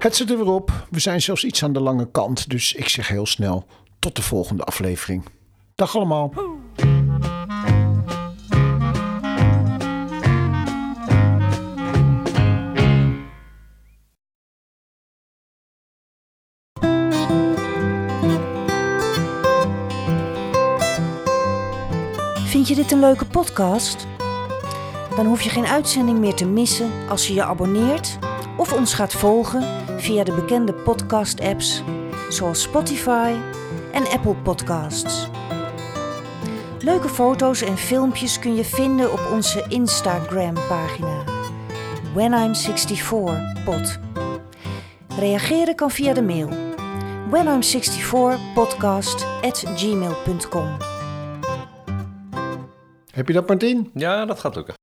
Het 0.00 0.16
zit 0.16 0.30
er 0.30 0.36
weer 0.36 0.46
op. 0.46 0.86
We 0.90 1.00
zijn 1.00 1.22
zelfs 1.22 1.44
iets 1.44 1.64
aan 1.64 1.72
de 1.72 1.80
lange 1.80 2.10
kant. 2.10 2.50
Dus 2.50 2.72
ik 2.72 2.88
zeg 2.88 3.08
heel 3.08 3.26
snel 3.26 3.66
tot 3.98 4.16
de 4.16 4.22
volgende 4.22 4.64
aflevering. 4.64 5.24
Dag 5.74 5.96
allemaal. 5.96 6.32
Vind 22.44 22.68
je 22.68 22.74
dit 22.74 22.92
een 22.92 23.00
leuke 23.00 23.26
podcast? 23.26 24.06
Dan 25.16 25.26
hoef 25.26 25.42
je 25.42 25.50
geen 25.50 25.66
uitzending 25.66 26.18
meer 26.18 26.34
te 26.34 26.46
missen 26.46 26.90
als 27.08 27.26
je 27.26 27.34
je 27.34 27.42
abonneert 27.42 28.18
of 28.56 28.72
ons 28.72 28.94
gaat 28.94 29.12
volgen 29.12 29.88
via 30.00 30.24
de 30.24 30.32
bekende 30.32 30.72
podcast-apps 30.72 31.82
zoals 32.28 32.62
Spotify 32.62 33.32
en 33.92 34.08
Apple 34.08 34.34
Podcasts. 34.34 35.28
Leuke 36.78 37.08
foto's 37.08 37.62
en 37.62 37.76
filmpjes 37.76 38.38
kun 38.38 38.54
je 38.54 38.64
vinden 38.64 39.12
op 39.12 39.20
onze 39.32 39.64
Instagram-pagina 39.68 41.24
When 42.14 42.32
I'm 42.32 42.54
64 42.54 43.62
pod. 43.64 43.98
Reageren 45.18 45.74
kan 45.74 45.90
via 45.90 46.12
de 46.12 46.22
mail 46.22 46.48
when 47.30 47.46
I'm 47.46 47.62
64 47.62 48.38
podcast 48.54 49.26
at 49.42 49.64
gmail.com. 49.76 50.76
Heb 53.10 53.26
je 53.26 53.32
dat, 53.32 53.48
Martien? 53.48 53.90
ja, 53.94 54.24
dat 54.24 54.40
gaat 54.40 54.54
lukken. 54.54 54.79